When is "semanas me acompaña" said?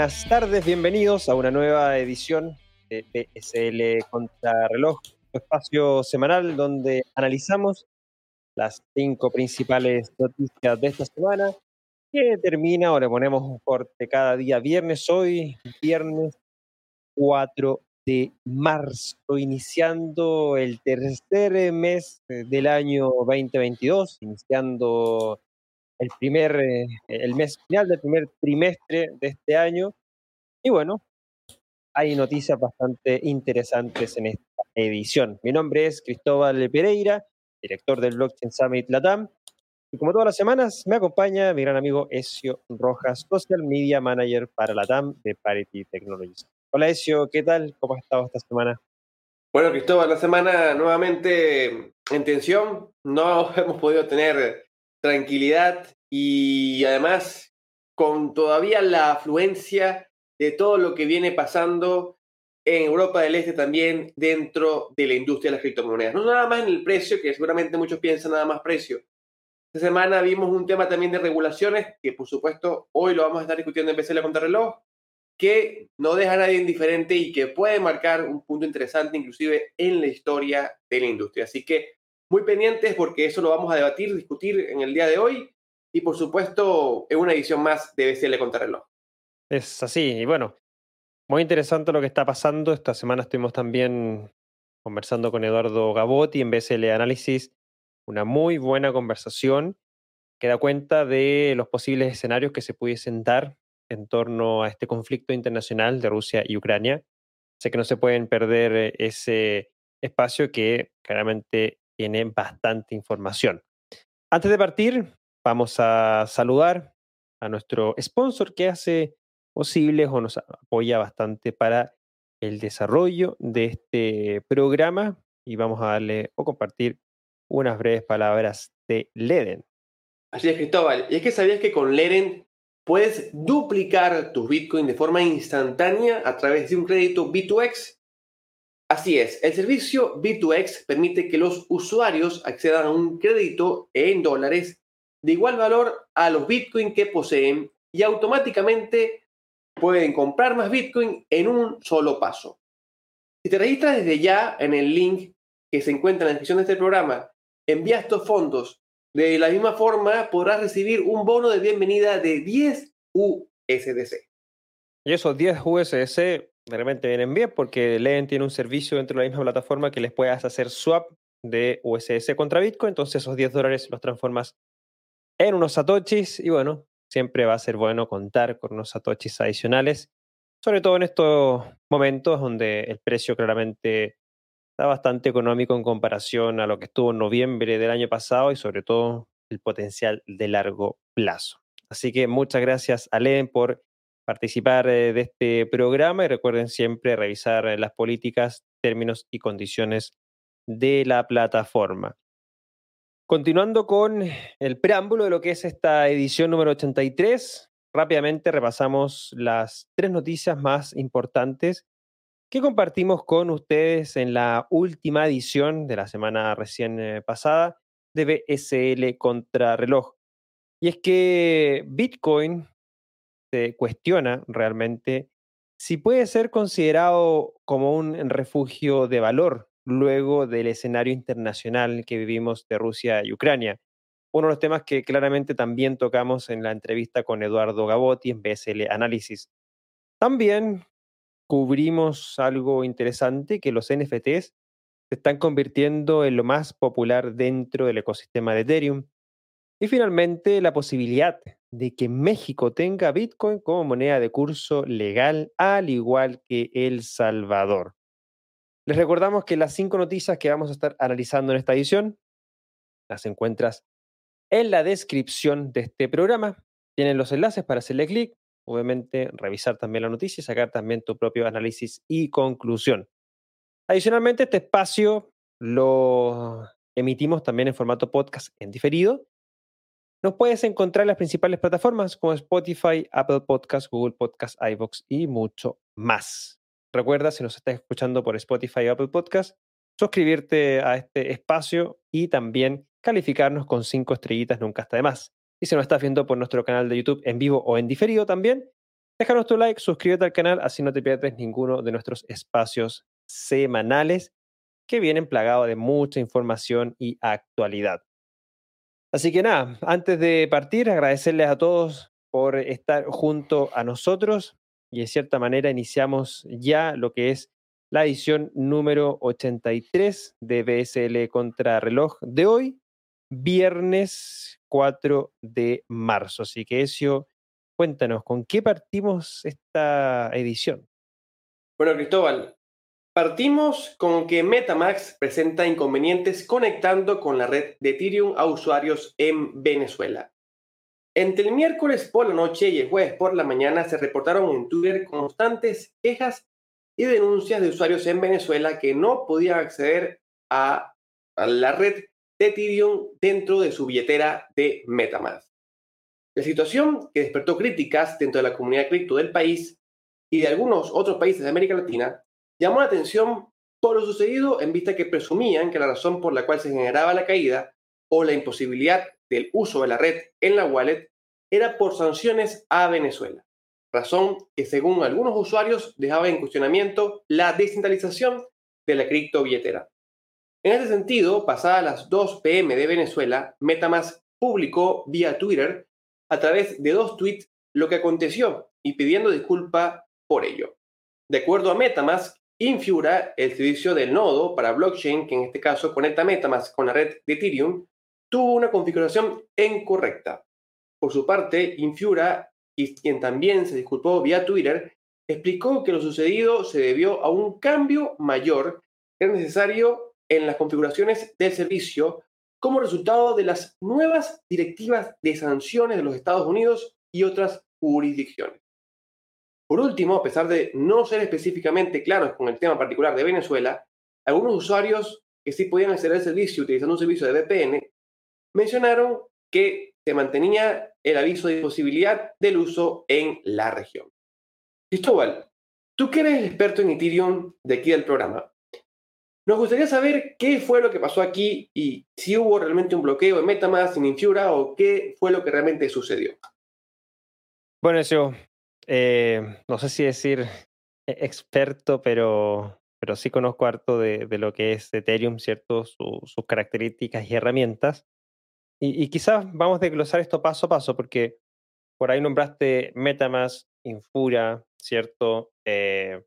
40.36-41.52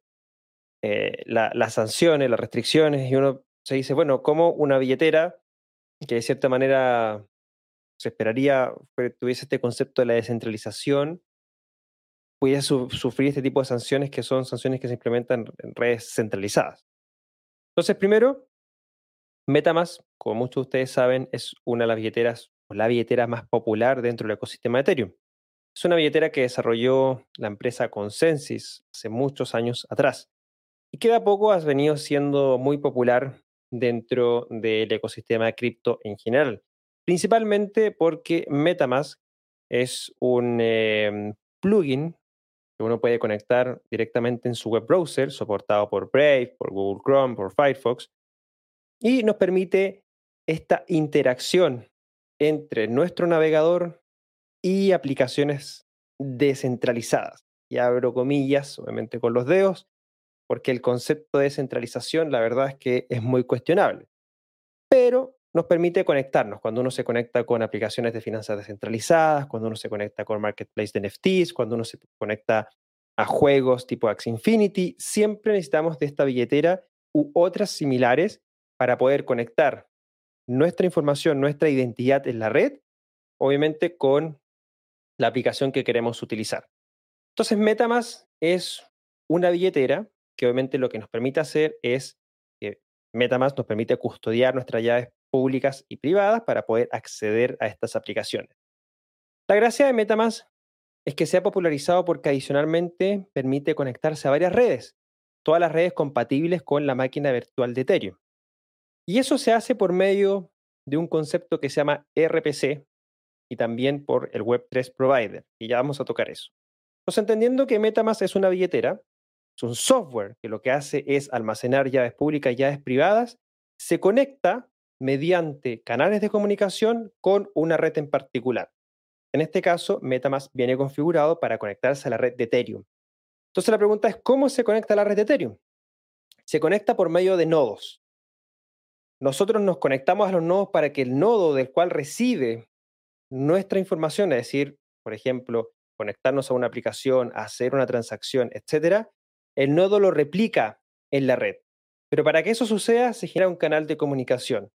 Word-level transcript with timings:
eh, 0.83 1.23
las 1.25 1.73
sanciones, 1.73 2.29
las 2.29 2.39
restricciones, 2.39 3.11
y 3.11 3.15
uno 3.15 3.43
se 3.65 3.75
dice, 3.75 3.93
bueno, 3.93 4.23
¿cómo 4.23 4.51
una 4.51 4.77
billetera 4.77 5.35
que 6.07 6.15
de 6.15 6.21
cierta 6.21 6.47
manera 6.47 7.25
se 7.99 8.09
esperaría 8.09 8.73
que 8.97 9.09
tuviese 9.09 9.45
este 9.45 9.59
concepto 9.59 10.01
de 10.01 10.05
la 10.05 10.13
descentralización, 10.13 11.21
pudiese 12.43 12.75
sufrir 12.89 13.29
este 13.29 13.41
tipo 13.41 13.61
de 13.61 13.65
sanciones 13.65 14.09
que 14.09 14.21
son 14.21 14.43
sanciones 14.43 14.81
que 14.81 14.89
se 14.89 14.95
implementan 14.95 15.45
en 15.59 15.73
redes 15.73 16.13
centralizadas? 16.13 16.85
Entonces, 17.71 17.95
primero, 17.95 18.49
Metamask, 19.47 20.01
como 20.17 20.35
muchos 20.35 20.55
de 20.55 20.61
ustedes 20.67 20.91
saben, 20.91 21.29
es 21.31 21.55
una 21.63 21.85
de 21.85 21.87
las 21.87 21.95
billeteras 21.95 22.51
o 22.69 22.73
la 22.73 22.89
billetera 22.89 23.27
más 23.27 23.47
popular 23.47 24.01
dentro 24.01 24.27
del 24.27 24.35
ecosistema 24.35 24.77
de 24.77 24.81
Ethereum. 24.81 25.13
Es 25.73 25.85
una 25.85 25.95
billetera 25.95 26.33
que 26.33 26.41
desarrolló 26.41 27.25
la 27.37 27.47
empresa 27.47 27.89
Consensus 27.89 28.83
hace 28.93 29.07
muchos 29.07 29.55
años 29.55 29.87
atrás 29.89 30.29
y 30.93 30.97
que 30.97 31.07
de 31.07 31.15
a 31.15 31.23
poco 31.23 31.53
ha 31.53 31.59
venido 31.59 31.95
siendo 31.95 32.57
muy 32.57 32.77
popular 32.77 33.39
dentro 33.71 34.47
del 34.49 34.91
ecosistema 34.91 35.45
de 35.45 35.55
cripto 35.55 35.99
en 36.03 36.17
general, 36.17 36.61
principalmente 37.05 37.91
porque 37.91 38.45
Metamask 38.49 39.17
es 39.71 40.13
un 40.19 40.59
em, 40.59 41.35
plugin 41.61 42.17
que 42.77 42.83
uno 42.83 42.99
puede 42.99 43.19
conectar 43.19 43.81
directamente 43.91 44.47
en 44.47 44.55
su 44.55 44.69
web 44.69 44.85
browser, 44.85 45.31
soportado 45.31 45.89
por 45.89 46.09
Brave, 46.11 46.55
por 46.57 46.71
Google 46.71 47.01
Chrome, 47.03 47.35
por 47.35 47.53
Firefox, 47.53 48.09
y 49.01 49.23
nos 49.23 49.35
permite 49.35 50.03
esta 50.47 50.83
interacción 50.87 51.87
entre 52.39 52.87
nuestro 52.87 53.27
navegador 53.27 54.01
y 54.63 54.91
aplicaciones 54.91 55.85
descentralizadas. 56.19 57.45
Y 57.69 57.77
abro 57.77 58.13
comillas, 58.13 58.79
obviamente 58.79 59.19
con 59.19 59.33
los 59.33 59.45
dedos, 59.45 59.87
porque 60.47 60.71
el 60.71 60.81
concepto 60.81 61.37
de 61.37 61.45
descentralización 61.45 62.31
la 62.31 62.39
verdad 62.39 62.69
es 62.69 62.75
que 62.75 63.07
es 63.09 63.21
muy 63.21 63.43
cuestionable. 63.43 64.07
Pero 64.89 65.35
nos 65.53 65.65
permite 65.65 66.03
conectarnos 66.03 66.59
cuando 66.59 66.81
uno 66.81 66.89
se 66.89 67.03
conecta 67.03 67.43
con 67.43 67.61
aplicaciones 67.61 68.13
de 68.13 68.21
finanzas 68.21 68.57
descentralizadas, 68.57 69.45
cuando 69.45 69.67
uno 69.67 69.75
se 69.75 69.89
conecta 69.89 70.25
con 70.25 70.41
marketplace 70.41 70.99
de 70.99 71.07
NFTs, 71.07 71.53
cuando 71.53 71.75
uno 71.75 71.83
se 71.83 71.99
conecta 72.17 72.69
a 73.17 73.25
juegos 73.25 73.85
tipo 73.85 74.07
Axie 74.07 74.31
Infinity, 74.31 74.95
siempre 74.97 75.53
necesitamos 75.53 75.99
de 75.99 76.07
esta 76.07 76.25
billetera 76.25 76.83
u 77.15 77.31
otras 77.35 77.69
similares 77.69 78.41
para 78.79 78.97
poder 78.97 79.25
conectar 79.25 79.87
nuestra 80.47 80.87
información, 80.87 81.39
nuestra 81.39 81.69
identidad 81.69 82.27
en 82.27 82.39
la 82.39 82.49
red, 82.49 82.79
obviamente 83.39 83.95
con 83.95 84.39
la 85.19 85.27
aplicación 85.27 85.71
que 85.71 85.83
queremos 85.83 86.23
utilizar. 86.23 86.67
Entonces, 87.33 87.57
Metamask 87.59 88.27
es 88.41 88.83
una 89.29 89.51
billetera 89.51 90.09
que 90.37 90.47
obviamente 90.47 90.79
lo 90.79 90.89
que 90.89 90.97
nos 90.97 91.09
permite 91.09 91.39
hacer 91.39 91.77
es 91.83 92.17
que 92.59 92.81
Metamask 93.13 93.55
nos 93.55 93.67
permite 93.67 93.95
custodiar 93.97 94.55
nuestras 94.55 94.81
llaves 94.81 95.09
públicas 95.33 95.83
y 95.89 95.97
privadas 95.97 96.41
para 96.41 96.67
poder 96.67 96.87
acceder 96.91 97.57
a 97.59 97.65
estas 97.65 97.95
aplicaciones. 97.95 98.51
La 99.49 99.55
gracia 99.55 99.87
de 99.87 99.93
Metamask 99.93 100.45
es 101.07 101.15
que 101.15 101.25
se 101.25 101.37
ha 101.37 101.43
popularizado 101.43 102.05
porque 102.05 102.29
adicionalmente 102.29 103.27
permite 103.33 103.73
conectarse 103.73 104.27
a 104.27 104.31
varias 104.31 104.53
redes, 104.53 104.95
todas 105.43 105.59
las 105.59 105.71
redes 105.71 105.93
compatibles 105.93 106.61
con 106.61 106.85
la 106.85 106.93
máquina 106.93 107.31
virtual 107.31 107.73
de 107.73 107.81
Ethereum. 107.81 108.17
Y 109.09 109.17
eso 109.17 109.39
se 109.39 109.51
hace 109.51 109.73
por 109.73 109.91
medio 109.91 110.51
de 110.87 110.97
un 110.97 111.07
concepto 111.07 111.59
que 111.59 111.69
se 111.69 111.77
llama 111.77 112.05
RPC 112.15 112.85
y 113.51 113.55
también 113.57 114.05
por 114.05 114.29
el 114.33 114.43
Web3 114.43 114.93
Provider. 114.95 115.45
Y 115.59 115.67
ya 115.67 115.77
vamos 115.77 115.99
a 115.99 116.05
tocar 116.05 116.29
eso. 116.29 116.51
Pues 117.05 117.17
entendiendo 117.17 117.65
que 117.65 117.79
Metamask 117.79 118.21
es 118.21 118.35
una 118.35 118.49
billetera, 118.49 119.01
es 119.57 119.63
un 119.63 119.75
software 119.75 120.35
que 120.43 120.47
lo 120.49 120.61
que 120.61 120.69
hace 120.69 121.03
es 121.07 121.33
almacenar 121.33 121.89
llaves 121.89 122.13
públicas 122.13 122.53
y 122.53 122.55
llaves 122.55 122.81
privadas, 122.81 123.39
se 123.79 123.99
conecta 123.99 124.69
mediante 125.03 125.81
canales 125.83 126.21
de 126.21 126.29
comunicación 126.29 127.11
con 127.19 127.51
una 127.55 127.75
red 127.75 127.97
en 127.97 128.09
particular. 128.09 128.71
En 129.33 129.41
este 129.41 129.61
caso, 129.61 129.99
Metamask 130.01 130.49
viene 130.53 130.77
configurado 130.77 131.41
para 131.41 131.57
conectarse 131.57 132.07
a 132.07 132.11
la 132.11 132.15
red 132.15 132.37
de 132.37 132.45
Ethereum. 132.45 132.85
Entonces 133.49 133.69
la 133.69 133.77
pregunta 133.77 134.07
es, 134.07 134.15
¿cómo 134.23 134.47
se 134.47 134.63
conecta 134.63 134.93
a 134.93 134.95
la 134.95 135.03
red 135.03 135.17
de 135.17 135.23
Ethereum? 135.23 135.57
Se 136.45 136.61
conecta 136.61 136.95
por 136.95 137.09
medio 137.09 137.35
de 137.35 137.45
nodos. 137.45 138.01
Nosotros 139.19 139.61
nos 139.61 139.79
conectamos 139.79 140.29
a 140.29 140.31
los 140.31 140.41
nodos 140.41 140.69
para 140.71 140.93
que 140.93 141.01
el 141.01 141.19
nodo 141.19 141.53
del 141.53 141.69
cual 141.69 141.89
recibe 141.89 142.69
nuestra 143.29 143.79
información, 143.79 144.31
es 144.31 144.37
decir, 144.37 144.79
por 145.03 145.13
ejemplo, 145.13 145.73
conectarnos 145.97 146.49
a 146.49 146.53
una 146.53 146.67
aplicación, 146.67 147.33
hacer 147.35 147.75
una 147.75 147.85
transacción, 147.85 148.51
etcétera, 148.53 149.09
el 149.57 149.75
nodo 149.75 149.99
lo 149.99 150.11
replica 150.11 150.79
en 151.11 151.27
la 151.27 151.35
red. 151.35 151.57
Pero 152.09 152.23
para 152.23 152.41
que 152.41 152.51
eso 152.51 152.65
suceda, 152.65 153.11
se 153.11 153.27
genera 153.27 153.49
un 153.49 153.57
canal 153.57 153.85
de 153.85 153.97
comunicación. 153.97 154.71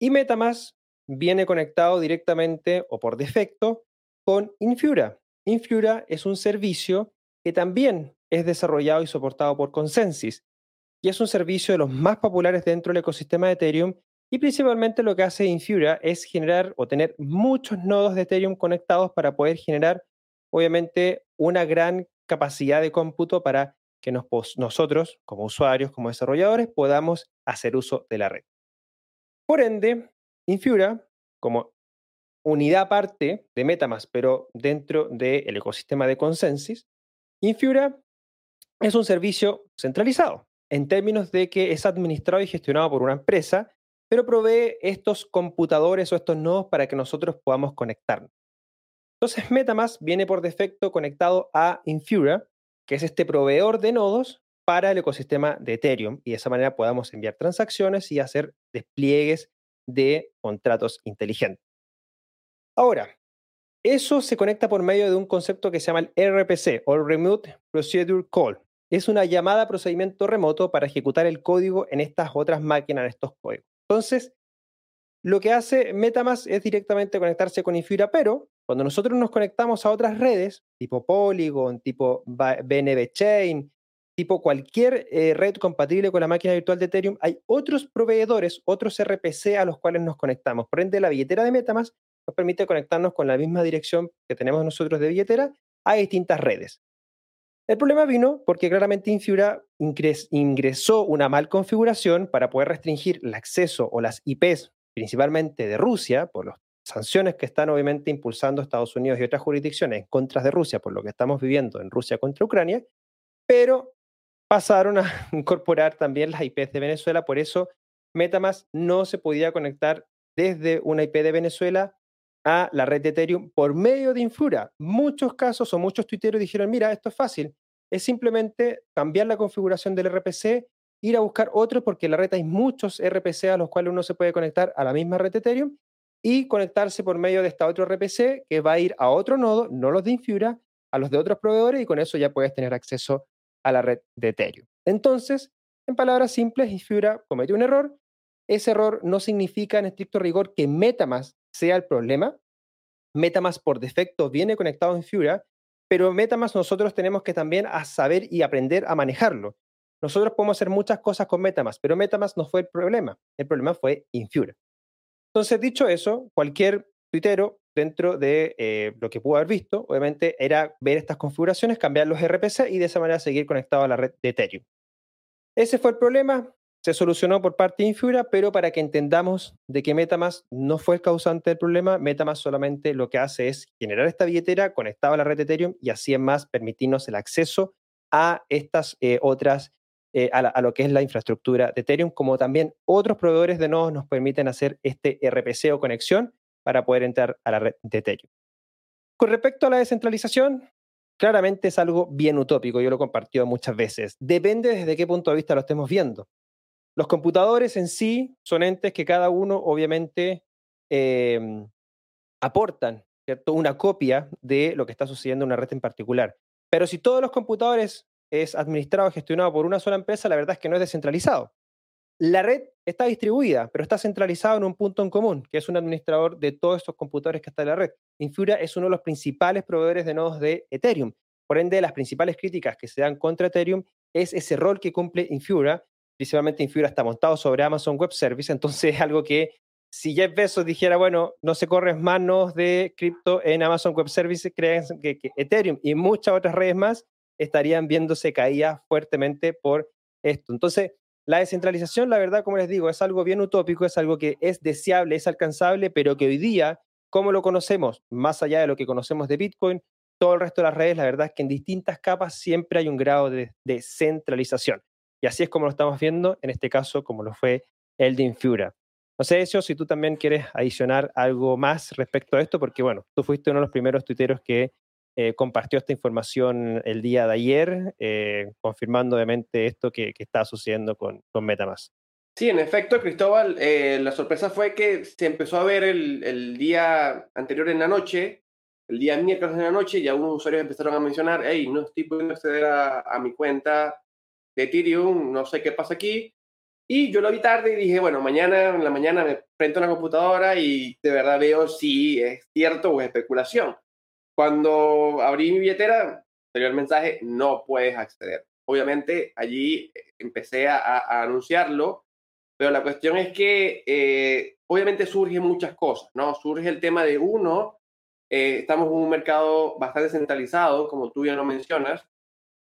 Y 0.00 0.10
Metamask 0.10 0.74
viene 1.06 1.44
conectado 1.44 2.00
directamente 2.00 2.86
o 2.88 2.98
por 2.98 3.16
defecto 3.16 3.84
con 4.24 4.52
Infura. 4.58 5.18
Infura 5.46 6.04
es 6.08 6.24
un 6.26 6.36
servicio 6.36 7.12
que 7.44 7.52
también 7.52 8.16
es 8.30 8.46
desarrollado 8.46 9.02
y 9.02 9.06
soportado 9.06 9.56
por 9.56 9.72
Consensus 9.72 10.42
y 11.02 11.08
es 11.08 11.20
un 11.20 11.26
servicio 11.26 11.72
de 11.72 11.78
los 11.78 11.90
más 11.90 12.18
populares 12.18 12.64
dentro 12.64 12.92
del 12.92 13.00
ecosistema 13.00 13.48
de 13.48 13.54
Ethereum 13.54 13.94
y 14.32 14.38
principalmente 14.38 15.02
lo 15.02 15.16
que 15.16 15.24
hace 15.24 15.46
Infura 15.46 15.98
es 16.02 16.24
generar 16.24 16.72
o 16.76 16.86
tener 16.86 17.14
muchos 17.18 17.78
nodos 17.84 18.14
de 18.14 18.22
Ethereum 18.22 18.54
conectados 18.54 19.10
para 19.12 19.34
poder 19.34 19.56
generar 19.56 20.04
obviamente 20.52 21.24
una 21.36 21.64
gran 21.64 22.06
capacidad 22.26 22.80
de 22.80 22.92
cómputo 22.92 23.42
para 23.42 23.76
que 24.00 24.12
nosotros 24.12 25.18
como 25.24 25.44
usuarios, 25.44 25.90
como 25.90 26.08
desarrolladores, 26.08 26.68
podamos 26.68 27.30
hacer 27.44 27.76
uso 27.76 28.06
de 28.08 28.18
la 28.18 28.28
red. 28.28 28.44
Por 29.50 29.60
ende, 29.62 30.08
Infura, 30.46 31.04
como 31.42 31.72
unidad 32.46 32.82
aparte 32.82 33.48
de 33.52 33.64
Metamask, 33.64 34.08
pero 34.12 34.48
dentro 34.54 35.08
del 35.10 35.56
ecosistema 35.56 36.06
de 36.06 36.16
Consensus, 36.16 36.86
Infura 37.42 38.00
es 38.80 38.94
un 38.94 39.04
servicio 39.04 39.64
centralizado, 39.76 40.46
en 40.70 40.86
términos 40.86 41.32
de 41.32 41.50
que 41.50 41.72
es 41.72 41.84
administrado 41.84 42.40
y 42.40 42.46
gestionado 42.46 42.90
por 42.90 43.02
una 43.02 43.14
empresa, 43.14 43.72
pero 44.08 44.24
provee 44.24 44.76
estos 44.82 45.26
computadores 45.26 46.12
o 46.12 46.14
estos 46.14 46.36
nodos 46.36 46.66
para 46.66 46.86
que 46.86 46.94
nosotros 46.94 47.34
podamos 47.42 47.74
conectarnos. 47.74 48.30
Entonces, 49.16 49.50
Metamask 49.50 50.00
viene 50.00 50.26
por 50.26 50.42
defecto 50.42 50.92
conectado 50.92 51.50
a 51.52 51.82
Infura, 51.86 52.46
que 52.86 52.94
es 52.94 53.02
este 53.02 53.24
proveedor 53.24 53.80
de 53.80 53.90
nodos 53.90 54.44
para 54.70 54.92
el 54.92 54.98
ecosistema 54.98 55.56
de 55.58 55.72
Ethereum, 55.72 56.20
y 56.22 56.30
de 56.30 56.36
esa 56.36 56.48
manera 56.48 56.76
podamos 56.76 57.12
enviar 57.12 57.34
transacciones 57.34 58.12
y 58.12 58.20
hacer 58.20 58.54
despliegues 58.72 59.50
de 59.88 60.32
contratos 60.40 61.00
inteligentes. 61.02 61.66
Ahora, 62.78 63.18
eso 63.84 64.20
se 64.20 64.36
conecta 64.36 64.68
por 64.68 64.84
medio 64.84 65.10
de 65.10 65.16
un 65.16 65.26
concepto 65.26 65.72
que 65.72 65.80
se 65.80 65.86
llama 65.86 66.12
el 66.14 66.40
RPC, 66.40 66.84
o 66.86 66.96
Remote 66.96 67.58
Procedure 67.72 68.24
Call. 68.30 68.60
Es 68.92 69.08
una 69.08 69.24
llamada 69.24 69.62
a 69.62 69.66
procedimiento 69.66 70.28
remoto 70.28 70.70
para 70.70 70.86
ejecutar 70.86 71.26
el 71.26 71.42
código 71.42 71.88
en 71.90 71.98
estas 71.98 72.30
otras 72.34 72.62
máquinas, 72.62 73.02
en 73.02 73.08
estos 73.08 73.32
códigos. 73.42 73.66
Entonces, 73.88 74.34
lo 75.24 75.40
que 75.40 75.52
hace 75.52 75.92
Metamask 75.94 76.46
es 76.46 76.62
directamente 76.62 77.18
conectarse 77.18 77.64
con 77.64 77.74
Infura, 77.74 78.12
pero 78.12 78.48
cuando 78.68 78.84
nosotros 78.84 79.18
nos 79.18 79.32
conectamos 79.32 79.84
a 79.84 79.90
otras 79.90 80.20
redes, 80.20 80.62
tipo 80.78 81.04
Polygon, 81.04 81.80
tipo 81.80 82.22
BNB 82.24 83.10
Chain, 83.12 83.72
tipo 84.20 84.42
cualquier 84.42 85.06
eh, 85.10 85.32
red 85.32 85.54
compatible 85.54 86.10
con 86.10 86.20
la 86.20 86.28
máquina 86.28 86.52
virtual 86.52 86.78
de 86.78 86.84
Ethereum, 86.84 87.16
hay 87.22 87.38
otros 87.46 87.86
proveedores, 87.86 88.60
otros 88.66 89.02
RPC 89.02 89.56
a 89.58 89.64
los 89.64 89.78
cuales 89.78 90.02
nos 90.02 90.18
conectamos. 90.18 90.68
Por 90.68 90.80
ende, 90.80 91.00
la 91.00 91.08
billetera 91.08 91.42
de 91.42 91.50
Metamask 91.50 91.94
nos 92.26 92.34
permite 92.34 92.66
conectarnos 92.66 93.14
con 93.14 93.26
la 93.26 93.38
misma 93.38 93.62
dirección 93.62 94.10
que 94.28 94.36
tenemos 94.36 94.62
nosotros 94.62 95.00
de 95.00 95.08
billetera 95.08 95.54
a 95.86 95.94
distintas 95.94 96.38
redes. 96.38 96.82
El 97.66 97.78
problema 97.78 98.04
vino 98.04 98.42
porque 98.44 98.68
claramente 98.68 99.10
Infura 99.10 99.62
ingresó 99.78 101.04
una 101.04 101.30
mal 101.30 101.48
configuración 101.48 102.26
para 102.26 102.50
poder 102.50 102.68
restringir 102.68 103.20
el 103.22 103.32
acceso 103.32 103.88
o 103.90 104.02
las 104.02 104.20
IPs, 104.26 104.70
principalmente 104.92 105.66
de 105.66 105.78
Rusia, 105.78 106.26
por 106.26 106.44
las 106.46 106.56
sanciones 106.84 107.36
que 107.36 107.46
están 107.46 107.70
obviamente 107.70 108.10
impulsando 108.10 108.60
Estados 108.60 108.96
Unidos 108.96 109.18
y 109.18 109.22
otras 109.22 109.40
jurisdicciones 109.40 110.00
en 110.00 110.06
contra 110.10 110.42
de 110.42 110.50
Rusia, 110.50 110.78
por 110.78 110.92
lo 110.92 111.02
que 111.02 111.08
estamos 111.08 111.40
viviendo 111.40 111.80
en 111.80 111.90
Rusia 111.90 112.18
contra 112.18 112.44
Ucrania, 112.44 112.84
pero 113.46 113.94
pasaron 114.50 114.98
a 114.98 115.04
incorporar 115.32 115.94
también 115.94 116.32
las 116.32 116.42
IPs 116.42 116.72
de 116.72 116.80
Venezuela, 116.80 117.24
por 117.24 117.38
eso 117.38 117.68
Metamask 118.14 118.66
no 118.72 119.04
se 119.04 119.18
podía 119.18 119.52
conectar 119.52 120.04
desde 120.36 120.80
una 120.82 121.04
IP 121.04 121.14
de 121.22 121.32
Venezuela 121.32 121.96
a 122.44 122.68
la 122.72 122.84
red 122.84 123.00
de 123.00 123.10
Ethereum 123.10 123.50
por 123.54 123.74
medio 123.74 124.12
de 124.12 124.20
Infura. 124.20 124.72
Muchos 124.80 125.34
casos 125.34 125.72
o 125.72 125.78
muchos 125.78 126.06
tuiteros 126.06 126.40
dijeron, 126.40 126.68
mira, 126.68 126.90
esto 126.90 127.10
es 127.10 127.14
fácil, 127.14 127.54
es 127.92 128.02
simplemente 128.02 128.82
cambiar 128.96 129.28
la 129.28 129.36
configuración 129.36 129.94
del 129.94 130.08
RPC, 130.08 130.66
ir 131.02 131.16
a 131.16 131.20
buscar 131.20 131.50
otro, 131.52 131.84
porque 131.84 132.06
en 132.06 132.12
la 132.12 132.16
red 132.16 132.34
hay 132.34 132.42
muchos 132.42 133.00
RPC 133.00 133.44
a 133.44 133.56
los 133.56 133.68
cuales 133.68 133.92
uno 133.92 134.02
se 134.02 134.14
puede 134.14 134.32
conectar 134.32 134.72
a 134.76 134.82
la 134.82 134.92
misma 134.92 135.18
red 135.18 135.30
de 135.30 135.38
Ethereum 135.38 135.76
y 136.24 136.48
conectarse 136.48 137.04
por 137.04 137.18
medio 137.18 137.42
de 137.42 137.48
esta 137.48 137.66
otro 137.68 137.84
RPC 137.84 138.46
que 138.48 138.60
va 138.60 138.72
a 138.72 138.78
ir 138.80 138.96
a 138.98 139.10
otro 139.10 139.36
nodo, 139.36 139.68
no 139.70 139.92
los 139.92 140.02
de 140.02 140.12
Infura, 140.12 140.58
a 140.92 140.98
los 140.98 141.10
de 141.10 141.18
otros 141.18 141.38
proveedores 141.38 141.80
y 141.80 141.86
con 141.86 142.00
eso 142.00 142.18
ya 142.18 142.32
puedes 142.32 142.52
tener 142.52 142.74
acceso 142.74 143.26
a 143.64 143.72
la 143.72 143.82
red 143.82 144.00
de 144.16 144.28
Ethereum. 144.28 144.66
Entonces, 144.86 145.52
en 145.88 145.96
palabras 145.96 146.32
simples, 146.32 146.70
Infura 146.70 147.24
cometió 147.28 147.54
un 147.54 147.62
error. 147.62 147.96
Ese 148.48 148.72
error 148.72 149.00
no 149.02 149.20
significa 149.20 149.78
en 149.78 149.86
estricto 149.86 150.18
rigor 150.18 150.54
que 150.54 150.66
MetaMask 150.66 151.36
sea 151.54 151.76
el 151.76 151.84
problema. 151.84 152.36
MetaMask 153.14 153.62
por 153.62 153.80
defecto 153.80 154.30
viene 154.30 154.56
conectado 154.56 154.96
en 154.96 155.02
Fura, 155.02 155.44
pero 155.88 156.12
MetaMask 156.12 156.54
nosotros 156.54 156.94
tenemos 156.94 157.22
que 157.22 157.34
también 157.34 157.66
a 157.66 157.84
saber 157.84 158.32
y 158.32 158.42
aprender 158.42 158.84
a 158.86 158.94
manejarlo. 158.94 159.56
Nosotros 160.02 160.34
podemos 160.36 160.56
hacer 160.56 160.70
muchas 160.70 161.00
cosas 161.00 161.26
con 161.26 161.42
MetaMask, 161.42 161.80
pero 161.82 161.96
MetaMask 161.96 162.36
no 162.36 162.46
fue 162.46 162.60
el 162.60 162.68
problema. 162.68 163.18
El 163.38 163.46
problema 163.46 163.74
fue 163.74 164.06
Infura. 164.12 164.54
Entonces, 165.34 165.60
dicho 165.60 165.88
eso, 165.88 166.30
cualquier 166.34 166.88
tuitero 167.12 167.59
dentro 167.74 168.18
de 168.18 168.54
eh, 168.58 168.94
lo 169.00 169.10
que 169.10 169.20
pudo 169.20 169.36
haber 169.36 169.48
visto, 169.48 169.86
obviamente, 169.88 170.36
era 170.38 170.76
ver 170.80 170.98
estas 170.98 171.16
configuraciones, 171.16 171.78
cambiar 171.78 172.06
los 172.06 172.20
RPC 172.20 172.70
y 172.70 172.78
de 172.78 172.86
esa 172.86 173.00
manera 173.00 173.18
seguir 173.18 173.46
conectado 173.46 173.84
a 173.84 173.88
la 173.88 173.96
red 173.96 174.12
de 174.22 174.28
Ethereum. 174.28 174.64
Ese 175.56 175.78
fue 175.78 175.92
el 175.92 175.98
problema 175.98 176.54
se 176.82 176.94
solucionó 176.94 177.42
por 177.42 177.56
parte 177.56 177.82
de 177.82 177.90
Infura, 177.90 178.24
pero 178.24 178.52
para 178.52 178.70
que 178.70 178.80
entendamos 178.80 179.54
de 179.68 179.82
que 179.82 179.94
Metamask 179.94 180.46
no 180.50 180.78
fue 180.78 180.94
el 180.94 181.02
causante 181.02 181.50
del 181.50 181.58
problema, 181.58 181.98
Metamask 181.98 182.42
solamente 182.42 182.94
lo 182.94 183.10
que 183.10 183.18
hace 183.18 183.48
es 183.48 183.66
generar 183.78 184.06
esta 184.06 184.24
billetera 184.24 184.72
conectada 184.72 185.14
a 185.14 185.16
la 185.18 185.24
red 185.24 185.36
de 185.36 185.42
Ethereum 185.42 185.74
y 185.80 185.90
así 185.90 186.14
en 186.14 186.22
más 186.22 186.46
permitirnos 186.46 187.06
el 187.08 187.16
acceso 187.16 187.74
a 188.10 188.44
estas 188.48 188.96
eh, 189.00 189.18
otras, 189.20 189.72
eh, 190.14 190.30
a, 190.32 190.62
lo 190.62 190.72
que 190.72 190.84
es 190.84 190.90
la 190.90 191.02
infraestructura 191.02 191.70
de 191.74 191.82
Ethereum, 191.82 192.10
como 192.10 192.38
también 192.38 192.72
otros 192.86 193.18
proveedores 193.18 193.58
de 193.58 193.68
nodos 193.68 193.92
nos 193.92 194.06
permiten 194.06 194.48
hacer 194.48 194.78
este 194.82 195.18
RPC 195.22 195.74
o 195.74 195.80
conexión 195.80 196.32
para 196.62 196.84
poder 196.84 197.02
entrar 197.02 197.38
a 197.44 197.50
la 197.50 197.58
red 197.58 197.74
de 197.82 197.98
Ethereum. 197.98 198.30
Con 199.16 199.30
respecto 199.30 199.66
a 199.66 199.70
la 199.70 199.78
descentralización, 199.78 200.68
claramente 201.18 201.68
es 201.68 201.78
algo 201.78 202.08
bien 202.10 202.38
utópico, 202.38 202.80
yo 202.80 202.90
lo 202.90 202.96
he 202.96 202.98
compartido 202.98 203.46
muchas 203.46 203.76
veces. 203.76 204.16
Depende 204.18 204.70
desde 204.74 204.96
qué 204.96 205.06
punto 205.06 205.30
de 205.30 205.36
vista 205.36 205.54
lo 205.54 205.60
estemos 205.60 205.88
viendo. 205.88 206.28
Los 206.96 207.06
computadores 207.06 207.76
en 207.76 207.88
sí 207.88 208.36
son 208.42 208.62
entes 208.62 208.92
que 208.92 209.04
cada 209.04 209.30
uno 209.30 209.56
obviamente 209.56 210.44
em, 210.90 211.68
aportan 212.42 213.04
una 213.46 213.78
copia 213.78 214.28
de 214.40 214.74
lo 214.74 214.86
que 214.86 214.92
está 214.92 215.06
sucediendo 215.06 215.44
en 215.44 215.48
una 215.48 215.56
red 215.56 215.72
en 215.72 215.80
particular. 215.80 216.36
Pero 216.70 216.86
si 216.86 216.98
todos 216.98 217.20
los 217.20 217.30
computadores 217.30 218.08
es 218.30 218.54
administrado 218.54 219.10
gestionado 219.10 219.52
por 219.52 219.66
una 219.66 219.80
sola 219.80 219.96
empresa, 219.96 220.28
la 220.28 220.36
verdad 220.36 220.54
es 220.54 220.58
que 220.58 220.68
no 220.68 220.76
es 220.76 220.80
descentralizado. 220.80 221.52
La 222.20 222.42
red 222.42 222.62
está 222.84 223.06
distribuida, 223.06 223.68
pero 223.72 223.82
está 223.82 223.96
centralizado 223.96 224.58
en 224.58 224.64
un 224.64 224.74
punto 224.74 225.02
en 225.02 225.10
común, 225.10 225.42
que 225.50 225.58
es 225.58 225.68
un 225.68 225.76
administrador 225.76 226.38
de 226.38 226.52
todos 226.52 226.76
estos 226.76 226.94
computadores 226.94 227.40
que 227.40 227.50
está 227.50 227.62
en 227.62 227.68
la 227.68 227.76
red. 227.76 227.90
Infura 228.18 228.56
es 228.56 228.76
uno 228.76 228.86
de 228.86 228.90
los 228.90 229.00
principales 229.00 229.64
proveedores 229.64 230.04
de 230.04 230.14
nodos 230.14 230.38
de 230.38 230.66
Ethereum. 230.70 231.12
Por 231.46 231.58
ende, 231.58 231.80
las 231.80 231.92
principales 231.92 232.36
críticas 232.36 232.76
que 232.76 232.88
se 232.88 233.00
dan 233.00 233.16
contra 233.16 233.46
Ethereum 233.46 233.82
es 234.14 234.34
ese 234.34 234.56
rol 234.56 234.78
que 234.78 234.92
cumple 234.92 235.26
Infura 235.30 235.84
principalmente 236.20 236.62
Infura 236.62 236.86
está 236.86 237.02
montado 237.02 237.34
sobre 237.34 237.62
Amazon 237.62 237.96
Web 237.96 238.12
Service, 238.12 238.52
entonces 238.52 238.94
es 238.94 239.00
algo 239.00 239.24
que 239.24 239.54
si 239.90 240.14
Jeff 240.14 240.34
Bezos 240.34 240.66
dijera, 240.66 240.98
bueno, 240.98 241.32
no 241.42 241.54
se 241.54 241.66
corren 241.66 242.02
manos 242.02 242.54
de 242.54 242.92
cripto 242.94 243.40
en 243.42 243.62
Amazon 243.62 243.94
Web 243.94 244.10
Services, 244.10 244.52
creen 244.54 244.84
que, 245.02 245.18
Ethereum 245.34 245.78
y 245.82 245.94
muchas 245.94 246.34
otras 246.34 246.54
redes 246.54 246.76
más 246.76 247.06
estarían 247.38 247.88
viéndose 247.88 248.34
caídas 248.34 248.82
fuertemente 248.86 249.54
por 249.54 249.90
esto. 250.22 250.52
Entonces, 250.52 250.92
la 251.30 251.38
descentralización, 251.38 252.10
la 252.10 252.18
verdad, 252.18 252.42
como 252.42 252.56
les 252.56 252.68
digo, 252.68 252.90
es 252.90 253.00
algo 253.02 253.22
bien 253.22 253.40
utópico, 253.40 253.86
es 253.86 253.96
algo 253.96 254.18
que 254.18 254.36
es 254.40 254.60
deseable, 254.62 255.14
es 255.14 255.28
alcanzable, 255.28 255.88
pero 255.88 256.16
que 256.16 256.26
hoy 256.26 256.38
día, 256.38 256.80
como 257.08 257.30
lo 257.30 257.40
conocemos, 257.40 258.02
más 258.10 258.42
allá 258.42 258.60
de 258.60 258.66
lo 258.66 258.74
que 258.74 258.84
conocemos 258.84 259.28
de 259.28 259.36
Bitcoin, 259.36 259.80
todo 260.18 260.34
el 260.34 260.40
resto 260.40 260.60
de 260.60 260.64
las 260.64 260.76
redes, 260.76 260.96
la 260.96 261.04
verdad 261.04 261.28
es 261.28 261.32
que 261.36 261.42
en 261.42 261.48
distintas 261.48 262.00
capas 262.00 262.34
siempre 262.34 262.80
hay 262.80 262.88
un 262.88 262.96
grado 262.96 263.30
de 263.30 263.54
descentralización. 263.64 264.82
Y 265.22 265.28
así 265.28 265.44
es 265.44 265.48
como 265.48 265.66
lo 265.66 265.70
estamos 265.70 266.00
viendo, 266.00 266.36
en 266.42 266.50
este 266.50 266.68
caso, 266.68 267.04
como 267.04 267.22
lo 267.22 267.32
fue 267.32 267.62
el 267.96 268.16
de. 268.16 268.72
No 269.16 269.24
sé, 269.24 269.40
Ezio, 269.40 269.62
si 269.62 269.76
tú 269.76 269.86
también 269.86 270.16
quieres 270.16 270.46
adicionar 270.52 271.12
algo 271.14 271.56
más 271.56 271.92
respecto 271.92 272.38
a 272.38 272.40
esto, 272.40 272.58
porque 272.58 272.82
bueno, 272.82 273.06
tú 273.14 273.22
fuiste 273.22 273.52
uno 273.52 273.60
de 273.60 273.66
los 273.66 273.70
primeros 273.70 274.04
tuiteros 274.04 274.40
que 274.40 274.72
eh, 275.16 275.34
compartió 275.34 275.78
esta 275.78 275.92
información 275.92 276.82
el 276.84 277.02
día 277.02 277.26
de 277.26 277.34
ayer, 277.34 277.94
eh, 277.98 278.52
confirmando 278.60 279.16
obviamente 279.16 279.66
esto 279.66 279.90
que, 279.90 280.12
está 280.18 280.44
sucediendo 280.44 280.96
con, 280.96 281.22
con 281.32 281.44
Metamask. 281.44 281.92
Sí, 282.36 282.48
en 282.48 282.58
efecto, 282.58 283.00
Cristóbal, 283.00 283.56
eh, 283.58 283.98
la 284.00 284.12
sorpresa 284.12 284.50
fue 284.50 284.74
que 284.74 285.04
se 285.04 285.26
empezó 285.26 285.58
a 285.58 285.64
ver 285.64 285.84
el, 285.84 286.22
el, 286.24 286.56
día 286.56 287.28
anterior 287.34 287.68
en 287.68 287.80
la 287.80 287.88
noche, 287.88 288.44
el 288.88 288.98
día 288.98 289.16
miércoles 289.18 289.56
en 289.56 289.62
la 289.64 289.70
noche, 289.70 289.98
y 289.98 290.08
algunos 290.08 290.36
usuarios 290.36 290.62
empezaron 290.62 290.94
a 290.94 291.00
mencionar, 291.00 291.42
hey, 291.44 291.68
no 291.68 291.82
estoy 291.82 292.04
pudiendo 292.04 292.34
acceder 292.34 292.64
a, 292.64 293.00
a 293.00 293.18
mi 293.18 293.34
cuenta 293.34 294.00
de 294.56 294.62
Ethereum, 294.62 295.32
no 295.32 295.44
sé 295.44 295.60
qué 295.60 295.72
pasa 295.72 295.94
aquí. 295.94 296.32
Y 296.88 297.12
yo 297.12 297.20
lo 297.20 297.30
vi 297.30 297.40
tarde 297.40 297.72
y 297.72 297.76
dije, 297.76 298.00
bueno, 298.00 298.20
mañana 298.20 298.70
en 298.70 298.82
la 298.82 298.90
mañana 298.90 299.24
me 299.24 299.44
frente 299.56 299.78
a 299.78 299.82
una 299.82 299.92
computadora 299.92 300.56
y 300.56 300.98
de 301.02 301.10
verdad 301.10 301.38
veo 301.38 301.68
si 301.68 302.20
es 302.20 302.48
cierto 302.52 302.90
o 302.90 303.00
es 303.00 303.06
especulación. 303.08 303.76
Cuando 304.40 305.20
abrí 305.20 305.52
mi 305.52 305.58
billetera, 305.58 306.24
salió 306.50 306.68
el 306.68 306.72
mensaje, 306.72 307.18
no 307.20 307.62
puedes 307.66 307.94
acceder. 307.94 308.46
Obviamente 308.66 309.34
allí 309.36 309.92
eh, 309.94 310.14
empecé 310.18 310.66
a, 310.66 311.20
anunciarlo, 311.22 312.06
pero 312.56 312.70
la 312.70 312.82
cuestión 312.82 313.18
es 313.18 313.34
que 313.34 313.82
eh, 313.84 314.56
obviamente 314.66 315.04
surgen 315.04 315.42
muchas 315.42 315.74
cosas, 315.74 316.08
¿no? 316.14 316.34
Surge 316.34 316.70
el 316.70 316.80
tema 316.80 317.04
de 317.04 317.18
uno, 317.18 317.80
eh, 318.30 318.60
estamos 318.60 318.86
en 318.86 318.94
un 318.94 319.10
mercado 319.10 319.78
bastante 319.78 320.08
centralizado, 320.08 320.88
como 320.88 321.10
tú 321.10 321.26
ya 321.26 321.34
lo 321.34 321.44
mencionas, 321.44 322.02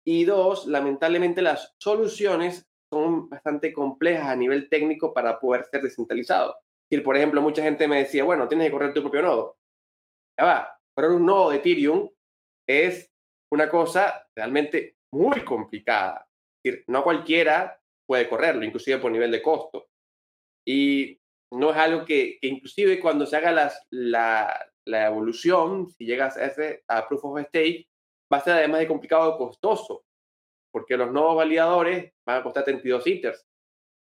y 0.02 0.24
dos, 0.24 0.66
lamentablemente 0.66 1.42
las 1.42 1.74
soluciones 1.78 2.66
son 2.90 3.28
bastante 3.28 3.74
complejas 3.74 4.28
a 4.28 4.36
nivel 4.36 4.70
técnico 4.70 5.12
para 5.12 5.38
poder 5.38 5.66
ser 5.66 5.82
descentralizado. 5.82 6.56
Por 7.04 7.18
ejemplo, 7.18 7.42
mucha 7.42 7.62
gente 7.62 7.86
me 7.86 7.98
decía, 7.98 8.24
bueno, 8.24 8.48
tienes 8.48 8.68
que 8.68 8.72
correr 8.72 8.94
tu 8.94 9.02
propio 9.02 9.20
nodo. 9.20 9.58
Ya 10.38 10.44
va, 10.46 10.75
pero 10.96 11.14
un 11.14 11.26
nodo 11.26 11.50
de 11.50 11.56
Ethereum 11.56 12.08
es 12.66 13.12
una 13.52 13.68
cosa 13.68 14.26
realmente 14.34 14.96
muy 15.12 15.44
complicada. 15.44 16.26
Es 16.64 16.72
decir, 16.72 16.84
no 16.88 17.04
cualquiera 17.04 17.78
puede 18.08 18.28
correrlo, 18.28 18.64
inclusive 18.64 18.98
por 18.98 19.12
nivel 19.12 19.30
de 19.30 19.42
costo. 19.42 19.88
Y 20.66 21.20
no 21.52 21.70
es 21.70 21.76
algo 21.76 22.04
que, 22.04 22.38
inclusive 22.40 22.98
cuando 22.98 23.26
se 23.26 23.36
haga 23.36 23.52
las, 23.52 23.86
la, 23.90 24.72
la, 24.86 25.06
evolución, 25.06 25.88
si 25.90 26.06
llegas 26.06 26.36
a, 26.36 26.46
ese, 26.46 26.82
a 26.88 27.06
Proof 27.06 27.24
of 27.24 27.40
Stake, 27.40 27.86
va 28.32 28.38
a 28.38 28.44
ser 28.44 28.54
además 28.54 28.80
de 28.80 28.88
complicado 28.88 29.36
costoso, 29.36 30.04
porque 30.72 30.96
los 30.96 31.12
nodos 31.12 31.36
validadores 31.36 32.12
van 32.26 32.40
a 32.40 32.42
costar 32.42 32.64
32 32.64 33.06
ITERs. 33.06 33.46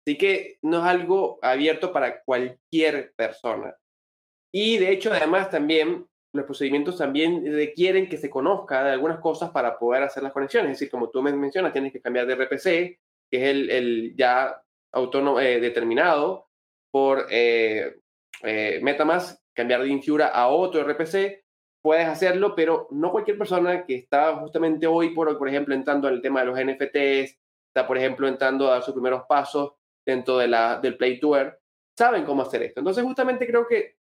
Así 0.05 0.17
que 0.17 0.57
no 0.63 0.79
es 0.79 0.85
algo 0.85 1.39
abierto 1.41 1.93
para 1.93 2.21
cualquier 2.23 3.13
persona. 3.15 3.75
Y 4.53 4.77
de 4.77 4.91
hecho, 4.91 5.13
además 5.13 5.49
también 5.49 6.08
los 6.33 6.45
procedimientos 6.45 6.97
también 6.97 7.43
requieren 7.45 8.07
que 8.07 8.17
se 8.17 8.29
conozca 8.29 8.83
de 8.83 8.91
algunas 8.91 9.19
cosas 9.19 9.49
para 9.51 9.79
poder 9.79 10.03
hacer 10.03 10.21
las 10.21 10.33
conexiones. 10.33 10.71
Es 10.71 10.79
decir, 10.79 10.91
como 10.91 11.09
tú 11.09 11.21
me 11.21 11.33
mencionas, 11.33 11.73
tienes 11.73 11.91
que 11.91 12.01
cambiar 12.01 12.27
de 12.27 12.35
RPC, 12.35 12.63
que 13.29 13.37
es 13.37 13.43
el, 13.43 13.69
el 13.69 14.15
ya 14.15 14.61
autónomo 14.91 15.39
eh, 15.39 15.59
determinado 15.59 16.47
por 16.91 17.27
eh, 17.29 17.99
eh, 18.43 18.79
Metamask, 18.81 19.39
cambiar 19.53 19.81
de 19.81 19.89
Infura 19.89 20.27
a 20.27 20.47
otro 20.49 20.83
RPC, 20.83 21.43
puedes 21.81 22.07
hacerlo, 22.07 22.55
pero 22.55 22.87
no 22.91 23.11
cualquier 23.11 23.37
persona 23.37 23.85
que 23.85 23.95
está 23.95 24.35
justamente 24.37 24.87
hoy, 24.87 25.13
por, 25.13 25.37
por 25.37 25.49
ejemplo, 25.49 25.73
entrando 25.73 26.07
en 26.07 26.15
el 26.15 26.21
tema 26.21 26.41
de 26.41 26.45
los 26.45 26.59
NFTs, 26.59 27.37
está, 27.67 27.87
por 27.87 27.97
ejemplo, 27.97 28.27
entrando 28.27 28.67
a 28.67 28.71
dar 28.71 28.83
sus 28.83 28.93
primeros 28.93 29.23
pasos 29.27 29.73
dentro 30.05 30.37
de 30.37 30.47
la, 30.47 30.79
del 30.79 30.97
Play 30.97 31.19
Tour, 31.19 31.59
saben 31.97 32.25
cómo 32.25 32.41
hacer 32.41 32.63
esto. 32.63 32.79
Entonces, 32.79 33.03
justamente 33.03 33.47
creo 33.47 33.67
que 33.67 33.97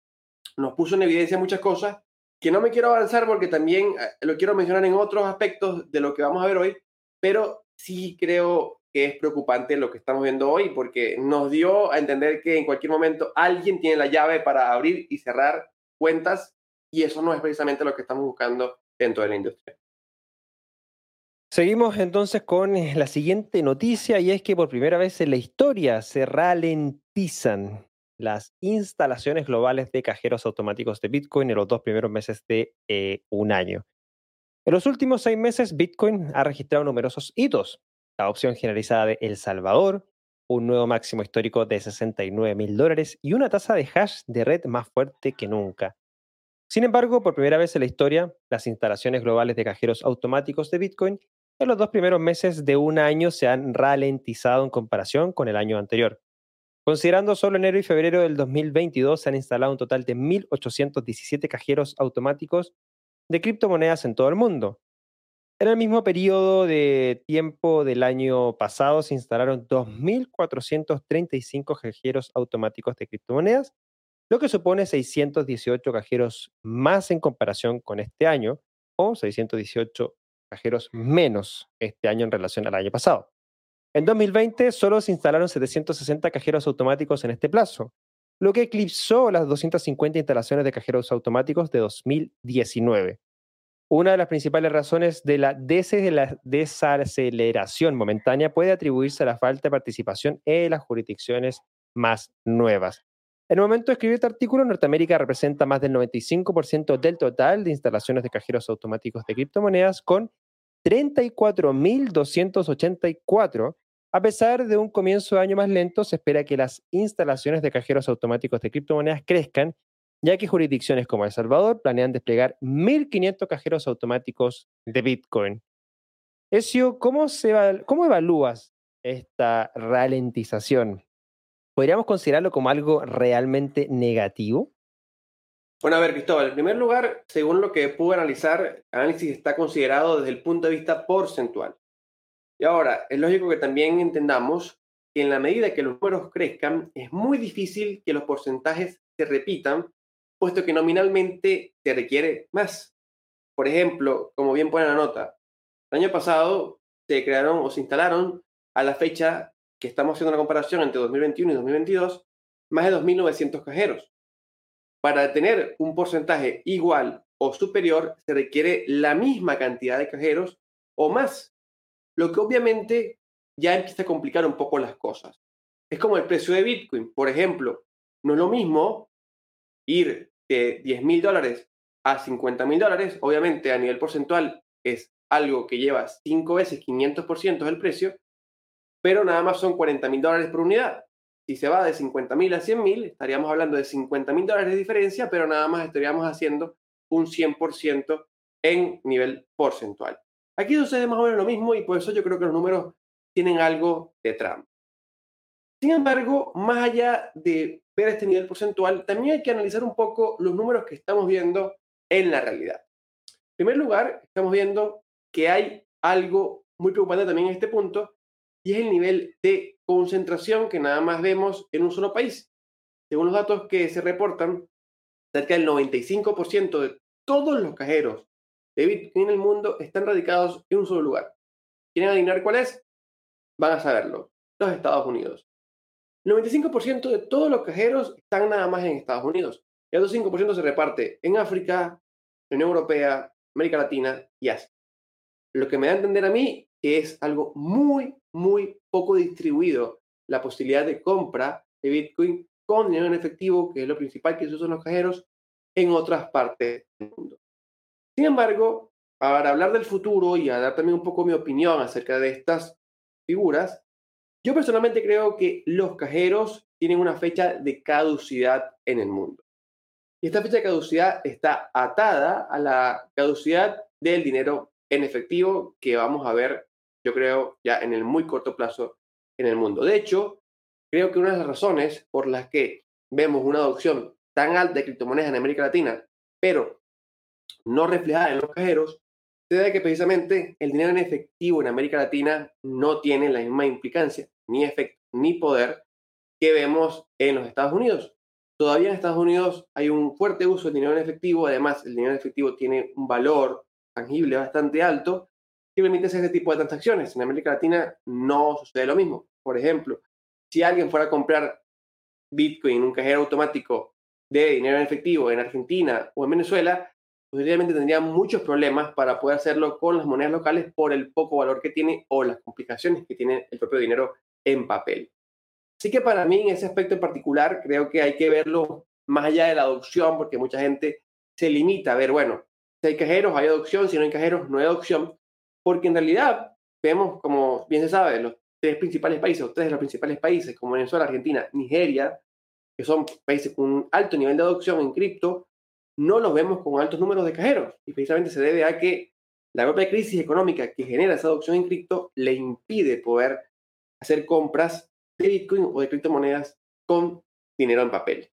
nos 0.57 0.73
puso 0.73 0.95
en 0.95 1.03
evidencia 1.03 1.37
muchas 1.37 1.59
cosas 1.59 1.97
que 2.43 2.51
no 2.51 2.59
me 2.59 2.71
quiero 2.71 2.89
avanzar 2.89 3.25
porque 3.25 3.47
también 3.47 3.95
eh, 3.97 4.25
lo 4.25 4.35
quiero 4.35 4.53
mencionar 4.53 4.83
en 4.83 4.93
otros 4.95 5.23
aspectos 5.23 5.89
de 5.89 6.01
lo 6.01 6.13
que 6.13 6.23
vamos 6.23 6.43
a 6.43 6.47
ver 6.47 6.57
hoy, 6.57 6.77
pero 7.21 7.63
sí 7.77 8.17
creo 8.19 8.81
que 8.91 9.05
es 9.05 9.17
preocupante 9.17 9.77
lo 9.77 9.89
que 9.89 9.97
estamos 9.97 10.23
viendo 10.23 10.51
hoy 10.51 10.69
porque 10.71 11.15
nos 11.17 11.49
dio 11.49 11.91
a 11.93 11.97
entender 11.97 12.41
que 12.41 12.57
en 12.57 12.65
cualquier 12.65 12.91
momento 12.91 13.31
alguien 13.33 13.79
tiene 13.79 13.95
la 13.95 14.07
llave 14.07 14.41
para 14.41 14.73
abrir 14.73 15.07
y 15.09 15.19
cerrar 15.19 15.71
cuentas 15.97 16.53
y 16.91 17.03
eso 17.03 17.21
no 17.21 17.33
es 17.33 17.39
precisamente 17.39 17.85
lo 17.85 17.95
que 17.95 18.01
estamos 18.01 18.25
buscando 18.25 18.77
dentro 18.99 19.23
de 19.23 19.29
la 19.29 19.35
industria. 19.37 19.77
Seguimos 21.49 21.97
entonces 21.97 22.43
con 22.43 22.73
la 22.73 23.07
siguiente 23.07 23.63
noticia 23.63 24.19
y 24.19 24.31
es 24.31 24.41
que 24.41 24.55
por 24.55 24.67
primera 24.67 24.97
vez 24.97 25.21
en 25.21 25.29
la 25.29 25.37
historia 25.37 26.01
se 26.01 26.25
ralentizan 26.25 27.87
las 28.17 28.53
instalaciones 28.61 29.47
globales 29.47 29.91
de 29.91 30.03
cajeros 30.03 30.45
automáticos 30.45 31.01
de 31.01 31.07
Bitcoin 31.07 31.49
en 31.49 31.57
los 31.57 31.67
dos 31.67 31.81
primeros 31.81 32.11
meses 32.11 32.43
de 32.47 32.75
eh, 32.87 33.23
un 33.29 33.51
año. 33.51 33.85
En 34.65 34.73
los 34.73 34.85
últimos 34.85 35.21
seis 35.21 35.37
meses, 35.37 35.75
Bitcoin 35.75 36.31
ha 36.33 36.43
registrado 36.43 36.85
numerosos 36.85 37.33
hitos. 37.35 37.81
La 38.17 38.29
opción 38.29 38.55
generalizada 38.55 39.07
de 39.07 39.17
El 39.19 39.37
Salvador, 39.37 40.05
un 40.47 40.67
nuevo 40.67 40.87
máximo 40.87 41.21
histórico 41.21 41.65
de 41.65 41.79
69 41.79 42.55
mil 42.55 42.77
dólares 42.77 43.19
y 43.21 43.33
una 43.33 43.49
tasa 43.49 43.73
de 43.73 43.89
hash 43.93 44.21
de 44.27 44.45
red 44.45 44.63
más 44.65 44.87
fuerte 44.87 45.33
que 45.33 45.47
nunca. 45.47 45.97
Sin 46.69 46.83
embargo, 46.83 47.21
por 47.21 47.35
primera 47.35 47.57
vez 47.57 47.75
en 47.75 47.81
la 47.81 47.85
historia, 47.85 48.33
las 48.49 48.65
instalaciones 48.67 49.21
globales 49.21 49.55
de 49.55 49.63
cajeros 49.63 50.03
automáticos 50.03 50.71
de 50.71 50.77
Bitcoin 50.77 51.19
en 51.59 51.67
los 51.67 51.77
dos 51.77 51.89
primeros 51.89 52.19
meses 52.19 52.65
de 52.65 52.77
un 52.77 52.97
año 52.97 53.29
se 53.29 53.47
han 53.47 53.73
ralentizado 53.73 54.63
en 54.63 54.69
comparación 54.71 55.33
con 55.33 55.47
el 55.47 55.55
año 55.55 55.77
anterior. 55.77 56.22
Considerando 56.85 57.35
solo 57.35 57.55
enero 57.55 57.79
y 57.79 57.83
febrero 57.83 58.21
del 58.21 58.35
2022, 58.35 59.21
se 59.21 59.29
han 59.29 59.35
instalado 59.35 59.71
un 59.71 59.77
total 59.77 60.03
de 60.03 60.17
1.817 60.17 61.47
cajeros 61.47 61.95
automáticos 61.97 62.73
de 63.29 63.39
criptomonedas 63.39 64.03
en 64.03 64.15
todo 64.15 64.27
el 64.27 64.35
mundo. 64.35 64.81
En 65.59 65.69
el 65.69 65.77
mismo 65.77 66.03
periodo 66.03 66.65
de 66.65 67.23
tiempo 67.25 67.85
del 67.85 68.03
año 68.03 68.57
pasado 68.57 69.01
se 69.01 69.13
instalaron 69.13 69.65
2.435 69.65 71.79
cajeros 71.79 72.31
automáticos 72.35 72.97
de 72.97 73.07
criptomonedas, 73.07 73.71
lo 74.29 74.39
que 74.39 74.49
supone 74.49 74.85
618 74.85 75.93
cajeros 75.93 76.51
más 76.63 77.11
en 77.11 77.21
comparación 77.21 77.79
con 77.79 78.01
este 78.01 78.27
año, 78.27 78.59
o 78.97 79.15
618 79.15 80.13
cajeros 80.51 80.89
menos 80.91 81.69
este 81.79 82.09
año 82.09 82.25
en 82.25 82.31
relación 82.31 82.67
al 82.67 82.75
año 82.75 82.91
pasado. 82.91 83.32
En 83.95 84.05
2020 84.05 84.71
solo 84.71 85.01
se 85.01 85.11
instalaron 85.11 85.47
760 85.47 86.31
cajeros 86.31 86.65
automáticos 86.65 87.23
en 87.25 87.31
este 87.31 87.47
plazo, 87.47 87.93
lo 88.39 88.51
que 88.51 88.63
eclipsó 88.63 89.29
las 89.29 89.47
250 89.47 90.17
instalaciones 90.17 90.65
de 90.65 90.71
cajeros 90.71 91.11
automáticos 91.11 91.69
de 91.69 91.77
2019. 91.79 93.19
Una 93.91 94.11
de 94.11 94.17
las 94.17 94.27
principales 94.27 94.71
razones 94.71 95.21
de 95.23 95.37
la 95.37 95.55
desaceleración 96.43 97.95
momentánea 97.95 98.51
puede 98.51 98.71
atribuirse 98.71 99.21
a 99.21 99.27
la 99.27 99.37
falta 99.37 99.67
de 99.67 99.71
participación 99.71 100.41
en 100.45 100.71
las 100.71 100.83
jurisdicciones 100.83 101.61
más 101.93 102.31
nuevas. 102.43 103.05
En 103.47 103.59
el 103.59 103.61
momento 103.61 103.91
de 103.91 103.93
escribir 103.93 104.15
este 104.15 104.25
artículo, 104.25 104.65
Norteamérica 104.65 105.19
representa 105.19 105.67
más 105.67 105.81
del 105.81 105.93
95% 105.93 106.99
del 106.99 107.19
total 107.19 107.63
de 107.63 107.69
instalaciones 107.69 108.23
de 108.23 108.31
cajeros 108.31 108.67
automáticos 108.69 109.23
de 109.27 109.35
criptomonedas 109.35 110.01
con 110.01 110.31
34.284 110.83 113.75
a 114.15 114.21
pesar 114.21 114.67
de 114.67 114.77
un 114.77 114.89
comienzo 114.89 115.35
de 115.35 115.41
año 115.41 115.55
más 115.55 115.67
lento, 115.67 116.03
se 116.03 116.17
espera 116.17 116.45
que 116.45 116.55
las 116.55 116.83
instalaciones 116.91 117.63
de 117.63 117.71
cajeros 117.71 118.07
automáticos 118.07 118.61
de 118.61 118.69
criptomonedas 118.69 119.23
crezcan, 119.25 119.75
ya 120.23 120.37
que 120.37 120.47
jurisdicciones 120.47 121.07
como 121.07 121.25
El 121.25 121.31
Salvador 121.31 121.81
planean 121.81 122.11
desplegar 122.11 122.55
1.500 122.61 123.47
cajeros 123.47 123.87
automáticos 123.87 124.69
de 124.85 125.01
Bitcoin. 125.01 125.63
Ezio, 126.51 126.99
¿cómo, 126.99 127.25
¿cómo 127.85 128.05
evalúas 128.05 128.71
esta 129.03 129.71
ralentización? 129.73 131.03
¿Podríamos 131.75 132.05
considerarlo 132.05 132.51
como 132.51 132.69
algo 132.69 133.03
realmente 133.03 133.87
negativo? 133.89 134.71
Bueno, 135.81 135.97
a 135.97 135.99
ver, 135.99 136.13
Cristóbal, 136.13 136.49
en 136.49 136.53
primer 136.53 136.75
lugar, 136.75 137.25
según 137.27 137.61
lo 137.61 137.71
que 137.71 137.89
pude 137.89 138.13
analizar, 138.13 138.85
análisis 138.91 139.31
está 139.31 139.55
considerado 139.55 140.19
desde 140.19 140.29
el 140.29 140.43
punto 140.43 140.67
de 140.67 140.75
vista 140.75 141.07
porcentual. 141.07 141.75
Y 142.59 142.65
ahora, 142.65 143.05
es 143.09 143.19
lógico 143.19 143.49
que 143.49 143.57
también 143.57 143.99
entendamos 143.99 144.79
que 145.13 145.21
en 145.21 145.29
la 145.29 145.39
medida 145.39 145.73
que 145.73 145.83
los 145.83 145.99
números 146.01 146.31
crezcan, 146.31 146.91
es 146.95 147.11
muy 147.11 147.37
difícil 147.37 148.01
que 148.05 148.13
los 148.13 148.23
porcentajes 148.23 149.01
se 149.17 149.25
repitan, 149.25 149.91
puesto 150.39 150.65
que 150.65 150.73
nominalmente 150.73 151.75
se 151.83 151.93
requiere 151.93 152.47
más. 152.51 152.95
Por 153.55 153.67
ejemplo, 153.67 154.33
como 154.35 154.53
bien 154.53 154.71
pone 154.71 154.85
la 154.85 154.95
nota, 154.95 155.37
el 155.91 155.99
año 155.99 156.11
pasado 156.11 156.79
se 157.07 157.23
crearon 157.23 157.59
o 157.59 157.69
se 157.69 157.81
instalaron 157.81 158.43
a 158.75 158.83
la 158.83 158.95
fecha 158.95 159.53
que 159.79 159.87
estamos 159.87 160.15
haciendo 160.15 160.31
la 160.31 160.37
comparación 160.37 160.81
entre 160.81 161.01
2021 161.01 161.51
y 161.51 161.55
2022, 161.55 162.25
más 162.71 162.85
de 162.85 162.95
2.900 162.97 163.63
cajeros. 163.63 164.11
Para 165.01 165.33
tener 165.33 165.75
un 165.77 165.93
porcentaje 165.93 166.61
igual 166.65 167.23
o 167.37 167.53
superior, 167.53 168.15
se 168.25 168.33
requiere 168.33 168.85
la 168.87 169.13
misma 169.13 169.59
cantidad 169.59 169.99
de 169.99 170.09
cajeros 170.09 170.57
o 170.97 171.09
más 171.09 171.52
lo 172.17 172.31
que 172.31 172.39
obviamente 172.39 173.19
ya 173.59 173.75
empieza 173.75 174.03
a 174.03 174.05
complicar 174.05 174.45
un 174.45 174.57
poco 174.57 174.79
las 174.79 174.95
cosas. 174.95 175.39
Es 175.91 175.99
como 175.99 176.17
el 176.17 176.25
precio 176.25 176.53
de 176.53 176.63
Bitcoin. 176.63 177.13
Por 177.13 177.29
ejemplo, 177.29 177.83
no 178.25 178.33
es 178.33 178.39
lo 178.39 178.49
mismo 178.49 179.09
ir 179.87 180.31
de 180.49 180.81
10 180.83 181.03
mil 181.03 181.21
dólares 181.21 181.69
a 182.05 182.19
50 182.19 182.65
mil 182.65 182.79
dólares, 182.79 183.17
obviamente 183.21 183.71
a 183.71 183.77
nivel 183.77 183.97
porcentual 183.97 184.61
es 184.85 185.13
algo 185.31 185.67
que 185.67 185.77
lleva 185.77 186.07
5 186.07 186.53
veces 186.53 186.85
500% 186.85 187.63
del 187.63 187.79
precio, 187.79 188.15
pero 189.01 189.23
nada 189.23 189.41
más 189.41 189.59
son 189.59 189.77
40 189.77 190.09
mil 190.09 190.21
dólares 190.21 190.49
por 190.49 190.61
unidad. 190.61 191.03
Si 191.47 191.55
se 191.55 191.69
va 191.69 191.83
de 191.83 191.93
50 191.93 192.35
mil 192.35 192.53
a 192.53 192.59
100 192.59 192.83
mil, 192.83 193.03
estaríamos 193.05 193.49
hablando 193.49 193.77
de 193.77 193.83
50 193.83 194.33
mil 194.33 194.45
dólares 194.45 194.73
de 194.73 194.79
diferencia, 194.79 195.29
pero 195.29 195.47
nada 195.47 195.67
más 195.67 195.85
estaríamos 195.85 196.25
haciendo 196.25 196.75
un 197.11 197.25
100% 197.25 198.25
en 198.63 199.01
nivel 199.03 199.45
porcentual. 199.57 200.17
Aquí 200.57 200.75
sucede 200.75 201.07
más 201.07 201.19
o 201.19 201.23
menos 201.23 201.37
lo 201.37 201.45
mismo 201.45 201.73
y 201.73 201.83
por 201.83 201.97
eso 201.97 202.11
yo 202.11 202.23
creo 202.23 202.37
que 202.37 202.45
los 202.45 202.53
números 202.53 202.93
tienen 203.35 203.59
algo 203.59 204.13
de 204.23 204.33
trampa. 204.33 204.67
Sin 205.81 205.91
embargo, 205.91 206.51
más 206.55 206.77
allá 206.77 207.31
de 207.33 207.83
ver 207.97 208.07
este 208.09 208.25
nivel 208.25 208.47
porcentual, 208.47 209.05
también 209.05 209.35
hay 209.35 209.43
que 209.43 209.51
analizar 209.51 209.83
un 209.83 209.95
poco 209.95 210.37
los 210.39 210.55
números 210.55 210.85
que 210.85 210.95
estamos 210.95 211.27
viendo 211.27 211.75
en 212.09 212.31
la 212.31 212.41
realidad. 212.41 212.81
En 213.27 213.65
primer 213.65 213.77
lugar, 213.77 214.21
estamos 214.23 214.51
viendo 214.51 215.03
que 215.33 215.49
hay 215.49 215.83
algo 216.01 216.63
muy 216.79 216.91
preocupante 216.91 217.25
también 217.25 217.47
en 217.47 217.53
este 217.53 217.67
punto 217.67 218.15
y 218.65 218.73
es 218.73 218.79
el 218.79 218.91
nivel 218.91 219.35
de 219.43 219.77
concentración 219.85 220.69
que 220.69 220.79
nada 220.79 221.01
más 221.01 221.21
vemos 221.21 221.67
en 221.71 221.83
un 221.83 221.91
solo 221.91 222.13
país. 222.13 222.49
Según 223.11 223.27
los 223.27 223.35
datos 223.35 223.67
que 223.67 223.89
se 223.89 224.01
reportan, 224.01 224.67
cerca 225.35 225.55
del 225.55 225.67
95% 225.67 226.79
de 226.79 226.97
todos 227.27 227.59
los 227.59 227.75
cajeros 227.75 228.25
de 228.75 228.85
Bitcoin 228.85 229.25
en 229.25 229.33
el 229.33 229.39
mundo 229.39 229.79
están 229.79 230.05
radicados 230.05 230.63
en 230.69 230.79
un 230.79 230.85
solo 230.85 231.01
lugar. 231.01 231.33
¿Quieren 231.93 232.11
adivinar 232.11 232.43
cuál 232.43 232.57
es? 232.57 232.83
Van 233.59 233.73
a 233.73 233.79
saberlo. 233.79 234.31
Los 234.59 234.71
Estados 234.71 235.05
Unidos. 235.05 235.47
El 236.25 236.33
95% 236.33 237.09
de 237.09 237.19
todos 237.19 237.49
los 237.49 237.63
cajeros 237.63 238.15
están 238.17 238.49
nada 238.49 238.67
más 238.67 238.83
en 238.83 238.97
Estados 238.97 239.25
Unidos. 239.25 239.63
El 239.91 240.03
otro 240.03 240.13
5% 240.13 240.55
se 240.55 240.61
reparte 240.61 241.19
en 241.21 241.37
África, 241.37 242.01
Unión 242.51 242.69
Europea, 242.69 243.31
América 243.55 243.77
Latina 243.77 244.25
y 244.41 244.49
Asia. 244.49 244.69
Lo 245.53 245.67
que 245.67 245.77
me 245.77 245.87
da 245.87 245.93
a 245.93 245.95
entender 245.97 246.25
a 246.25 246.31
mí 246.31 246.67
que 246.81 246.97
es 246.97 247.17
algo 247.21 247.53
muy, 247.55 248.13
muy 248.33 248.77
poco 248.91 249.15
distribuido 249.15 250.01
la 250.29 250.41
posibilidad 250.41 250.85
de 250.85 251.01
compra 251.01 251.65
de 251.81 251.89
Bitcoin 251.89 252.47
con 252.65 252.87
dinero 252.87 253.07
en 253.07 253.13
efectivo, 253.13 253.73
que 253.73 253.83
es 253.83 253.87
lo 253.87 253.97
principal 253.97 254.37
que 254.37 254.47
se 254.47 254.55
usa 254.55 254.65
en 254.65 254.71
los 254.71 254.83
cajeros, 254.83 255.25
en 255.75 255.91
otras 255.91 256.29
partes 256.29 256.85
del 256.99 257.13
mundo. 257.15 257.37
Sin 258.15 258.25
embargo, 258.25 258.91
para 259.19 259.49
hablar 259.49 259.71
del 259.71 259.85
futuro 259.85 260.37
y 260.37 260.49
a 260.49 260.59
dar 260.59 260.75
también 260.75 260.97
un 260.97 261.03
poco 261.03 261.25
mi 261.25 261.33
opinión 261.33 261.81
acerca 261.81 262.19
de 262.19 262.29
estas 262.29 262.77
figuras, 263.27 263.81
yo 264.45 264.53
personalmente 264.53 265.01
creo 265.01 265.37
que 265.37 265.63
los 265.65 265.95
cajeros 265.95 266.67
tienen 266.79 266.99
una 266.99 267.15
fecha 267.15 267.53
de 267.53 267.81
caducidad 267.81 268.75
en 268.85 268.99
el 268.99 269.07
mundo. 269.07 269.43
Y 270.21 270.27
esta 270.27 270.41
fecha 270.41 270.57
de 270.57 270.63
caducidad 270.63 271.21
está 271.23 271.71
atada 271.73 272.47
a 272.49 272.59
la 272.59 273.09
caducidad 273.15 273.83
del 274.01 274.23
dinero 274.23 274.73
en 274.91 275.03
efectivo 275.03 275.75
que 275.81 275.95
vamos 275.95 276.27
a 276.27 276.33
ver, 276.33 276.67
yo 277.05 277.13
creo, 277.13 277.57
ya 277.63 277.79
en 277.79 277.93
el 277.93 278.03
muy 278.03 278.27
corto 278.27 278.55
plazo 278.55 278.97
en 279.39 279.47
el 279.47 279.55
mundo. 279.55 279.83
De 279.83 279.95
hecho, 279.95 280.41
creo 280.91 281.11
que 281.11 281.19
una 281.19 281.31
de 281.31 281.37
las 281.37 281.47
razones 281.47 282.05
por 282.11 282.27
las 282.27 282.49
que 282.49 282.85
vemos 283.11 283.43
una 283.43 283.59
adopción 283.59 284.15
tan 284.35 284.57
alta 284.57 284.75
de 284.75 284.83
criptomonedas 284.83 285.29
en 285.29 285.35
América 285.35 285.63
Latina, 285.63 286.05
pero 286.41 286.82
no 287.65 287.87
reflejada 287.87 288.31
en 288.31 288.41
los 288.41 288.51
cajeros, 288.51 288.99
se 289.49 289.57
debe 289.57 289.71
que 289.71 289.81
precisamente 289.81 290.55
el 290.59 290.71
dinero 290.71 290.89
en 290.89 290.97
efectivo 290.97 291.61
en 291.61 291.67
América 291.67 291.97
Latina 291.97 292.51
no 292.63 293.01
tiene 293.01 293.29
la 293.29 293.39
misma 293.39 293.65
implicancia, 293.65 294.27
ni 294.49 294.63
efecto, 294.63 294.99
ni 295.13 295.35
poder 295.35 295.83
que 296.41 296.53
vemos 296.53 297.05
en 297.19 297.35
los 297.35 297.47
Estados 297.47 297.73
Unidos. 297.73 298.15
Todavía 298.59 298.89
en 298.89 298.95
Estados 298.95 299.17
Unidos 299.17 299.67
hay 299.75 299.89
un 299.89 300.15
fuerte 300.15 300.47
uso 300.47 300.65
del 300.65 300.75
dinero 300.75 300.93
en 300.93 300.99
efectivo, 300.99 301.47
además 301.47 301.85
el 301.85 301.95
dinero 301.95 302.13
en 302.13 302.19
efectivo 302.19 302.55
tiene 302.55 302.91
un 302.95 303.07
valor 303.07 303.65
tangible 303.95 304.37
bastante 304.37 304.81
alto 304.81 305.29
que 305.75 305.81
permite 305.81 306.07
hacer 306.07 306.23
ese 306.23 306.33
tipo 306.33 306.51
de 306.51 306.57
transacciones. 306.57 307.15
En 307.15 307.21
América 307.21 307.53
Latina 307.53 307.95
no 308.05 308.57
sucede 308.57 308.85
lo 308.85 308.95
mismo. 308.95 309.27
Por 309.43 309.57
ejemplo, 309.57 310.01
si 310.51 310.63
alguien 310.63 310.89
fuera 310.89 311.07
a 311.07 311.09
comprar 311.09 311.61
Bitcoin 312.31 312.77
en 312.77 312.83
un 312.83 312.93
cajero 312.93 313.21
automático 313.21 313.95
de 314.31 314.51
dinero 314.51 314.77
en 314.77 314.83
efectivo 314.83 315.31
en 315.31 315.39
Argentina 315.39 316.11
o 316.15 316.23
en 316.23 316.31
Venezuela, 316.31 316.92
posiblemente 317.33 317.73
tendría 317.73 317.99
muchos 317.99 318.43
problemas 318.43 318.93
para 318.93 319.19
poder 319.19 319.37
hacerlo 319.37 319.79
con 319.79 319.97
las 319.97 320.05
monedas 320.05 320.31
locales 320.31 320.71
por 320.71 320.93
el 320.93 321.11
poco 321.11 321.37
valor 321.37 321.61
que 321.63 321.71
tiene 321.71 322.05
o 322.09 322.23
las 322.23 322.39
complicaciones 322.43 323.07
que 323.07 323.15
tiene 323.15 323.47
el 323.49 323.57
propio 323.57 323.79
dinero 323.79 324.13
en 324.45 324.67
papel. 324.67 325.11
Así 325.79 325.89
que 325.89 325.99
para 325.99 326.25
mí 326.25 326.41
en 326.41 326.49
ese 326.49 326.67
aspecto 326.67 326.93
en 326.93 326.99
particular 326.99 327.61
creo 327.63 327.89
que 327.89 328.03
hay 328.03 328.17
que 328.17 328.29
verlo 328.29 328.85
más 329.07 329.25
allá 329.25 329.47
de 329.47 329.55
la 329.55 329.63
adopción 329.63 330.15
porque 330.15 330.37
mucha 330.37 330.59
gente 330.59 331.01
se 331.35 331.49
limita 331.49 331.93
a 331.93 331.95
ver, 331.95 332.11
bueno, 332.11 332.43
si 332.83 332.89
hay 332.89 332.97
cajeros 332.97 333.35
hay 333.35 333.47
adopción, 333.47 333.89
si 333.89 333.97
no 333.97 334.03
hay 334.03 334.11
cajeros 334.11 334.47
no 334.47 334.59
hay 334.59 334.65
adopción, 334.65 335.17
porque 335.65 335.87
en 335.87 335.95
realidad 335.95 336.51
vemos, 336.85 337.19
como 337.19 337.65
bien 337.67 337.81
se 337.81 337.89
sabe, 337.89 338.19
los 338.19 338.35
tres 338.61 338.75
principales 338.75 339.19
países 339.19 339.41
o 339.41 339.51
tres 339.51 339.65
de 339.65 339.71
los 339.71 339.79
principales 339.79 340.19
países 340.19 340.55
como 340.55 340.73
Venezuela, 340.73 341.05
Argentina, 341.05 341.47
Nigeria, 341.53 342.21
que 342.77 342.85
son 342.85 343.07
países 343.25 343.55
con 343.55 343.73
un 343.73 343.89
alto 343.91 344.17
nivel 344.17 344.37
de 344.37 344.43
adopción 344.43 344.79
en 344.81 344.93
cripto, 344.93 345.47
no 345.97 346.19
los 346.19 346.33
vemos 346.33 346.61
con 346.63 346.81
altos 346.81 346.99
números 346.99 347.25
de 347.25 347.33
cajeros. 347.33 347.73
Y 347.85 347.93
precisamente 347.93 348.29
se 348.29 348.41
debe 348.41 348.63
a 348.63 348.79
que 348.79 349.13
la 349.55 349.65
propia 349.65 349.89
crisis 349.89 350.19
económica 350.19 350.71
que 350.71 350.83
genera 350.83 351.13
esa 351.13 351.27
adopción 351.27 351.55
en 351.55 351.63
cripto 351.63 352.11
le 352.15 352.33
impide 352.33 352.97
poder 352.97 353.39
hacer 354.01 354.25
compras 354.25 354.91
de 355.19 355.27
Bitcoin 355.27 355.69
o 355.71 355.81
de 355.81 355.89
criptomonedas 355.89 356.57
con 356.87 357.21
dinero 357.57 357.83
en 357.83 357.91
papel. 357.91 358.29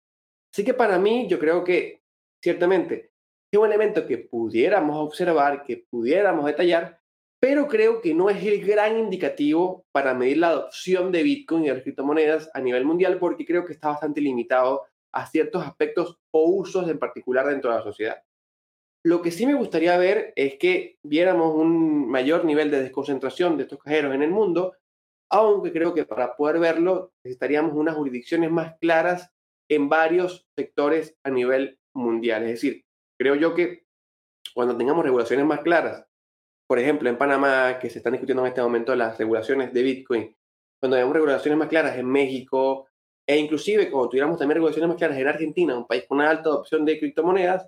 Así 0.53 0.64
que 0.64 0.75
para 0.75 0.99
mí 0.99 1.29
yo 1.29 1.38
creo 1.38 1.62
que 1.62 2.03
ciertamente 2.42 3.12
es 3.53 3.59
un 3.59 3.66
elemento 3.66 4.07
que 4.07 4.18
pudiéramos 4.18 4.96
observar, 4.96 5.62
que 5.64 5.85
pudiéramos 5.90 6.46
detallar, 6.46 7.01
pero 7.40 7.68
creo 7.68 8.01
que 8.01 8.14
no 8.14 8.31
es 8.31 8.44
el 8.44 8.64
gran 8.64 8.99
indicativo 8.99 9.85
para 9.92 10.14
medir 10.14 10.38
la 10.38 10.49
adopción 10.49 11.11
de 11.12 11.23
Bitcoin 11.23 11.64
y 11.64 11.68
de 11.68 11.75
las 11.75 11.83
criptomonedas 11.83 12.51
a 12.55 12.61
nivel 12.61 12.85
mundial 12.85 13.18
porque 13.18 13.44
creo 13.44 13.64
que 13.64 13.73
está 13.73 13.88
bastante 13.88 14.20
limitado 14.20 14.87
a 15.12 15.27
ciertos 15.27 15.66
aspectos 15.66 16.18
o 16.31 16.49
usos 16.49 16.88
en 16.88 16.99
particular 16.99 17.46
dentro 17.46 17.70
de 17.70 17.77
la 17.77 17.83
sociedad. 17.83 18.23
Lo 19.03 19.23
que 19.23 19.31
sí 19.31 19.46
me 19.46 19.55
gustaría 19.55 19.96
ver 19.96 20.33
es 20.37 20.57
que 20.59 20.99
viéramos 21.03 21.55
un 21.55 22.09
mayor 22.09 22.44
nivel 22.44 22.70
de 22.70 22.83
desconcentración 22.83 23.57
de 23.57 23.62
estos 23.62 23.79
cajeros 23.79 24.14
en 24.14 24.23
el 24.23 24.31
mundo, 24.31 24.75
aunque 25.31 25.73
creo 25.73 25.94
que 25.94 26.05
para 26.05 26.37
poder 26.37 26.59
verlo 26.59 27.12
necesitaríamos 27.25 27.73
unas 27.75 27.96
jurisdicciones 27.96 28.51
más 28.51 28.77
claras 28.79 29.31
en 29.70 29.88
varios 29.88 30.46
sectores 30.57 31.16
a 31.25 31.31
nivel 31.31 31.79
mundial. 31.94 32.42
Es 32.42 32.51
decir, 32.51 32.85
creo 33.18 33.37
yo 33.37 33.55
que 33.55 33.85
cuando 34.55 34.77
tengamos 34.77 35.05
regulaciones 35.05 35.46
más 35.46 35.61
claras, 35.61 36.05
por 36.66 36.79
ejemplo, 36.79 37.09
en 37.09 37.16
Panamá, 37.16 37.79
que 37.81 37.88
se 37.88 37.99
están 37.99 38.12
discutiendo 38.12 38.42
en 38.42 38.49
este 38.49 38.62
momento 38.62 38.94
las 38.94 39.16
regulaciones 39.18 39.73
de 39.73 39.83
Bitcoin, 39.83 40.37
cuando 40.79 40.96
tengamos 40.96 41.14
regulaciones 41.14 41.59
más 41.59 41.68
claras 41.68 41.96
en 41.96 42.07
México, 42.07 42.89
e 43.26 43.37
inclusive, 43.37 43.90
cuando 43.90 44.09
tuviéramos 44.09 44.38
también 44.38 44.56
regulaciones 44.56 44.88
más 44.88 44.98
claras 44.98 45.18
en 45.18 45.28
Argentina, 45.28 45.76
un 45.76 45.87
país 45.87 46.04
con 46.09 46.18
una 46.18 46.30
alta 46.30 46.48
adopción 46.48 46.85
de 46.85 46.98
criptomonedas, 46.98 47.66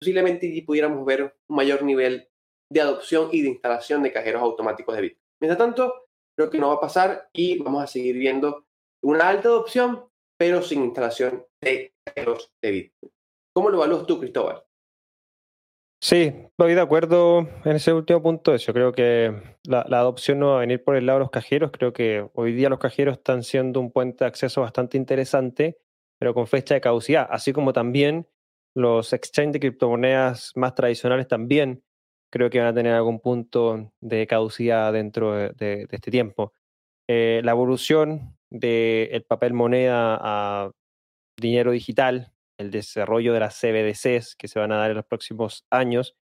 posiblemente 0.00 0.62
pudiéramos 0.66 1.04
ver 1.04 1.36
un 1.48 1.56
mayor 1.56 1.82
nivel 1.82 2.28
de 2.70 2.80
adopción 2.80 3.28
y 3.32 3.42
de 3.42 3.50
instalación 3.50 4.02
de 4.02 4.12
cajeros 4.12 4.42
automáticos 4.42 4.94
de 4.96 5.02
Bitcoin. 5.02 5.22
Mientras 5.40 5.58
tanto, 5.58 6.06
creo 6.36 6.50
que 6.50 6.58
no 6.58 6.68
va 6.68 6.74
a 6.74 6.80
pasar 6.80 7.28
y 7.32 7.58
vamos 7.58 7.84
a 7.84 7.86
seguir 7.86 8.16
viendo 8.16 8.64
una 9.02 9.28
alta 9.28 9.48
adopción, 9.48 10.08
pero 10.38 10.62
sin 10.62 10.84
instalación 10.84 11.44
de 11.60 11.92
cajeros 12.04 12.50
de 12.62 12.70
Bitcoin. 12.70 13.12
¿Cómo 13.54 13.68
lo 13.68 13.76
evalúas 13.76 14.06
tú, 14.06 14.18
Cristóbal? 14.18 14.62
Sí, 16.04 16.32
estoy 16.48 16.74
de 16.74 16.80
acuerdo 16.80 17.48
en 17.64 17.76
ese 17.76 17.92
último 17.92 18.20
punto. 18.20 18.56
Yo 18.56 18.72
creo 18.72 18.90
que 18.90 19.56
la, 19.62 19.82
adopción 19.82 20.40
no 20.40 20.48
va 20.48 20.56
a 20.56 20.60
venir 20.60 20.82
por 20.82 20.96
el 20.96 21.06
lado 21.06 21.20
de 21.20 21.24
los 21.24 21.30
cajeros. 21.30 21.70
Creo 21.70 21.92
que 21.92 22.28
hoy 22.34 22.52
día 22.54 22.68
los 22.68 22.80
cajeros 22.80 23.18
están 23.18 23.44
siendo 23.44 23.78
un 23.78 23.92
puente 23.92 24.24
de 24.24 24.28
acceso 24.28 24.62
bastante 24.62 24.96
interesante, 24.96 25.78
pero 26.18 26.34
con 26.34 26.48
fecha 26.48 26.74
de 26.74 26.80
caducidad. 26.80 27.28
Así 27.30 27.52
como 27.52 27.72
también 27.72 28.26
los 28.74 29.12
exchanges 29.12 29.52
de 29.52 29.60
criptomonedas 29.60 30.50
más 30.56 30.74
tradicionales 30.74 31.28
también 31.28 31.84
creo 32.32 32.50
que 32.50 32.58
van 32.58 32.68
a 32.68 32.74
tener 32.74 32.94
algún 32.94 33.20
punto 33.20 33.92
de 34.00 34.26
caducidad 34.26 34.92
dentro 34.92 35.34
de, 35.34 35.86
este 35.88 36.10
tiempo. 36.10 36.52
Eh, 37.08 37.42
la 37.44 37.52
evolución 37.52 38.36
del 38.50 39.22
papel 39.22 39.52
moneda 39.52 40.18
a 40.20 40.72
dinero 41.38 41.70
digital 41.70 42.31
el 42.58 42.70
desarrollo 42.70 43.32
de 43.32 43.40
las 43.40 43.58
CBDCs 43.58 44.36
que 44.36 44.48
se 44.48 44.58
van 44.58 44.72
a 44.72 44.76
dar 44.76 44.90
en 44.90 44.96
los 44.96 45.06
próximos 45.06 45.64
años, 45.70 46.16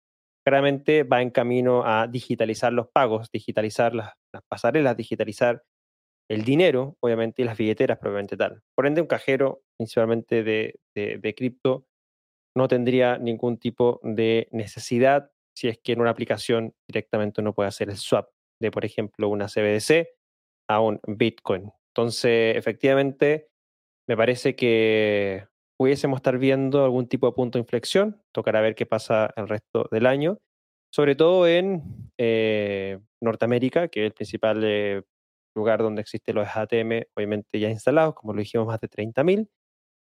claramente 0.45 1.03
va 1.03 1.23
en 1.23 1.31
camino 1.31 1.85
a 1.85 2.07
digitalizar 2.07 2.73
los 2.73 2.89
pagos, 2.89 3.31
digitalizar 3.33 3.95
las, 3.95 4.15
pasarelas, 4.49 4.97
digitalizar 4.97 5.63
el 6.31 6.45
dinero, 6.45 6.97
obviamente, 7.01 7.43
y 7.43 7.45
las 7.45 7.57
billeteras 7.57 7.99
propiamente 7.99 8.37
tal. 8.37 8.63
Por 8.75 8.87
ende, 8.87 9.01
un 9.01 9.07
cajero, 9.07 9.63
principalmente 9.79 10.43
de, 10.43 10.79
de 10.95 11.35
cripto, 11.35 11.87
no 12.57 12.69
tendría 12.69 13.19
ningún 13.19 13.59
tipo 13.59 14.01
de 14.03 14.49
necesidad 14.51 15.31
si 15.59 15.69
es 15.69 15.79
que 15.79 15.93
en 15.93 16.01
una 16.01 16.11
aplicación 16.11 16.75
directamente 16.89 17.41
uno 17.41 17.53
puede 17.53 17.69
hacer 17.69 17.89
el 17.89 17.97
swap 17.97 18.31
de, 18.61 18.71
por 18.71 18.85
ejemplo, 18.85 19.29
una 19.29 19.49
CBDC 19.49 20.09
a 20.69 20.81
un 20.81 21.01
Bitcoin. 21.07 21.73
Entonces, 21.93 22.57
efectivamente, 22.57 23.49
Me 24.09 24.17
parece 24.17 24.57
que 24.57 25.48
pudiésemos 25.79 26.19
estar 26.19 26.39
viendo 26.39 26.85
algún 26.85 27.09
tipo 27.09 27.27
de 27.27 27.33
punto 27.33 27.59
de 27.59 27.63
inflexión. 27.63 28.21
Tocará 28.33 28.61
ver 28.61 28.75
qué 28.75 28.85
pasa 28.85 29.33
el 29.37 29.49
resto 29.49 29.89
del 29.91 30.07
año. 30.07 30.39
Sobre 30.93 31.15
todo 31.15 31.47
en 31.47 31.83
eh, 32.19 32.99
Norteamérica, 33.21 33.89
que 33.89 34.01
es 34.01 34.07
el 34.07 34.13
principal 34.13 34.63
eh, 34.65 35.03
lugar 35.55 35.81
donde 35.81 36.03
existen 36.03 36.35
los 36.35 36.49
ATM, 36.49 37.05
obviamente 37.17 37.61
ya 37.61 37.71
instalados, 37.71 38.15
como 38.15 38.33
lo 38.33 38.41
dijimos, 38.41 38.67
más 38.67 38.81
de 38.81 38.89
30.000. 38.89 39.49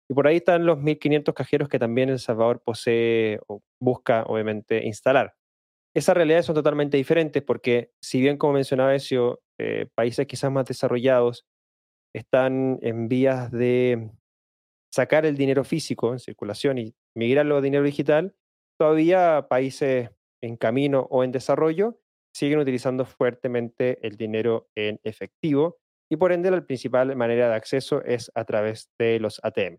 Y 0.09 0.13
por 0.15 0.25
ahí 0.25 0.37
están 0.37 0.65
los 0.65 0.79
1.500 0.79 1.33
cajeros 1.33 1.69
que 1.69 1.77
también 1.77 2.09
El 2.09 2.19
Salvador 2.19 2.61
posee 2.63 3.39
o 3.47 3.61
busca, 3.79 4.23
obviamente, 4.23 4.85
instalar. 4.85 5.35
Esas 5.95 6.15
realidades 6.15 6.45
son 6.45 6.55
totalmente 6.55 6.97
diferentes 6.97 7.43
porque, 7.43 7.91
si 8.01 8.21
bien, 8.21 8.37
como 8.37 8.53
mencionaba 8.53 8.95
Ezio, 8.95 9.41
eh, 9.59 9.87
países 9.95 10.25
quizás 10.25 10.51
más 10.51 10.65
desarrollados 10.65 11.45
están 12.15 12.79
en 12.81 13.07
vías 13.07 13.51
de 13.51 14.09
sacar 14.91 15.25
el 15.25 15.37
dinero 15.37 15.63
físico 15.63 16.11
en 16.13 16.19
circulación 16.19 16.77
y 16.77 16.95
migrarlo 17.15 17.57
a 17.57 17.61
dinero 17.61 17.83
digital, 17.83 18.35
todavía 18.79 19.47
países 19.49 20.09
en 20.41 20.57
camino 20.57 21.07
o 21.09 21.23
en 21.23 21.31
desarrollo 21.31 21.99
siguen 22.33 22.59
utilizando 22.59 23.05
fuertemente 23.05 24.05
el 24.05 24.15
dinero 24.15 24.69
en 24.75 24.99
efectivo 25.03 25.77
y 26.11 26.17
por 26.17 26.31
ende 26.31 26.51
la 26.51 26.65
principal 26.65 27.15
manera 27.15 27.49
de 27.49 27.55
acceso 27.55 28.03
es 28.03 28.31
a 28.33 28.45
través 28.45 28.89
de 28.97 29.19
los 29.19 29.39
ATM. 29.43 29.77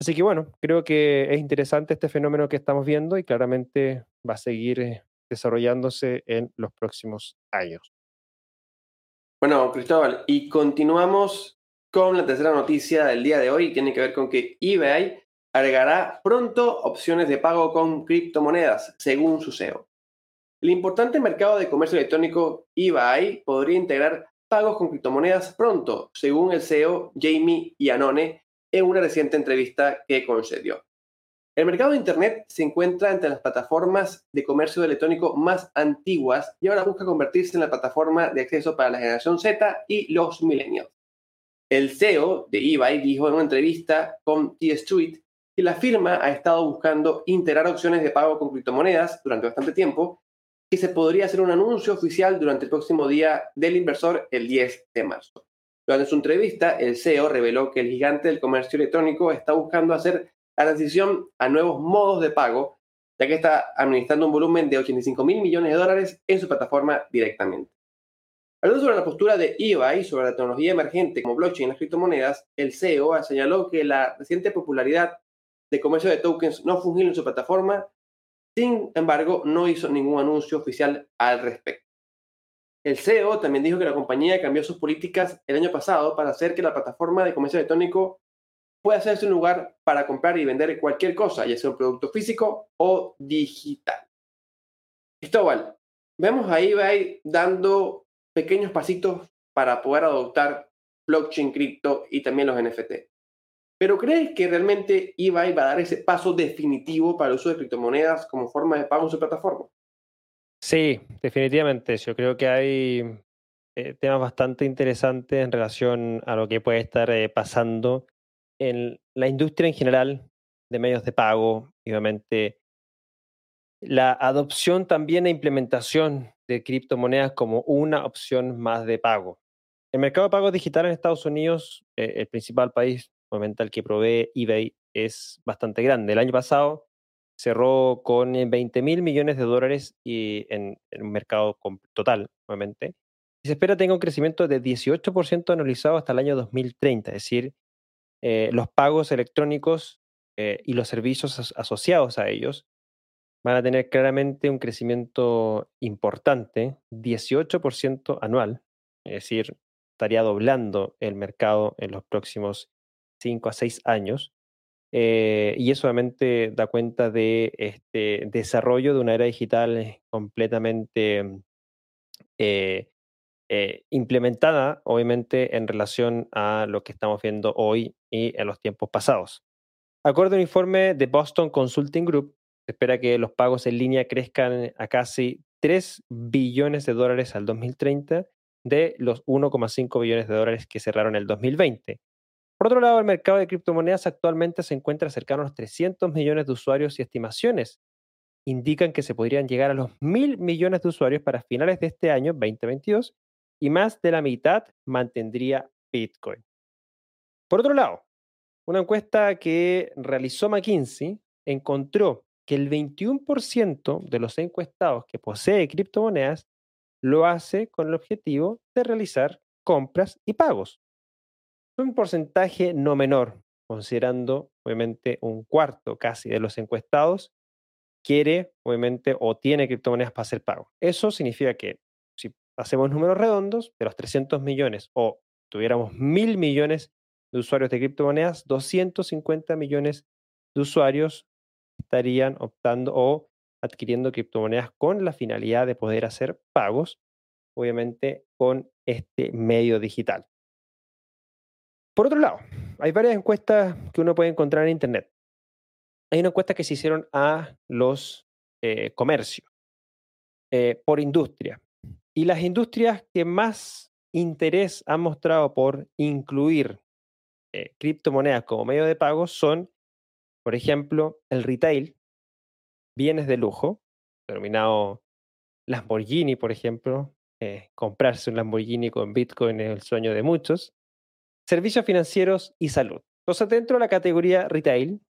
Así 0.00 0.14
que 0.14 0.22
bueno, 0.22 0.50
creo 0.60 0.82
que 0.82 1.32
es 1.32 1.38
interesante 1.38 1.94
este 1.94 2.08
fenómeno 2.08 2.48
que 2.48 2.56
estamos 2.56 2.84
viendo 2.84 3.18
y 3.18 3.24
claramente 3.24 4.04
va 4.28 4.34
a 4.34 4.38
seguir 4.38 5.02
desarrollándose 5.30 6.24
en 6.26 6.52
los 6.56 6.72
próximos 6.72 7.36
años. 7.52 7.92
Bueno, 9.40 9.70
Cristóbal, 9.72 10.24
y 10.26 10.48
continuamos 10.48 11.61
con 11.92 12.16
la 12.16 12.24
tercera 12.24 12.52
noticia 12.52 13.04
del 13.04 13.22
día 13.22 13.38
de 13.38 13.50
hoy. 13.50 13.72
Tiene 13.72 13.92
que 13.92 14.00
ver 14.00 14.14
con 14.14 14.30
que 14.30 14.56
eBay 14.60 15.22
agregará 15.52 16.22
pronto 16.24 16.80
opciones 16.80 17.28
de 17.28 17.36
pago 17.36 17.72
con 17.72 18.06
criptomonedas, 18.06 18.94
según 18.98 19.42
su 19.42 19.52
CEO. 19.52 19.86
El 20.62 20.70
importante 20.70 21.20
mercado 21.20 21.58
de 21.58 21.68
comercio 21.68 21.98
electrónico 21.98 22.66
eBay 22.74 23.42
podría 23.44 23.76
integrar 23.76 24.26
pagos 24.48 24.78
con 24.78 24.88
criptomonedas 24.88 25.54
pronto, 25.54 26.10
según 26.14 26.52
el 26.52 26.62
CEO 26.62 27.12
Jamie 27.20 27.74
Iannone 27.78 28.42
en 28.72 28.84
una 28.86 29.00
reciente 29.00 29.36
entrevista 29.36 29.98
que 30.08 30.24
concedió. 30.24 30.82
El 31.54 31.66
mercado 31.66 31.90
de 31.90 31.98
Internet 31.98 32.46
se 32.48 32.62
encuentra 32.62 33.10
entre 33.10 33.28
las 33.28 33.40
plataformas 33.40 34.26
de 34.32 34.44
comercio 34.44 34.82
electrónico 34.82 35.36
más 35.36 35.70
antiguas 35.74 36.56
y 36.58 36.68
ahora 36.68 36.84
busca 36.84 37.04
convertirse 37.04 37.58
en 37.58 37.60
la 37.60 37.68
plataforma 37.68 38.30
de 38.30 38.40
acceso 38.40 38.74
para 38.74 38.88
la 38.88 38.98
generación 38.98 39.38
Z 39.38 39.84
y 39.88 40.10
los 40.14 40.42
millennials. 40.42 40.88
El 41.72 41.88
CEO 41.88 42.48
de 42.50 42.58
eBay 42.58 43.00
dijo 43.00 43.28
en 43.28 43.32
una 43.32 43.44
entrevista 43.44 44.18
con 44.24 44.58
T-Street 44.58 45.20
que 45.56 45.62
la 45.62 45.72
firma 45.72 46.22
ha 46.22 46.30
estado 46.30 46.66
buscando 46.66 47.22
integrar 47.24 47.66
opciones 47.66 48.02
de 48.02 48.10
pago 48.10 48.38
con 48.38 48.50
criptomonedas 48.50 49.22
durante 49.24 49.46
bastante 49.46 49.72
tiempo 49.72 50.22
y 50.70 50.76
se 50.76 50.90
podría 50.90 51.24
hacer 51.24 51.40
un 51.40 51.50
anuncio 51.50 51.94
oficial 51.94 52.38
durante 52.38 52.66
el 52.66 52.68
próximo 52.68 53.08
día 53.08 53.44
del 53.54 53.78
inversor 53.78 54.28
el 54.30 54.48
10 54.48 54.88
de 54.94 55.04
marzo. 55.04 55.46
Durante 55.88 56.10
su 56.10 56.14
entrevista, 56.14 56.78
el 56.78 56.94
CEO 56.94 57.30
reveló 57.30 57.70
que 57.70 57.80
el 57.80 57.88
gigante 57.88 58.28
del 58.28 58.38
comercio 58.38 58.76
electrónico 58.76 59.32
está 59.32 59.54
buscando 59.54 59.94
hacer 59.94 60.30
la 60.58 60.64
transición 60.66 61.30
a 61.38 61.48
nuevos 61.48 61.80
modos 61.80 62.20
de 62.20 62.32
pago, 62.32 62.80
ya 63.18 63.26
que 63.26 63.36
está 63.36 63.72
administrando 63.74 64.26
un 64.26 64.32
volumen 64.32 64.68
de 64.68 64.76
85 64.76 65.24
mil 65.24 65.40
millones 65.40 65.72
de 65.72 65.78
dólares 65.78 66.20
en 66.26 66.38
su 66.38 66.46
plataforma 66.46 67.02
directamente. 67.10 67.72
Hablando 68.64 68.84
sobre 68.84 68.96
la 68.96 69.04
postura 69.04 69.36
de 69.36 69.56
eBay 69.58 70.04
sobre 70.04 70.26
la 70.26 70.36
tecnología 70.36 70.70
emergente 70.70 71.20
como 71.20 71.34
blockchain 71.34 71.66
y 71.66 71.68
las 71.70 71.78
criptomonedas, 71.78 72.46
el 72.56 72.72
CEO 72.72 73.20
señaló 73.24 73.68
que 73.68 73.82
la 73.82 74.16
reciente 74.16 74.52
popularidad 74.52 75.18
de 75.68 75.80
comercio 75.80 76.08
de 76.08 76.18
tokens 76.18 76.64
no 76.64 76.80
fungible 76.80 77.08
en 77.08 77.14
su 77.16 77.24
plataforma, 77.24 77.88
sin 78.56 78.92
embargo, 78.94 79.42
no 79.44 79.66
hizo 79.66 79.88
ningún 79.88 80.20
anuncio 80.20 80.58
oficial 80.58 81.08
al 81.18 81.40
respecto. 81.40 81.90
El 82.84 82.96
CEO 82.98 83.40
también 83.40 83.64
dijo 83.64 83.80
que 83.80 83.84
la 83.84 83.94
compañía 83.94 84.40
cambió 84.40 84.62
sus 84.62 84.78
políticas 84.78 85.42
el 85.48 85.56
año 85.56 85.72
pasado 85.72 86.14
para 86.14 86.30
hacer 86.30 86.54
que 86.54 86.62
la 86.62 86.72
plataforma 86.72 87.24
de 87.24 87.34
comercio 87.34 87.58
electrónico 87.58 88.20
pueda 88.80 88.98
hacerse 88.98 89.26
un 89.26 89.32
lugar 89.32 89.76
para 89.82 90.06
comprar 90.06 90.38
y 90.38 90.44
vender 90.44 90.78
cualquier 90.78 91.16
cosa, 91.16 91.46
ya 91.46 91.56
sea 91.56 91.70
un 91.70 91.76
producto 91.76 92.10
físico 92.10 92.68
o 92.76 93.16
digital. 93.18 94.06
Cristóbal, 95.20 95.76
vemos 96.16 96.48
a 96.48 96.60
eBay 96.60 97.20
dando 97.24 98.01
pequeños 98.34 98.72
pasitos 98.72 99.28
para 99.54 99.82
poder 99.82 100.04
adoptar 100.04 100.70
blockchain, 101.06 101.52
cripto 101.52 102.04
y 102.10 102.22
también 102.22 102.48
los 102.48 102.62
NFT. 102.62 102.92
Pero 103.78 103.98
¿crees 103.98 104.30
que 104.34 104.46
realmente 104.46 105.14
eBay 105.18 105.52
va 105.52 105.62
a 105.62 105.66
dar 105.66 105.80
ese 105.80 105.98
paso 105.98 106.32
definitivo 106.32 107.16
para 107.16 107.30
el 107.30 107.36
uso 107.36 107.48
de 107.48 107.56
criptomonedas 107.56 108.26
como 108.26 108.48
forma 108.48 108.78
de 108.78 108.84
pago 108.84 109.04
en 109.04 109.10
su 109.10 109.18
plataforma? 109.18 109.66
Sí, 110.62 111.00
definitivamente. 111.20 111.96
Yo 111.96 112.14
creo 112.14 112.36
que 112.36 112.46
hay 112.46 113.18
eh, 113.76 113.94
temas 113.94 114.20
bastante 114.20 114.64
interesantes 114.64 115.44
en 115.44 115.50
relación 115.50 116.22
a 116.26 116.36
lo 116.36 116.46
que 116.46 116.60
puede 116.60 116.78
estar 116.78 117.10
eh, 117.10 117.28
pasando 117.28 118.06
en 118.60 119.00
la 119.16 119.26
industria 119.26 119.66
en 119.66 119.74
general 119.74 120.30
de 120.70 120.78
medios 120.78 121.04
de 121.04 121.12
pago 121.12 121.72
y 121.84 121.90
obviamente 121.90 122.60
la 123.80 124.12
adopción 124.12 124.86
también 124.86 125.26
e 125.26 125.30
implementación 125.30 126.32
de 126.52 126.62
criptomonedas 126.62 127.32
como 127.32 127.62
una 127.62 128.04
opción 128.04 128.58
más 128.58 128.86
de 128.86 128.98
pago. 128.98 129.38
El 129.92 130.00
mercado 130.00 130.26
de 130.26 130.30
pagos 130.30 130.52
digital 130.52 130.86
en 130.86 130.92
Estados 130.92 131.26
Unidos, 131.26 131.84
eh, 131.96 132.14
el 132.16 132.26
principal 132.26 132.72
país 132.72 133.10
al 133.30 133.70
que 133.70 133.82
provee 133.82 134.30
eBay, 134.34 134.74
es 134.94 135.40
bastante 135.44 135.82
grande. 135.82 136.12
El 136.12 136.18
año 136.18 136.32
pasado 136.32 136.86
cerró 137.38 138.02
con 138.04 138.32
20 138.32 138.78
eh, 138.78 138.82
mil 138.82 139.02
millones 139.02 139.36
de 139.36 139.44
dólares 139.44 139.96
y 140.04 140.46
en, 140.50 140.78
un 141.00 141.12
mercado 141.12 141.58
total, 141.94 142.28
obviamente. 142.46 142.94
Y 143.42 143.48
se 143.48 143.52
espera 143.52 143.76
tenga 143.76 143.94
un 143.94 144.00
crecimiento 144.00 144.48
de 144.48 144.62
18% 144.62 145.52
anualizado 145.52 145.96
hasta 145.96 146.12
el 146.12 146.18
año 146.18 146.36
2030, 146.36 147.10
es 147.10 147.14
decir, 147.14 147.54
eh, 148.22 148.50
los 148.52 148.68
pagos 148.68 149.12
electrónicos 149.12 149.98
y 150.36 150.72
los 150.72 150.88
servicios 150.88 151.52
asociados 151.56 152.18
a 152.18 152.28
ellos 152.28 152.66
van 153.44 153.56
a 153.56 153.62
tener 153.62 153.88
claramente 153.88 154.50
un 154.50 154.58
crecimiento 154.58 155.70
importante, 155.80 156.76
18% 156.90 158.18
anual, 158.20 158.62
es 159.04 159.14
decir, 159.14 159.56
estaría 159.94 160.22
doblando 160.22 160.96
el 161.00 161.14
mercado 161.14 161.74
en 161.78 161.92
los 161.92 162.04
próximos 162.04 162.70
5 163.20 163.48
a 163.48 163.52
6 163.52 163.80
años. 163.84 164.32
Eh, 164.94 165.54
y 165.56 165.70
eso 165.70 165.86
obviamente 165.86 166.52
da 166.54 166.66
cuenta 166.66 167.10
de 167.10 167.52
este 167.56 168.24
desarrollo 168.26 168.94
de 168.94 169.00
una 169.00 169.14
era 169.14 169.24
digital 169.24 170.00
completamente 170.10 171.40
eh, 172.38 172.90
eh, 173.48 173.84
implementada, 173.90 174.82
obviamente, 174.84 175.56
en 175.56 175.68
relación 175.68 176.28
a 176.32 176.66
lo 176.68 176.82
que 176.82 176.92
estamos 176.92 177.22
viendo 177.22 177.52
hoy 177.56 177.94
y 178.10 178.38
en 178.40 178.46
los 178.46 178.60
tiempos 178.60 178.90
pasados. 178.90 179.44
Acorde 180.04 180.36
a 180.36 180.38
un 180.38 180.42
informe 180.42 180.94
de 180.94 181.06
Boston 181.06 181.48
Consulting 181.48 182.04
Group, 182.04 182.34
espera 182.72 182.98
que 182.98 183.16
los 183.18 183.32
pagos 183.32 183.66
en 183.66 183.78
línea 183.78 184.06
crezcan 184.06 184.72
a 184.76 184.88
casi 184.88 185.44
3 185.60 186.02
billones 186.08 186.84
de 186.86 186.94
dólares 186.94 187.36
al 187.36 187.46
2030 187.46 188.26
de 188.64 188.94
los 188.98 189.24
1,5 189.26 190.00
billones 190.00 190.28
de 190.28 190.34
dólares 190.34 190.66
que 190.66 190.80
cerraron 190.80 191.16
el 191.16 191.26
2020. 191.26 192.00
Por 192.58 192.66
otro 192.66 192.80
lado, 192.80 192.98
el 192.98 193.04
mercado 193.04 193.38
de 193.38 193.46
criptomonedas 193.46 194.06
actualmente 194.06 194.62
se 194.62 194.74
encuentra 194.74 195.10
cercano 195.10 195.42
a 195.42 195.46
los 195.46 195.54
300 195.54 196.12
millones 196.12 196.46
de 196.46 196.52
usuarios 196.52 196.98
y 196.98 197.02
estimaciones 197.02 197.80
indican 198.46 198.92
que 198.92 199.02
se 199.02 199.14
podrían 199.14 199.48
llegar 199.48 199.70
a 199.70 199.74
los 199.74 199.90
mil 200.00 200.38
millones 200.38 200.82
de 200.82 200.88
usuarios 200.88 201.22
para 201.22 201.42
finales 201.42 201.80
de 201.80 201.88
este 201.88 202.10
año 202.10 202.32
2022 202.32 203.14
y 203.60 203.70
más 203.70 204.00
de 204.00 204.10
la 204.10 204.22
mitad 204.22 204.64
mantendría 204.86 205.70
Bitcoin. 205.92 206.44
Por 207.48 207.60
otro 207.60 207.74
lado, 207.74 208.04
una 208.66 208.80
encuesta 208.80 209.36
que 209.36 209.92
realizó 209.96 210.48
McKinsey 210.48 211.20
encontró 211.46 212.24
que 212.46 212.54
el 212.54 212.70
21% 212.70 214.08
de 214.08 214.18
los 214.18 214.38
encuestados 214.38 215.04
que 215.06 215.18
posee 215.18 215.68
criptomonedas 215.68 216.46
lo 217.02 217.26
hace 217.26 217.68
con 217.68 217.88
el 217.88 217.94
objetivo 217.94 218.60
de 218.74 218.84
realizar 218.84 219.40
compras 219.64 220.20
y 220.26 220.34
pagos 220.34 220.82
un 221.82 221.94
porcentaje 221.94 222.74
no 222.74 222.96
menor, 222.96 223.42
considerando 223.68 224.50
obviamente 224.64 225.18
un 225.20 225.44
cuarto 225.44 225.98
casi 225.98 226.28
de 226.28 226.40
los 226.40 226.58
encuestados 226.58 227.32
quiere 228.04 228.52
obviamente 228.64 229.16
o 229.18 229.36
tiene 229.36 229.68
criptomonedas 229.68 230.12
para 230.12 230.22
hacer 230.22 230.42
pago. 230.42 230.70
Eso 230.80 231.10
significa 231.10 231.54
que 231.54 231.78
si 232.18 232.34
hacemos 232.58 232.90
números 232.90 233.16
redondos, 233.16 233.72
de 233.78 233.84
los 233.84 233.96
300 233.96 234.42
millones 234.42 234.90
o 234.94 235.20
tuviéramos 235.50 235.92
mil 235.94 236.36
millones 236.36 236.90
de 237.32 237.38
usuarios 237.38 237.70
de 237.70 237.78
criptomonedas, 237.78 238.44
250 238.46 239.56
millones 239.56 240.04
de 240.54 240.62
usuarios 240.62 241.26
estarían 241.82 242.36
optando 242.40 242.92
o 242.94 243.28
adquiriendo 243.62 244.12
criptomonedas 244.12 244.70
con 244.78 245.04
la 245.04 245.12
finalidad 245.12 245.66
de 245.66 245.74
poder 245.74 246.04
hacer 246.04 246.40
pagos, 246.52 247.00
obviamente 247.56 248.24
con 248.36 248.70
este 248.86 249.30
medio 249.32 249.78
digital. 249.78 250.26
Por 251.94 252.06
otro 252.06 252.18
lado, 252.18 252.38
hay 252.78 252.90
varias 252.92 253.14
encuestas 253.14 253.76
que 253.92 254.00
uno 254.00 254.14
puede 254.14 254.30
encontrar 254.30 254.64
en 254.64 254.70
Internet. 254.72 255.10
Hay 256.10 256.20
una 256.20 256.28
encuesta 256.28 256.54
que 256.54 256.64
se 256.64 256.74
hicieron 256.74 257.06
a 257.12 257.56
los 257.68 258.26
eh, 258.62 258.92
comercios 258.94 259.48
eh, 260.50 260.82
por 260.84 261.00
industria. 261.00 261.60
Y 262.14 262.24
las 262.24 262.40
industrias 262.40 263.04
que 263.12 263.24
más 263.24 263.92
interés 264.14 264.82
han 264.86 265.00
mostrado 265.00 265.54
por 265.54 265.88
incluir 265.96 266.80
eh, 267.54 267.74
criptomonedas 267.78 268.44
como 268.44 268.64
medio 268.64 268.84
de 268.84 268.96
pago 268.96 269.26
son, 269.26 269.70
por 270.44 270.54
ejemplo, 270.54 271.18
el 271.30 271.42
retail, 271.42 271.96
bienes 272.96 273.26
de 273.26 273.36
lujo, 273.36 273.80
denominado 274.28 275.02
Lamborghini, 275.68 276.36
por 276.36 276.52
ejemplo, 276.52 277.14
eh, 277.40 277.70
comprarse 277.74 278.30
un 278.30 278.36
Lamborghini 278.36 278.90
con 278.90 279.12
Bitcoin 279.12 279.60
es 279.60 279.70
el 279.70 279.82
sueño 279.82 280.14
de 280.14 280.22
muchos, 280.22 280.72
servicios 281.48 281.84
financieros 281.84 282.54
y 282.58 282.68
salud. 282.70 283.00
Entonces, 283.24 283.48
dentro 283.48 283.76
de 283.76 283.80
la 283.80 283.88
categoría 283.88 284.48
retail, 284.48 285.00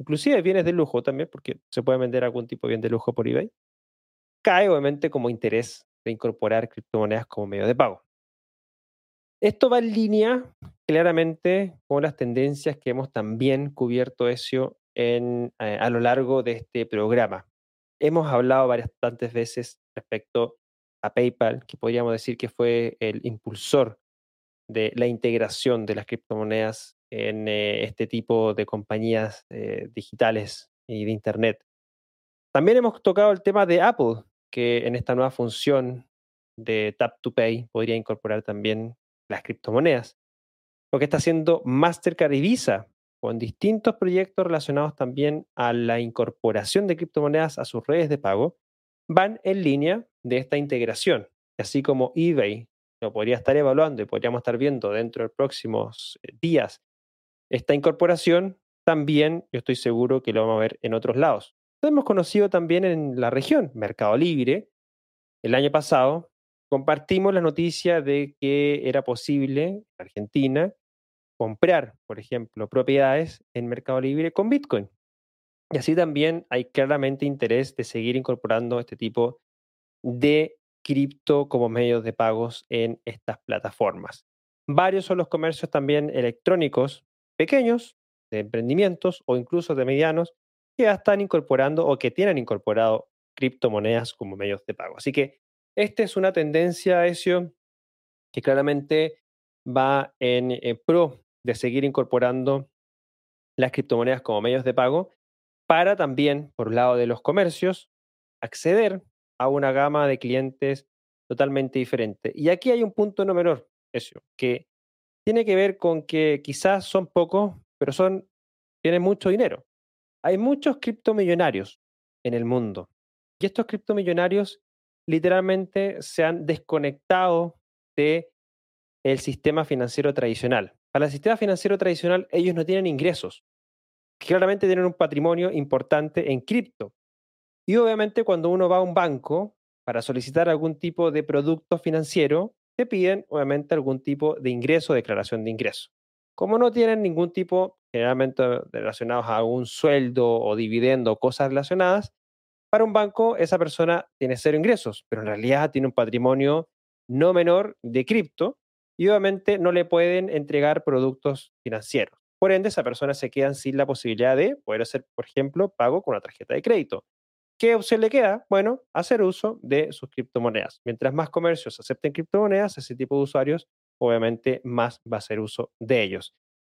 inclusive 0.00 0.42
bienes 0.42 0.64
de 0.64 0.72
lujo 0.72 1.02
también, 1.02 1.28
porque 1.30 1.60
se 1.70 1.82
puede 1.82 1.98
vender 1.98 2.24
algún 2.24 2.46
tipo 2.46 2.66
de 2.66 2.72
bien 2.72 2.80
de 2.80 2.90
lujo 2.90 3.14
por 3.14 3.28
eBay, 3.28 3.50
cae 4.42 4.68
obviamente 4.68 5.10
como 5.10 5.30
interés 5.30 5.86
de 6.04 6.12
incorporar 6.12 6.68
criptomonedas 6.68 7.26
como 7.26 7.46
medio 7.46 7.66
de 7.66 7.74
pago. 7.74 8.02
Esto 9.42 9.70
va 9.70 9.78
en 9.78 9.92
línea 9.92 10.54
claramente 10.86 11.78
con 11.86 12.02
las 12.02 12.16
tendencias 12.16 12.76
que 12.76 12.90
hemos 12.90 13.10
también 13.10 13.70
cubierto 13.70 14.28
eso 14.28 14.76
en, 14.94 15.52
eh, 15.58 15.78
a 15.80 15.90
lo 15.90 16.00
largo 16.00 16.42
de 16.42 16.52
este 16.52 16.86
programa. 16.86 17.46
Hemos 18.00 18.26
hablado 18.28 18.68
varias 18.68 18.90
tantas 19.00 19.32
veces 19.32 19.80
respecto 19.94 20.56
a 21.02 21.12
PayPal, 21.12 21.64
que 21.66 21.76
podríamos 21.76 22.12
decir 22.12 22.36
que 22.36 22.48
fue 22.48 22.96
el 23.00 23.20
impulsor 23.24 23.98
de 24.68 24.92
la 24.96 25.06
integración 25.06 25.86
de 25.86 25.94
las 25.94 26.06
criptomonedas 26.06 26.96
en 27.10 27.48
eh, 27.48 27.84
este 27.84 28.06
tipo 28.06 28.54
de 28.54 28.66
compañías 28.66 29.44
eh, 29.50 29.88
digitales 29.94 30.70
y 30.88 31.04
de 31.04 31.10
Internet. 31.10 31.64
También 32.54 32.78
hemos 32.78 33.02
tocado 33.02 33.32
el 33.32 33.42
tema 33.42 33.66
de 33.66 33.80
Apple, 33.80 34.24
que 34.52 34.86
en 34.86 34.96
esta 34.96 35.14
nueva 35.14 35.30
función 35.30 36.08
de 36.58 36.94
Tap 36.98 37.20
to 37.20 37.32
Pay 37.32 37.68
podría 37.72 37.96
incorporar 37.96 38.42
también 38.42 38.96
las 39.28 39.42
criptomonedas. 39.42 40.16
Lo 40.92 40.98
que 40.98 41.04
está 41.04 41.18
haciendo 41.18 41.62
Mastercard 41.64 42.32
y 42.32 42.40
Visa 42.40 42.88
con 43.20 43.38
distintos 43.38 43.96
proyectos 43.96 44.46
relacionados 44.46 44.96
también 44.96 45.46
a 45.54 45.72
la 45.72 46.00
incorporación 46.00 46.86
de 46.86 46.96
criptomonedas 46.96 47.58
a 47.58 47.64
sus 47.64 47.86
redes 47.86 48.08
de 48.08 48.18
pago, 48.18 48.56
van 49.08 49.40
en 49.44 49.62
línea 49.62 50.06
de 50.24 50.38
esta 50.38 50.56
integración. 50.56 51.28
Así 51.58 51.82
como 51.82 52.12
eBay 52.14 52.68
lo 53.02 53.12
podría 53.12 53.36
estar 53.36 53.56
evaluando 53.56 54.02
y 54.02 54.06
podríamos 54.06 54.40
estar 54.40 54.56
viendo 54.56 54.90
dentro 54.92 55.22
de 55.22 55.28
los 55.28 55.36
próximos 55.36 56.18
eh, 56.22 56.32
días 56.40 56.82
esta 57.50 57.74
incorporación, 57.74 58.58
también 58.86 59.44
yo 59.52 59.58
estoy 59.58 59.76
seguro 59.76 60.22
que 60.22 60.32
lo 60.32 60.42
vamos 60.42 60.58
a 60.58 60.60
ver 60.60 60.78
en 60.82 60.94
otros 60.94 61.16
lados. 61.16 61.56
Lo 61.82 61.88
hemos 61.88 62.04
conocido 62.04 62.48
también 62.48 62.84
en 62.84 63.20
la 63.20 63.30
región, 63.30 63.72
Mercado 63.74 64.16
Libre. 64.16 64.70
El 65.42 65.54
año 65.54 65.70
pasado 65.70 66.30
compartimos 66.70 67.34
la 67.34 67.40
noticia 67.40 68.00
de 68.02 68.36
que 68.40 68.88
era 68.88 69.02
posible 69.02 69.64
en 69.64 69.86
Argentina 69.98 70.72
comprar, 71.40 71.94
por 72.06 72.18
ejemplo, 72.18 72.68
propiedades 72.68 73.42
en 73.54 73.66
Mercado 73.66 73.98
Libre 73.98 74.30
con 74.30 74.50
Bitcoin. 74.50 74.90
Y 75.72 75.78
así 75.78 75.96
también 75.96 76.44
hay 76.50 76.66
claramente 76.66 77.24
interés 77.24 77.74
de 77.76 77.84
seguir 77.84 78.14
incorporando 78.14 78.78
este 78.78 78.94
tipo 78.94 79.40
de 80.04 80.58
cripto 80.84 81.48
como 81.48 81.70
medios 81.70 82.04
de 82.04 82.12
pagos 82.12 82.66
en 82.68 83.00
estas 83.06 83.38
plataformas. 83.46 84.26
Varios 84.68 85.06
son 85.06 85.16
los 85.16 85.28
comercios 85.28 85.70
también 85.70 86.10
electrónicos 86.10 87.06
pequeños, 87.38 87.96
de 88.30 88.40
emprendimientos 88.40 89.22
o 89.24 89.38
incluso 89.38 89.74
de 89.74 89.86
medianos, 89.86 90.34
que 90.76 90.84
ya 90.84 90.92
están 90.92 91.22
incorporando 91.22 91.86
o 91.86 91.98
que 91.98 92.10
tienen 92.10 92.36
incorporado 92.36 93.08
criptomonedas 93.34 94.12
como 94.12 94.36
medios 94.36 94.62
de 94.66 94.74
pago. 94.74 94.98
Así 94.98 95.10
que 95.10 95.38
esta 95.74 96.02
es 96.02 96.18
una 96.18 96.34
tendencia, 96.34 97.06
Ezio, 97.06 97.54
que 98.30 98.42
claramente 98.42 99.22
va 99.66 100.14
en 100.20 100.50
eh, 100.50 100.78
pro 100.84 101.24
de 101.44 101.54
seguir 101.54 101.84
incorporando 101.84 102.68
las 103.58 103.72
criptomonedas 103.72 104.22
como 104.22 104.40
medios 104.40 104.64
de 104.64 104.74
pago 104.74 105.10
para 105.68 105.94
también, 105.96 106.52
por 106.56 106.68
el 106.68 106.74
lado 106.74 106.96
de 106.96 107.06
los 107.06 107.22
comercios, 107.22 107.90
acceder 108.42 109.02
a 109.38 109.48
una 109.48 109.72
gama 109.72 110.08
de 110.08 110.18
clientes 110.18 110.86
totalmente 111.28 111.78
diferente. 111.78 112.32
Y 112.34 112.48
aquí 112.48 112.70
hay 112.70 112.82
un 112.82 112.92
punto 112.92 113.24
no 113.24 113.34
menor, 113.34 113.68
Ezio, 113.94 114.22
que 114.36 114.66
tiene 115.24 115.44
que 115.44 115.54
ver 115.54 115.78
con 115.78 116.02
que 116.02 116.40
quizás 116.42 116.86
son 116.86 117.06
pocos, 117.06 117.54
pero 117.78 117.92
son, 117.92 118.28
tienen 118.82 119.02
mucho 119.02 119.28
dinero. 119.28 119.64
Hay 120.24 120.38
muchos 120.38 120.78
criptomillonarios 120.80 121.80
en 122.24 122.34
el 122.34 122.44
mundo. 122.44 122.90
Y 123.40 123.46
estos 123.46 123.66
criptomillonarios 123.66 124.60
literalmente 125.08 126.02
se 126.02 126.24
han 126.24 126.46
desconectado 126.46 127.60
de 127.96 128.32
el 129.04 129.18
sistema 129.18 129.64
financiero 129.64 130.12
tradicional. 130.12 130.74
Para 130.92 131.06
el 131.06 131.12
sistema 131.12 131.36
financiero 131.36 131.78
tradicional 131.78 132.26
ellos 132.30 132.54
no 132.54 132.64
tienen 132.64 132.86
ingresos. 132.86 133.44
Claramente 134.18 134.66
tienen 134.66 134.84
un 134.84 134.94
patrimonio 134.94 135.50
importante 135.50 136.32
en 136.32 136.40
cripto. 136.40 136.92
Y 137.66 137.76
obviamente 137.76 138.24
cuando 138.24 138.48
uno 138.50 138.68
va 138.68 138.78
a 138.78 138.82
un 138.82 138.94
banco 138.94 139.54
para 139.84 140.02
solicitar 140.02 140.48
algún 140.48 140.78
tipo 140.78 141.10
de 141.10 141.22
producto 141.22 141.78
financiero, 141.78 142.54
te 142.76 142.86
piden 142.86 143.24
obviamente 143.28 143.74
algún 143.74 144.02
tipo 144.02 144.34
de 144.40 144.50
ingreso, 144.50 144.94
declaración 144.94 145.44
de 145.44 145.50
ingreso. 145.50 145.90
Como 146.34 146.58
no 146.58 146.70
tienen 146.70 147.02
ningún 147.02 147.32
tipo, 147.32 147.78
generalmente 147.92 148.42
relacionados 148.72 149.26
a 149.26 149.42
un 149.44 149.66
sueldo 149.66 150.40
o 150.40 150.56
dividendo, 150.56 151.16
cosas 151.16 151.48
relacionadas, 151.48 152.12
para 152.70 152.84
un 152.84 152.92
banco, 152.92 153.36
esa 153.36 153.58
persona 153.58 154.06
tiene 154.18 154.36
cero 154.36 154.56
ingresos, 154.56 155.04
pero 155.08 155.22
en 155.22 155.28
realidad 155.28 155.70
tiene 155.70 155.88
un 155.88 155.92
patrimonio 155.92 156.68
no 157.08 157.32
menor 157.32 157.76
de 157.82 158.04
cripto 158.04 158.58
y 159.00 159.08
obviamente 159.08 159.56
no 159.56 159.72
le 159.72 159.86
pueden 159.86 160.28
entregar 160.28 160.84
productos 160.84 161.54
financieros. 161.64 162.20
Por 162.38 162.52
ende, 162.52 162.68
esa 162.68 162.84
persona 162.84 163.14
se 163.14 163.30
queda 163.30 163.54
sin 163.54 163.78
la 163.78 163.86
posibilidad 163.86 164.36
de 164.36 164.56
poder 164.56 164.82
hacer, 164.82 165.06
por 165.14 165.24
ejemplo, 165.24 165.70
pago 165.70 166.02
con 166.02 166.12
una 166.12 166.20
tarjeta 166.20 166.52
de 166.52 166.60
crédito. 166.60 167.06
¿Qué 167.58 167.74
opción 167.74 168.02
le 168.02 168.10
queda? 168.10 168.44
Bueno, 168.50 168.82
hacer 168.92 169.22
uso 169.22 169.58
de 169.62 169.90
sus 169.92 170.10
criptomonedas. 170.10 170.82
Mientras 170.84 171.14
más 171.14 171.30
comercios 171.30 171.80
acepten 171.80 172.12
criptomonedas, 172.12 172.76
ese 172.76 172.94
tipo 172.94 173.16
de 173.16 173.22
usuarios, 173.22 173.68
obviamente, 173.98 174.60
más 174.64 175.00
va 175.10 175.16
a 175.16 175.18
hacer 175.20 175.40
uso 175.40 175.72
de 175.80 176.02
ellos. 176.02 176.34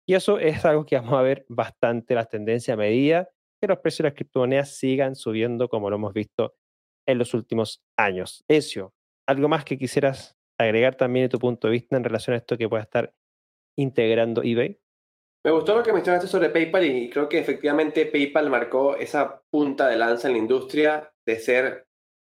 Y 0.07 0.13
eso 0.13 0.39
es 0.39 0.63
algo 0.63 0.85
que 0.85 0.95
vamos 0.95 1.15
a 1.15 1.23
ver 1.23 1.45
bastante 1.49 2.15
las 2.15 2.29
tendencias 2.29 2.73
a 2.73 2.77
medida 2.77 3.27
que 3.59 3.67
los 3.67 3.79
precios 3.79 3.97
de 3.97 4.11
las 4.11 4.13
criptomonedas 4.13 4.77
sigan 4.77 5.17
subiendo 5.17 5.67
como 5.67 5.89
lo 5.89 5.97
hemos 5.97 6.13
visto 6.13 6.55
en 7.05 7.17
los 7.17 7.33
últimos 7.33 7.83
años. 7.97 8.45
Ezio, 8.47 8.93
¿algo 9.27 9.49
más 9.49 9.65
que 9.65 9.77
quisieras 9.77 10.37
agregar 10.63 10.95
también 10.95 11.29
tu 11.29 11.39
punto 11.39 11.67
de 11.67 11.73
vista 11.73 11.97
en 11.97 12.03
relación 12.03 12.33
a 12.33 12.37
esto 12.37 12.57
que 12.57 12.69
pueda 12.69 12.83
estar 12.83 13.13
integrando 13.77 14.43
eBay? 14.43 14.79
Me 15.45 15.51
gustó 15.51 15.75
lo 15.75 15.83
que 15.83 15.91
mencionaste 15.91 16.27
sobre 16.27 16.49
PayPal 16.49 16.85
y 16.85 17.09
creo 17.09 17.27
que 17.27 17.39
efectivamente 17.39 18.05
PayPal 18.05 18.49
marcó 18.49 18.95
esa 18.95 19.41
punta 19.49 19.89
de 19.89 19.97
lanza 19.97 20.27
en 20.27 20.33
la 20.33 20.39
industria 20.39 21.13
de 21.25 21.37
ser 21.37 21.87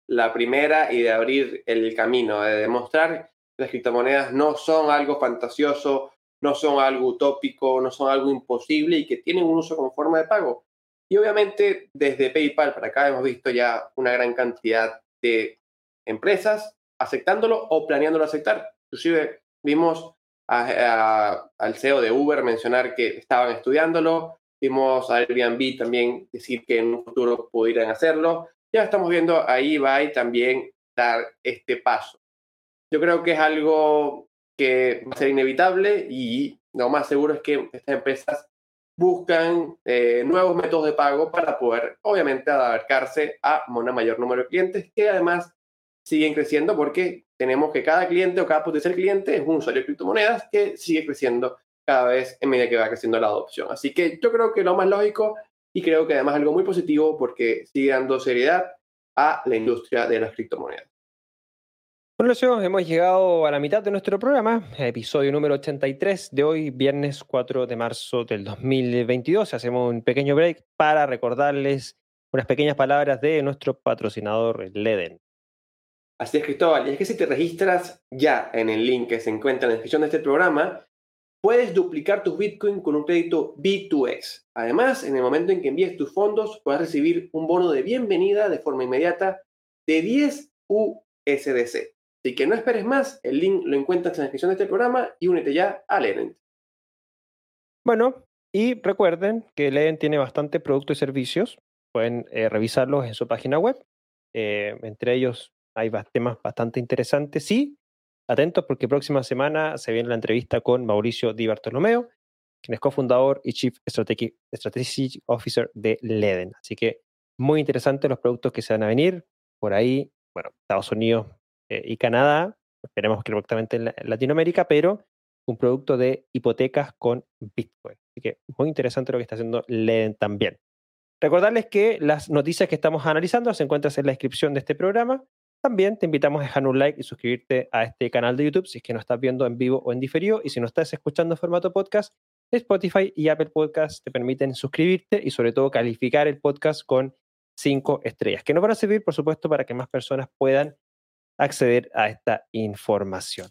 la 0.09 0.33
primera 0.33 0.93
y 0.93 1.03
de 1.03 1.13
abrir 1.13 1.63
el 1.67 1.95
camino, 1.95 2.41
de 2.41 2.57
demostrar 2.57 3.31
que 3.57 3.63
las 3.63 3.71
criptomonedas 3.71 4.33
no 4.33 4.57
son 4.57 4.91
algo 4.91 5.21
fantasioso, 5.21 6.13
no 6.43 6.55
son 6.55 6.83
algo 6.83 7.07
utópico, 7.09 7.81
no 7.81 7.91
son 7.91 8.11
algo 8.11 8.31
imposible 8.31 8.97
y 8.97 9.07
que 9.07 9.19
tienen 9.19 9.45
un 9.45 9.59
uso 9.59 9.77
como 9.77 9.93
forma 9.93 10.19
de 10.19 10.29
pago. 10.29 10.65
Y 11.11 11.19
obviamente 11.19 11.91
desde 11.93 12.31
PayPal 12.31 12.73
para 12.73 12.87
acá 12.87 13.09
hemos 13.09 13.23
visto 13.23 13.51
ya 13.51 13.91
una 13.97 14.13
gran 14.13 14.33
cantidad 14.33 15.03
de 15.21 15.61
empresas 16.07 16.75
aceptándolo 17.03 17.67
o 17.71 17.87
planeándolo 17.87 18.25
aceptar. 18.25 18.71
Inclusive 18.87 19.43
vimos 19.63 20.15
al 20.49 21.75
CEO 21.77 22.01
de 22.01 22.11
Uber 22.11 22.43
mencionar 22.43 22.95
que 22.95 23.19
estaban 23.19 23.53
estudiándolo, 23.53 24.41
vimos 24.61 25.11
a 25.11 25.17
Airbnb 25.17 25.79
también 25.79 26.29
decir 26.33 26.65
que 26.67 26.79
en 26.79 26.95
un 26.95 27.05
futuro 27.05 27.49
pudieran 27.51 27.91
hacerlo. 27.91 28.49
Ya 28.75 28.85
estamos 28.85 29.09
viendo 29.09 29.49
a 29.49 29.61
eBay 29.61 30.13
también 30.13 30.71
dar 30.97 31.25
este 31.43 31.79
paso. 31.79 32.19
Yo 32.93 33.01
creo 33.01 33.23
que 33.23 33.33
es 33.33 33.39
algo 33.39 34.29
que 34.59 35.03
va 35.07 35.13
a 35.15 35.19
ser 35.19 35.31
inevitable 35.31 36.07
y 36.11 36.59
lo 36.75 36.89
más 36.89 37.09
seguro 37.09 37.35
es 37.35 37.41
que 37.41 37.69
estas 37.73 37.97
empresas 37.97 38.47
buscan 38.97 39.77
eh, 39.85 40.23
nuevos 40.25 40.55
métodos 40.55 40.87
de 40.87 40.93
pago 40.93 41.31
para 41.31 41.59
poder, 41.59 41.99
obviamente, 42.03 42.51
abarcarse 42.51 43.39
a 43.43 43.65
un 43.69 43.85
mayor 43.95 44.19
número 44.19 44.43
de 44.43 44.49
clientes 44.49 44.93
que 44.95 45.09
además 45.09 45.53
siguen 46.05 46.35
creciendo 46.35 46.77
porque 46.77 47.25
tenemos 47.37 47.73
que 47.73 47.83
cada 47.83 48.07
cliente 48.09 48.41
o 48.41 48.47
cada 48.47 48.65
potencial 48.65 48.95
cliente 48.95 49.35
es 49.37 49.43
un 49.43 49.57
usuario 49.57 49.83
de 49.83 49.87
criptomonedas 49.87 50.49
que 50.51 50.77
sigue 50.77 51.05
creciendo 51.05 51.57
cada 51.85 52.09
vez 52.09 52.39
en 52.41 52.51
medida 52.51 52.69
que 52.69 52.77
va 52.77 52.89
creciendo 52.89 53.19
la 53.19 53.29
adopción. 53.29 53.69
Así 53.71 53.93
que 53.93 54.19
yo 54.23 54.33
creo 54.33 54.53
que 54.53 54.63
lo 54.63 54.77
más 54.77 54.87
lógico 54.87 55.37
y 55.75 55.83
creo 55.83 56.07
que 56.07 56.15
además 56.15 56.37
algo 56.37 56.53
muy 56.53 56.65
positivo 56.65 57.19
porque 57.19 57.65
sigue 57.67 57.91
dando 57.91 58.21
seriedad 58.21 58.73
a 59.17 59.43
la 59.47 59.57
industria 59.57 60.07
de 60.07 60.21
las 60.21 60.33
criptomonedas. 60.35 60.89
Bueno, 62.19 62.35
hemos 62.63 62.87
llegado 62.87 63.47
a 63.47 63.51
la 63.51 63.59
mitad 63.59 63.83
de 63.83 63.91
nuestro 63.91 64.17
programa, 64.19 64.69
episodio 64.79 65.33
número 65.33 65.55
83 65.55 66.31
de 66.31 66.45
hoy, 66.45 66.71
viernes 66.71 67.25
4 67.25 67.67
de 67.67 67.75
marzo 67.75 68.25
del 68.25 68.45
2022. 68.45 69.55
Hacemos 69.55 69.91
un 69.91 70.03
pequeño 70.03 70.37
break 70.37 70.63
para 70.77 71.07
recordarles 71.07 71.97
unas 72.33 72.47
pequeñas 72.47 72.77
palabras 72.77 73.21
de 73.21 73.43
nuestro 73.43 73.77
patrocinador 73.77 74.71
Leden. 74.73 75.21
Así 76.23 76.37
es, 76.37 76.45
Cristóbal. 76.45 76.87
Y 76.87 76.93
es 76.93 76.99
que 76.99 77.05
si 77.05 77.17
te 77.17 77.27
registras 77.27 78.01
ya 78.09 78.49
en 78.55 78.71
el 78.71 78.87
link 78.87 79.09
que 79.09 79.19
se 79.19 79.29
encuentra 79.29 79.67
en 79.67 79.71
la 79.71 79.75
descripción 79.75 80.03
de 80.03 80.07
este 80.07 80.21
programa, 80.21 80.87
puedes 81.43 81.75
duplicar 81.75 82.23
tus 82.23 82.39
Bitcoin 82.39 82.81
con 82.81 82.95
un 82.95 83.03
crédito 83.03 83.57
B2X. 83.57 84.45
Además, 84.55 85.03
en 85.03 85.17
el 85.17 85.23
momento 85.23 85.51
en 85.51 85.61
que 85.61 85.67
envíes 85.67 85.97
tus 85.97 86.15
fondos, 86.15 86.61
puedes 86.63 86.81
recibir 86.81 87.29
un 87.33 87.49
bono 87.49 87.73
de 87.73 87.83
bienvenida 87.83 88.49
de 88.49 88.61
forma 88.61 88.85
inmediata 88.85 89.43
de 89.85 90.01
10 90.01 90.53
USDC. 90.69 91.93
Así 92.25 92.35
que 92.37 92.47
no 92.47 92.55
esperes 92.55 92.85
más, 92.85 93.19
el 93.25 93.41
link 93.41 93.65
lo 93.65 93.77
encuentras 93.77 94.17
en 94.17 94.21
la 94.21 94.25
descripción 94.27 94.51
de 94.51 94.55
este 94.55 94.67
programa 94.67 95.13
y 95.19 95.27
únete 95.27 95.53
ya 95.53 95.83
a 95.89 95.99
Leden. 95.99 96.39
Bueno, 97.85 98.25
y 98.55 98.81
recuerden 98.81 99.45
que 99.57 99.73
Leden 99.73 99.99
tiene 99.99 100.19
bastante 100.19 100.61
productos 100.61 100.99
y 100.99 101.01
servicios. 101.01 101.59
Pueden 101.93 102.27
eh, 102.31 102.49
revisarlos 102.49 103.07
en 103.07 103.15
su 103.15 103.27
página 103.27 103.59
web. 103.59 103.85
Eh, 104.35 104.79
entre 104.83 105.15
ellos 105.15 105.53
hay 105.75 105.91
temas 106.13 106.39
bastante 106.43 106.81
interesantes. 106.81 107.45
Sí, 107.45 107.79
atentos 108.29 108.65
porque 108.67 108.89
próxima 108.89 109.23
semana 109.23 109.79
se 109.79 109.93
viene 109.93 110.09
la 110.09 110.15
entrevista 110.15 110.61
con 110.61 110.85
Mauricio 110.87 111.33
Di 111.33 111.47
Bartolomeo, 111.47 112.09
quien 112.63 112.75
es 112.75 112.81
cofundador 112.81 113.41
y 113.45 113.53
Chief 113.53 113.77
Strategic, 113.89 115.23
Officer 115.27 115.71
de 115.75 115.99
Leden. 116.03 116.53
Así 116.61 116.77
que 116.77 117.03
muy 117.39 117.61
interesantes 117.61 118.09
los 118.09 118.19
productos 118.19 118.53
que 118.53 118.63
se 118.63 118.75
van 118.75 118.83
a 118.83 118.89
venir. 118.89 119.25
Por 119.61 119.75
ahí, 119.75 120.13
bueno, 120.35 120.51
Estados 120.63 120.93
Unidos 120.93 121.27
eh, 121.71 121.83
y 121.85 121.97
Canadá, 121.97 122.57
esperemos 122.83 123.23
que 123.23 123.33
directamente 123.33 123.77
en, 123.77 123.93
Latinoamérica, 124.05 124.67
pero 124.67 125.05
un 125.49 125.57
producto 125.57 125.97
de 125.97 126.27
hipotecas 126.33 126.93
con 126.99 127.25
Bitcoin. 127.41 127.97
Así 128.11 128.21
que 128.21 128.39
muy 128.57 128.69
interesante 128.69 129.13
lo 129.13 129.19
que 129.19 129.23
está 129.23 129.35
haciendo 129.35 129.65
Leden 129.67 130.15
también. 130.15 130.59
Recordarles 131.21 131.67
que 131.67 131.99
las 132.01 132.31
noticias 132.31 132.69
que 132.69 132.75
estamos 132.75 133.07
analizando 133.07 133.53
se 133.55 133.63
encuentran 133.63 133.93
en 133.97 134.07
la 134.07 134.13
descripción 134.13 134.55
de 134.55 134.61
este 134.61 134.75
programa. 134.75 135.25
También 135.63 135.97
te 135.97 136.07
invitamos 136.07 136.41
a 136.41 136.45
dejar 136.45 136.67
un 136.67 136.77
like 136.77 136.99
y 136.99 137.05
suscribirte 137.05 137.69
a 137.71 137.85
este 137.85 138.11
canal 138.11 138.37
de 138.37 138.45
YouTube 138.45 138.67
si 138.67 138.79
es 138.79 138.83
que 138.83 138.93
no 138.93 138.99
estás 138.99 139.21
viendo 139.21 139.47
en 139.47 139.59
vivo 139.59 139.81
o 139.85 139.93
en 139.93 140.01
diferido. 140.01 140.41
Y 140.43 140.51
si 140.51 140.59
no 140.59 140.67
estás 140.67 140.93
escuchando 140.93 141.35
en 141.35 141.39
formato 141.39 141.73
podcast, 141.73 142.13
Spotify 142.51 143.13
y 143.15 143.29
Apple 143.29 143.51
Podcast 143.51 144.05
te 144.05 144.11
permiten 144.11 144.57
suscribirte 144.57 145.21
y 145.23 145.31
sobre 145.31 145.53
todo 145.53 145.71
calificar 145.71 146.27
el 146.27 146.41
podcast 146.41 146.83
con 146.85 147.15
cinco 147.57 148.01
estrellas, 148.03 148.43
que 148.43 148.55
nos 148.55 148.63
van 148.63 148.73
a 148.73 148.75
servir, 148.75 149.05
por 149.05 149.15
supuesto, 149.15 149.49
para 149.49 149.65
que 149.65 149.75
más 149.75 149.89
personas 149.89 150.29
puedan 150.37 150.77
acceder 151.39 151.91
a 151.95 152.09
esta 152.09 152.47
información. 152.53 153.49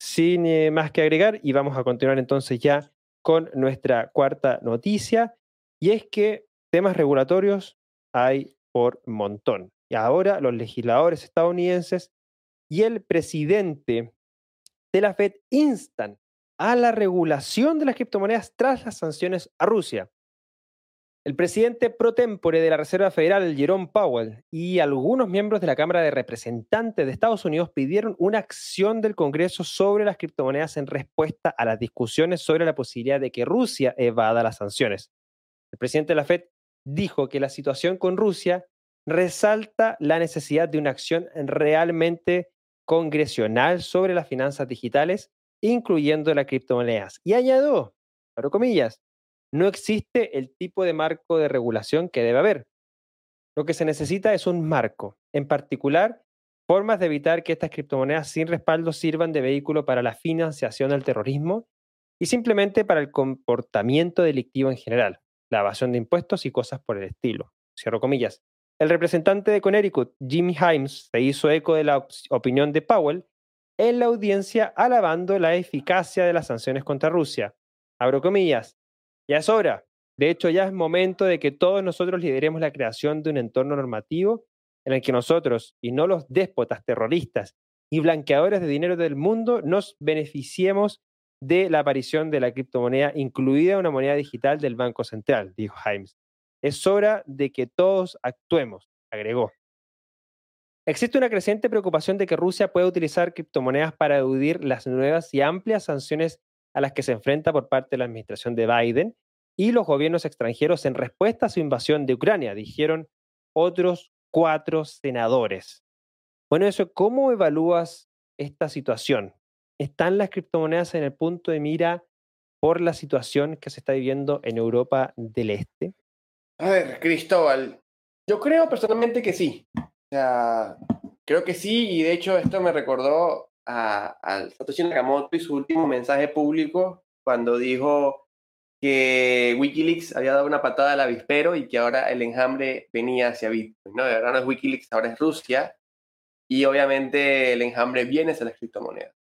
Sin 0.00 0.44
eh, 0.44 0.70
más 0.70 0.90
que 0.90 1.02
agregar, 1.02 1.40
y 1.42 1.52
vamos 1.52 1.76
a 1.76 1.84
continuar 1.84 2.18
entonces 2.18 2.58
ya 2.58 2.90
con 3.22 3.50
nuestra 3.54 4.10
cuarta 4.12 4.58
noticia, 4.62 5.36
y 5.80 5.90
es 5.90 6.06
que 6.10 6.46
temas 6.72 6.96
regulatorios 6.96 7.78
hay 8.12 8.56
por 8.72 9.02
montón. 9.06 9.70
Y 9.90 9.94
ahora 9.94 10.40
los 10.40 10.54
legisladores 10.54 11.24
estadounidenses 11.24 12.12
y 12.70 12.82
el 12.82 13.02
presidente 13.02 14.12
de 14.92 15.00
la 15.00 15.14
Fed 15.14 15.34
instan 15.50 16.18
a 16.58 16.76
la 16.76 16.92
regulación 16.92 17.78
de 17.78 17.86
las 17.86 17.94
criptomonedas 17.94 18.54
tras 18.56 18.84
las 18.84 18.98
sanciones 18.98 19.50
a 19.58 19.66
Rusia. 19.66 20.10
El 21.24 21.36
presidente 21.36 21.90
pro 21.90 22.14
tempore 22.14 22.60
de 22.60 22.70
la 22.70 22.76
Reserva 22.76 23.10
Federal, 23.10 23.54
Jerome 23.54 23.90
Powell, 23.92 24.44
y 24.50 24.78
algunos 24.78 25.28
miembros 25.28 25.60
de 25.60 25.66
la 25.66 25.76
Cámara 25.76 26.00
de 26.00 26.10
Representantes 26.10 27.04
de 27.04 27.12
Estados 27.12 27.44
Unidos 27.44 27.70
pidieron 27.70 28.16
una 28.18 28.38
acción 28.38 29.00
del 29.00 29.14
Congreso 29.14 29.62
sobre 29.62 30.04
las 30.04 30.16
criptomonedas 30.16 30.76
en 30.78 30.86
respuesta 30.86 31.50
a 31.50 31.64
las 31.64 31.78
discusiones 31.78 32.40
sobre 32.40 32.64
la 32.64 32.74
posibilidad 32.74 33.20
de 33.20 33.30
que 33.30 33.44
Rusia 33.44 33.94
evada 33.98 34.42
las 34.42 34.56
sanciones. 34.56 35.10
El 35.70 35.78
presidente 35.78 36.12
de 36.12 36.16
la 36.16 36.24
Fed 36.24 36.44
dijo 36.86 37.28
que 37.28 37.40
la 37.40 37.50
situación 37.50 37.98
con 37.98 38.16
Rusia 38.16 38.64
resalta 39.08 39.96
la 40.00 40.18
necesidad 40.18 40.68
de 40.68 40.78
una 40.78 40.90
acción 40.90 41.28
realmente 41.34 42.50
congresional 42.86 43.82
sobre 43.82 44.14
las 44.14 44.28
finanzas 44.28 44.68
digitales, 44.68 45.30
incluyendo 45.62 46.34
las 46.34 46.46
criptomonedas. 46.46 47.20
Y 47.24 47.32
añadió, 47.34 47.94
abro 48.36 48.50
comillas, 48.50 49.00
no 49.52 49.66
existe 49.66 50.38
el 50.38 50.54
tipo 50.56 50.84
de 50.84 50.92
marco 50.92 51.38
de 51.38 51.48
regulación 51.48 52.08
que 52.08 52.22
debe 52.22 52.38
haber. 52.38 52.66
Lo 53.56 53.64
que 53.64 53.74
se 53.74 53.84
necesita 53.84 54.34
es 54.34 54.46
un 54.46 54.66
marco, 54.66 55.18
en 55.34 55.48
particular, 55.48 56.22
formas 56.68 57.00
de 57.00 57.06
evitar 57.06 57.42
que 57.42 57.52
estas 57.52 57.70
criptomonedas 57.70 58.28
sin 58.28 58.46
respaldo 58.46 58.92
sirvan 58.92 59.32
de 59.32 59.40
vehículo 59.40 59.84
para 59.84 60.02
la 60.02 60.14
financiación 60.14 60.90
del 60.90 61.02
terrorismo 61.02 61.66
y 62.20 62.26
simplemente 62.26 62.84
para 62.84 63.00
el 63.00 63.10
comportamiento 63.10 64.22
delictivo 64.22 64.70
en 64.70 64.76
general, 64.76 65.20
la 65.50 65.60
evasión 65.60 65.92
de 65.92 65.98
impuestos 65.98 66.46
y 66.46 66.52
cosas 66.52 66.80
por 66.84 66.98
el 66.98 67.04
estilo. 67.04 67.52
Cierro 67.76 68.00
comillas. 68.00 68.42
El 68.80 68.90
representante 68.90 69.50
de 69.50 69.60
Connecticut, 69.60 70.14
Jimmy 70.24 70.54
Himes, 70.54 71.08
se 71.10 71.20
hizo 71.20 71.50
eco 71.50 71.74
de 71.74 71.82
la 71.82 72.06
opinión 72.30 72.72
de 72.72 72.80
Powell 72.80 73.24
en 73.76 73.98
la 73.98 74.06
audiencia 74.06 74.72
alabando 74.76 75.36
la 75.40 75.56
eficacia 75.56 76.24
de 76.24 76.32
las 76.32 76.46
sanciones 76.46 76.84
contra 76.84 77.10
Rusia. 77.10 77.56
Abro 78.00 78.20
comillas, 78.20 78.76
ya 79.28 79.38
es 79.38 79.48
hora. 79.48 79.84
De 80.16 80.30
hecho, 80.30 80.48
ya 80.48 80.64
es 80.64 80.72
momento 80.72 81.24
de 81.24 81.40
que 81.40 81.50
todos 81.50 81.82
nosotros 81.82 82.20
lideremos 82.20 82.60
la 82.60 82.72
creación 82.72 83.22
de 83.22 83.30
un 83.30 83.36
entorno 83.38 83.74
normativo 83.74 84.44
en 84.86 84.92
el 84.92 85.02
que 85.02 85.12
nosotros, 85.12 85.76
y 85.82 85.90
no 85.90 86.06
los 86.06 86.28
déspotas 86.28 86.84
terroristas 86.84 87.56
y 87.90 87.98
blanqueadores 87.98 88.60
de 88.60 88.68
dinero 88.68 88.96
del 88.96 89.16
mundo, 89.16 89.60
nos 89.60 89.96
beneficiemos 89.98 91.02
de 91.42 91.68
la 91.68 91.80
aparición 91.80 92.30
de 92.30 92.40
la 92.40 92.52
criptomoneda, 92.52 93.12
incluida 93.14 93.78
una 93.78 93.90
moneda 93.90 94.14
digital 94.14 94.58
del 94.58 94.76
Banco 94.76 95.02
Central, 95.02 95.52
dijo 95.56 95.76
Himes. 95.84 96.16
Es 96.62 96.86
hora 96.86 97.22
de 97.26 97.52
que 97.52 97.66
todos 97.66 98.18
actuemos, 98.22 98.90
agregó. 99.10 99.52
Existe 100.86 101.18
una 101.18 101.28
creciente 101.28 101.68
preocupación 101.68 102.16
de 102.16 102.26
que 102.26 102.34
Rusia 102.34 102.72
pueda 102.72 102.86
utilizar 102.86 103.34
criptomonedas 103.34 103.92
para 103.92 104.16
eludir 104.16 104.64
las 104.64 104.86
nuevas 104.86 105.34
y 105.34 105.42
amplias 105.42 105.84
sanciones 105.84 106.40
a 106.74 106.80
las 106.80 106.92
que 106.92 107.02
se 107.02 107.12
enfrenta 107.12 107.52
por 107.52 107.68
parte 107.68 107.88
de 107.90 107.98
la 107.98 108.06
administración 108.06 108.54
de 108.54 108.66
Biden 108.66 109.16
y 109.56 109.72
los 109.72 109.86
gobiernos 109.86 110.24
extranjeros 110.24 110.86
en 110.86 110.94
respuesta 110.94 111.46
a 111.46 111.48
su 111.48 111.60
invasión 111.60 112.06
de 112.06 112.14
Ucrania, 112.14 112.54
dijeron 112.54 113.08
otros 113.54 114.12
cuatro 114.30 114.84
senadores. 114.84 115.84
Bueno, 116.48 116.66
eso, 116.66 116.92
¿cómo 116.92 117.32
evalúas 117.32 118.08
esta 118.38 118.68
situación? 118.68 119.34
¿Están 119.78 120.16
las 120.16 120.30
criptomonedas 120.30 120.94
en 120.94 121.02
el 121.02 121.12
punto 121.12 121.50
de 121.50 121.60
mira 121.60 122.04
por 122.60 122.80
la 122.80 122.94
situación 122.94 123.56
que 123.56 123.70
se 123.70 123.80
está 123.80 123.92
viviendo 123.92 124.40
en 124.42 124.56
Europa 124.56 125.12
del 125.16 125.50
Este? 125.50 125.92
A 126.60 126.70
ver, 126.70 126.98
Cristóbal, 126.98 127.80
yo 128.28 128.40
creo 128.40 128.68
personalmente 128.68 129.22
que 129.22 129.32
sí. 129.32 129.68
O 129.76 129.90
sea, 130.10 130.76
creo 131.24 131.44
que 131.44 131.54
sí, 131.54 131.88
y 131.90 132.02
de 132.02 132.12
hecho 132.12 132.36
esto 132.36 132.60
me 132.60 132.72
recordó 132.72 133.50
a, 133.64 134.48
Satoshi 134.56 134.82
Nakamoto 134.82 135.36
y 135.36 135.40
su 135.40 135.54
último 135.54 135.86
mensaje 135.86 136.26
público 136.28 137.04
cuando 137.22 137.58
dijo 137.58 138.26
que 138.80 139.56
Wikileaks 139.58 140.16
había 140.16 140.34
dado 140.34 140.46
una 140.46 140.62
patada 140.62 140.94
al 140.94 141.00
avispero 141.00 141.54
y 141.54 141.68
que 141.68 141.78
ahora 141.78 142.10
el 142.10 142.22
enjambre 142.22 142.88
venía 142.92 143.28
hacia 143.28 143.50
Bitcoin. 143.50 143.94
No, 143.94 144.02
ahora 144.02 144.32
no 144.32 144.38
es 144.38 144.46
Wikileaks, 144.46 144.92
ahora 144.92 145.12
es 145.12 145.18
Rusia. 145.18 145.76
Y 146.50 146.64
obviamente 146.64 147.52
el 147.52 147.62
enjambre 147.62 148.04
viene 148.04 148.32
hacia 148.32 148.46
la 148.46 148.52
criptomoneda. 148.52 149.14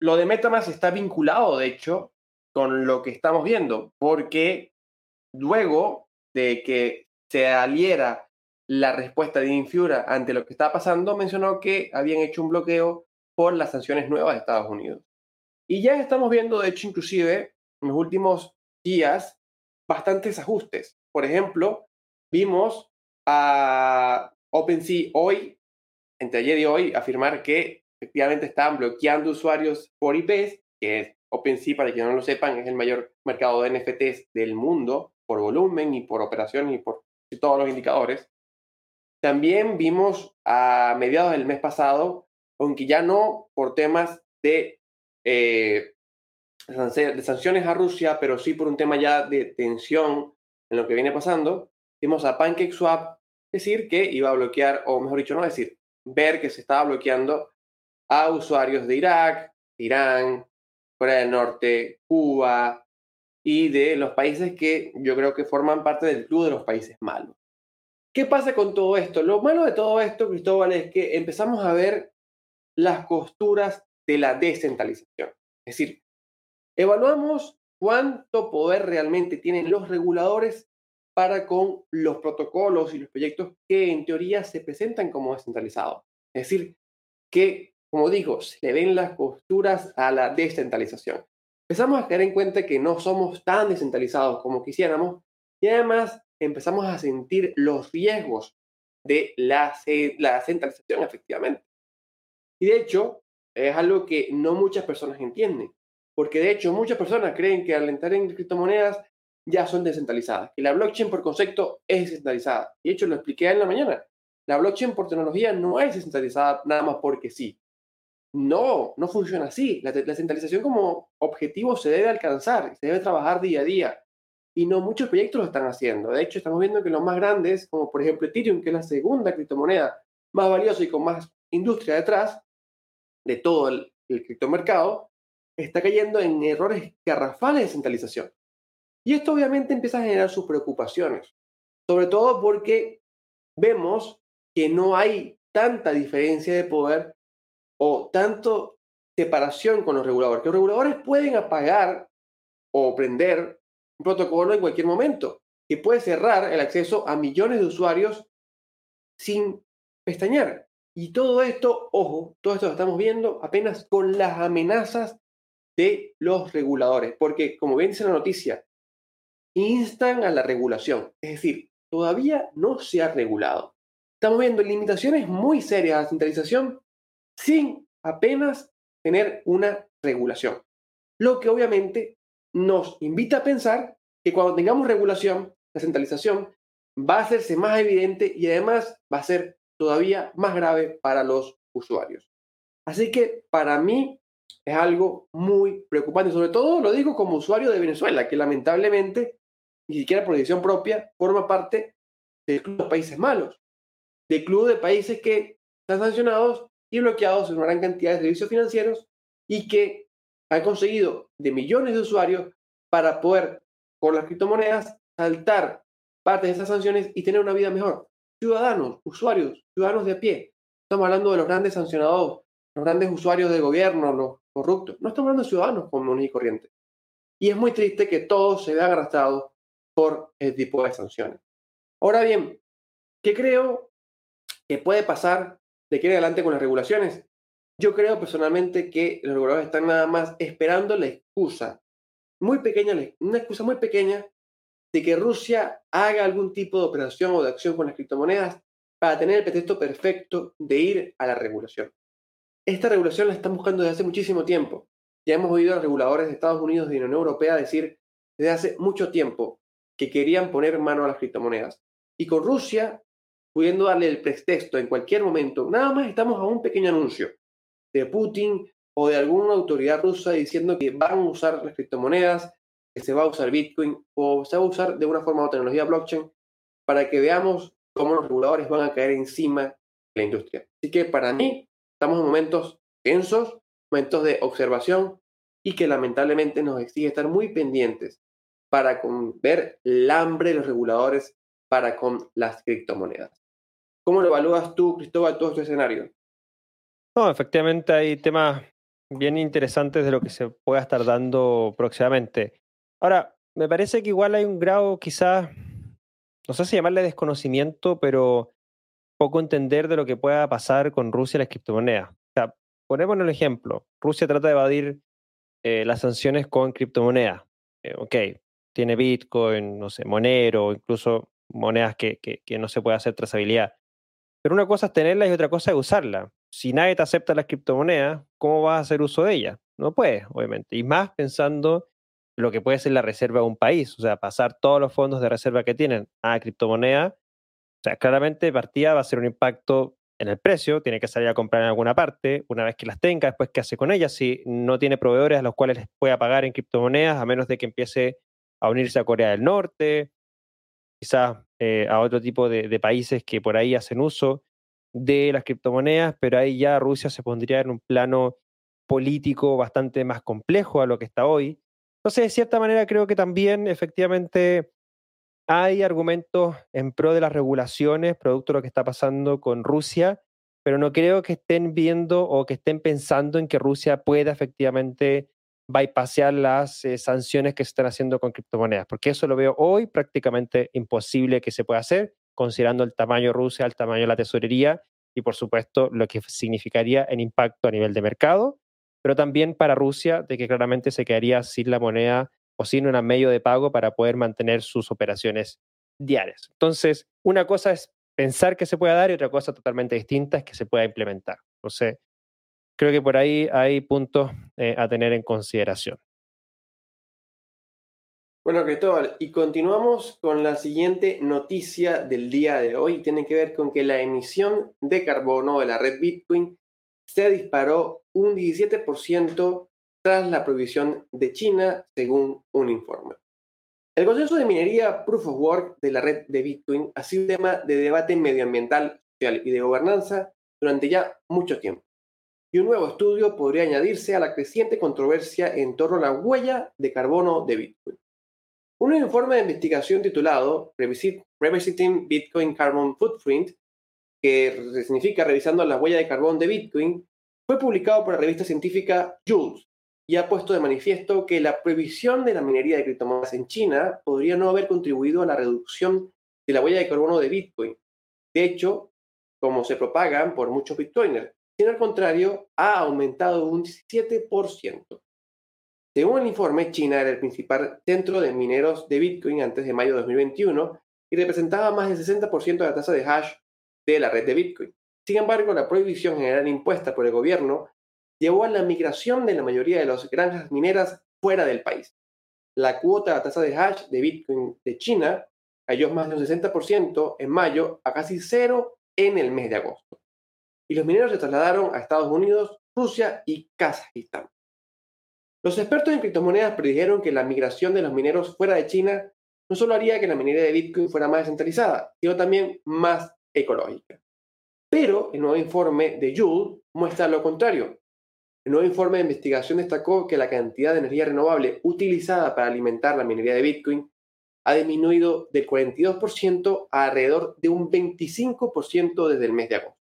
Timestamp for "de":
0.16-0.26, 1.58-1.66, 6.34-6.62, 9.40-9.48, 14.34-14.40, 16.60-16.68, 33.62-33.70, 44.42-44.80, 46.66-47.22, 49.26-49.44, 58.86-58.96, 63.70-63.96, 66.44-66.50, 69.64-69.72, 74.06-74.18, 99.04-99.34, 102.66-102.76, 106.40-106.52, 112.88-112.94, 126.10-126.22, 133.26-133.36, 137.62-137.68, 146.54-146.64, 157.60-157.66, 165.76-166.14, 197.70-197.78, 202.82-202.88, 204.66-204.76, 208.12-208.18, 211.38-211.52, 211.94-212.00, 216.46-216.52, 220.06-220.12, 221.32-221.38, 225.42-225.48, 230.84-230.92, 235.90-235.96, 244.92-245.02, 246.78-246.86, 247.42-247.50, 250.58-250.78, 256.26-256.32, 256.94-257.00, 267.92-268.06, 269.08-269.16, 274.96-275.06, 279.64-279.74, 284.22-284.38, 290.50-290.54, 300.02-300.10, 309.88-309.96, 314.48-314.52, 329.24-329.34, 333.40-333.46, 335.20-335.28, 347.46-347.58, 352.48-352.68, 352.68-352.80, 354.92-355.32, 362.24-362.30, 367.14-367.20, 368.52-368.58, 383.28-383.32, 384.00-384.06, 387.92-388.02, 390.22-390.38, 393.30-393.40, 412.60-412.76, 414.80-415.04, 415.60-415.66, 421.12-421.32, 424.36-424.46, 425.82-425.92, 426.28-426.42, 427.56-427.76, 429.50-429.60, 436.78-436.92, 437.44-437.56, 439.36-439.42, 445.98-446.08, 446.38-446.46, 450.52-450.60, 452.24-452.34, 452.78-452.84, 456.46-456.54, 456.78-456.88, 457.18-457.28, 458.34-458.44, 468.20-468.32, 468.88-469.00, 469.66-469.72, 469.90-470.00, 472.58-472.64, 472.92-473.04, 473.84-473.98, 474.24-474.34, 479.26-479.34, 479.80-479.86, 483.12-483.16, 483.40-483.56, 483.88-484.00, 484.64-484.78, 489.50-489.56, 497.72-497.82, 498.56-498.66, 500.42-500.52, 505.98-506.14, 508.98-509.04, 510.72-510.80, 513.34-513.42, 517.38-517.48, 519.48-519.56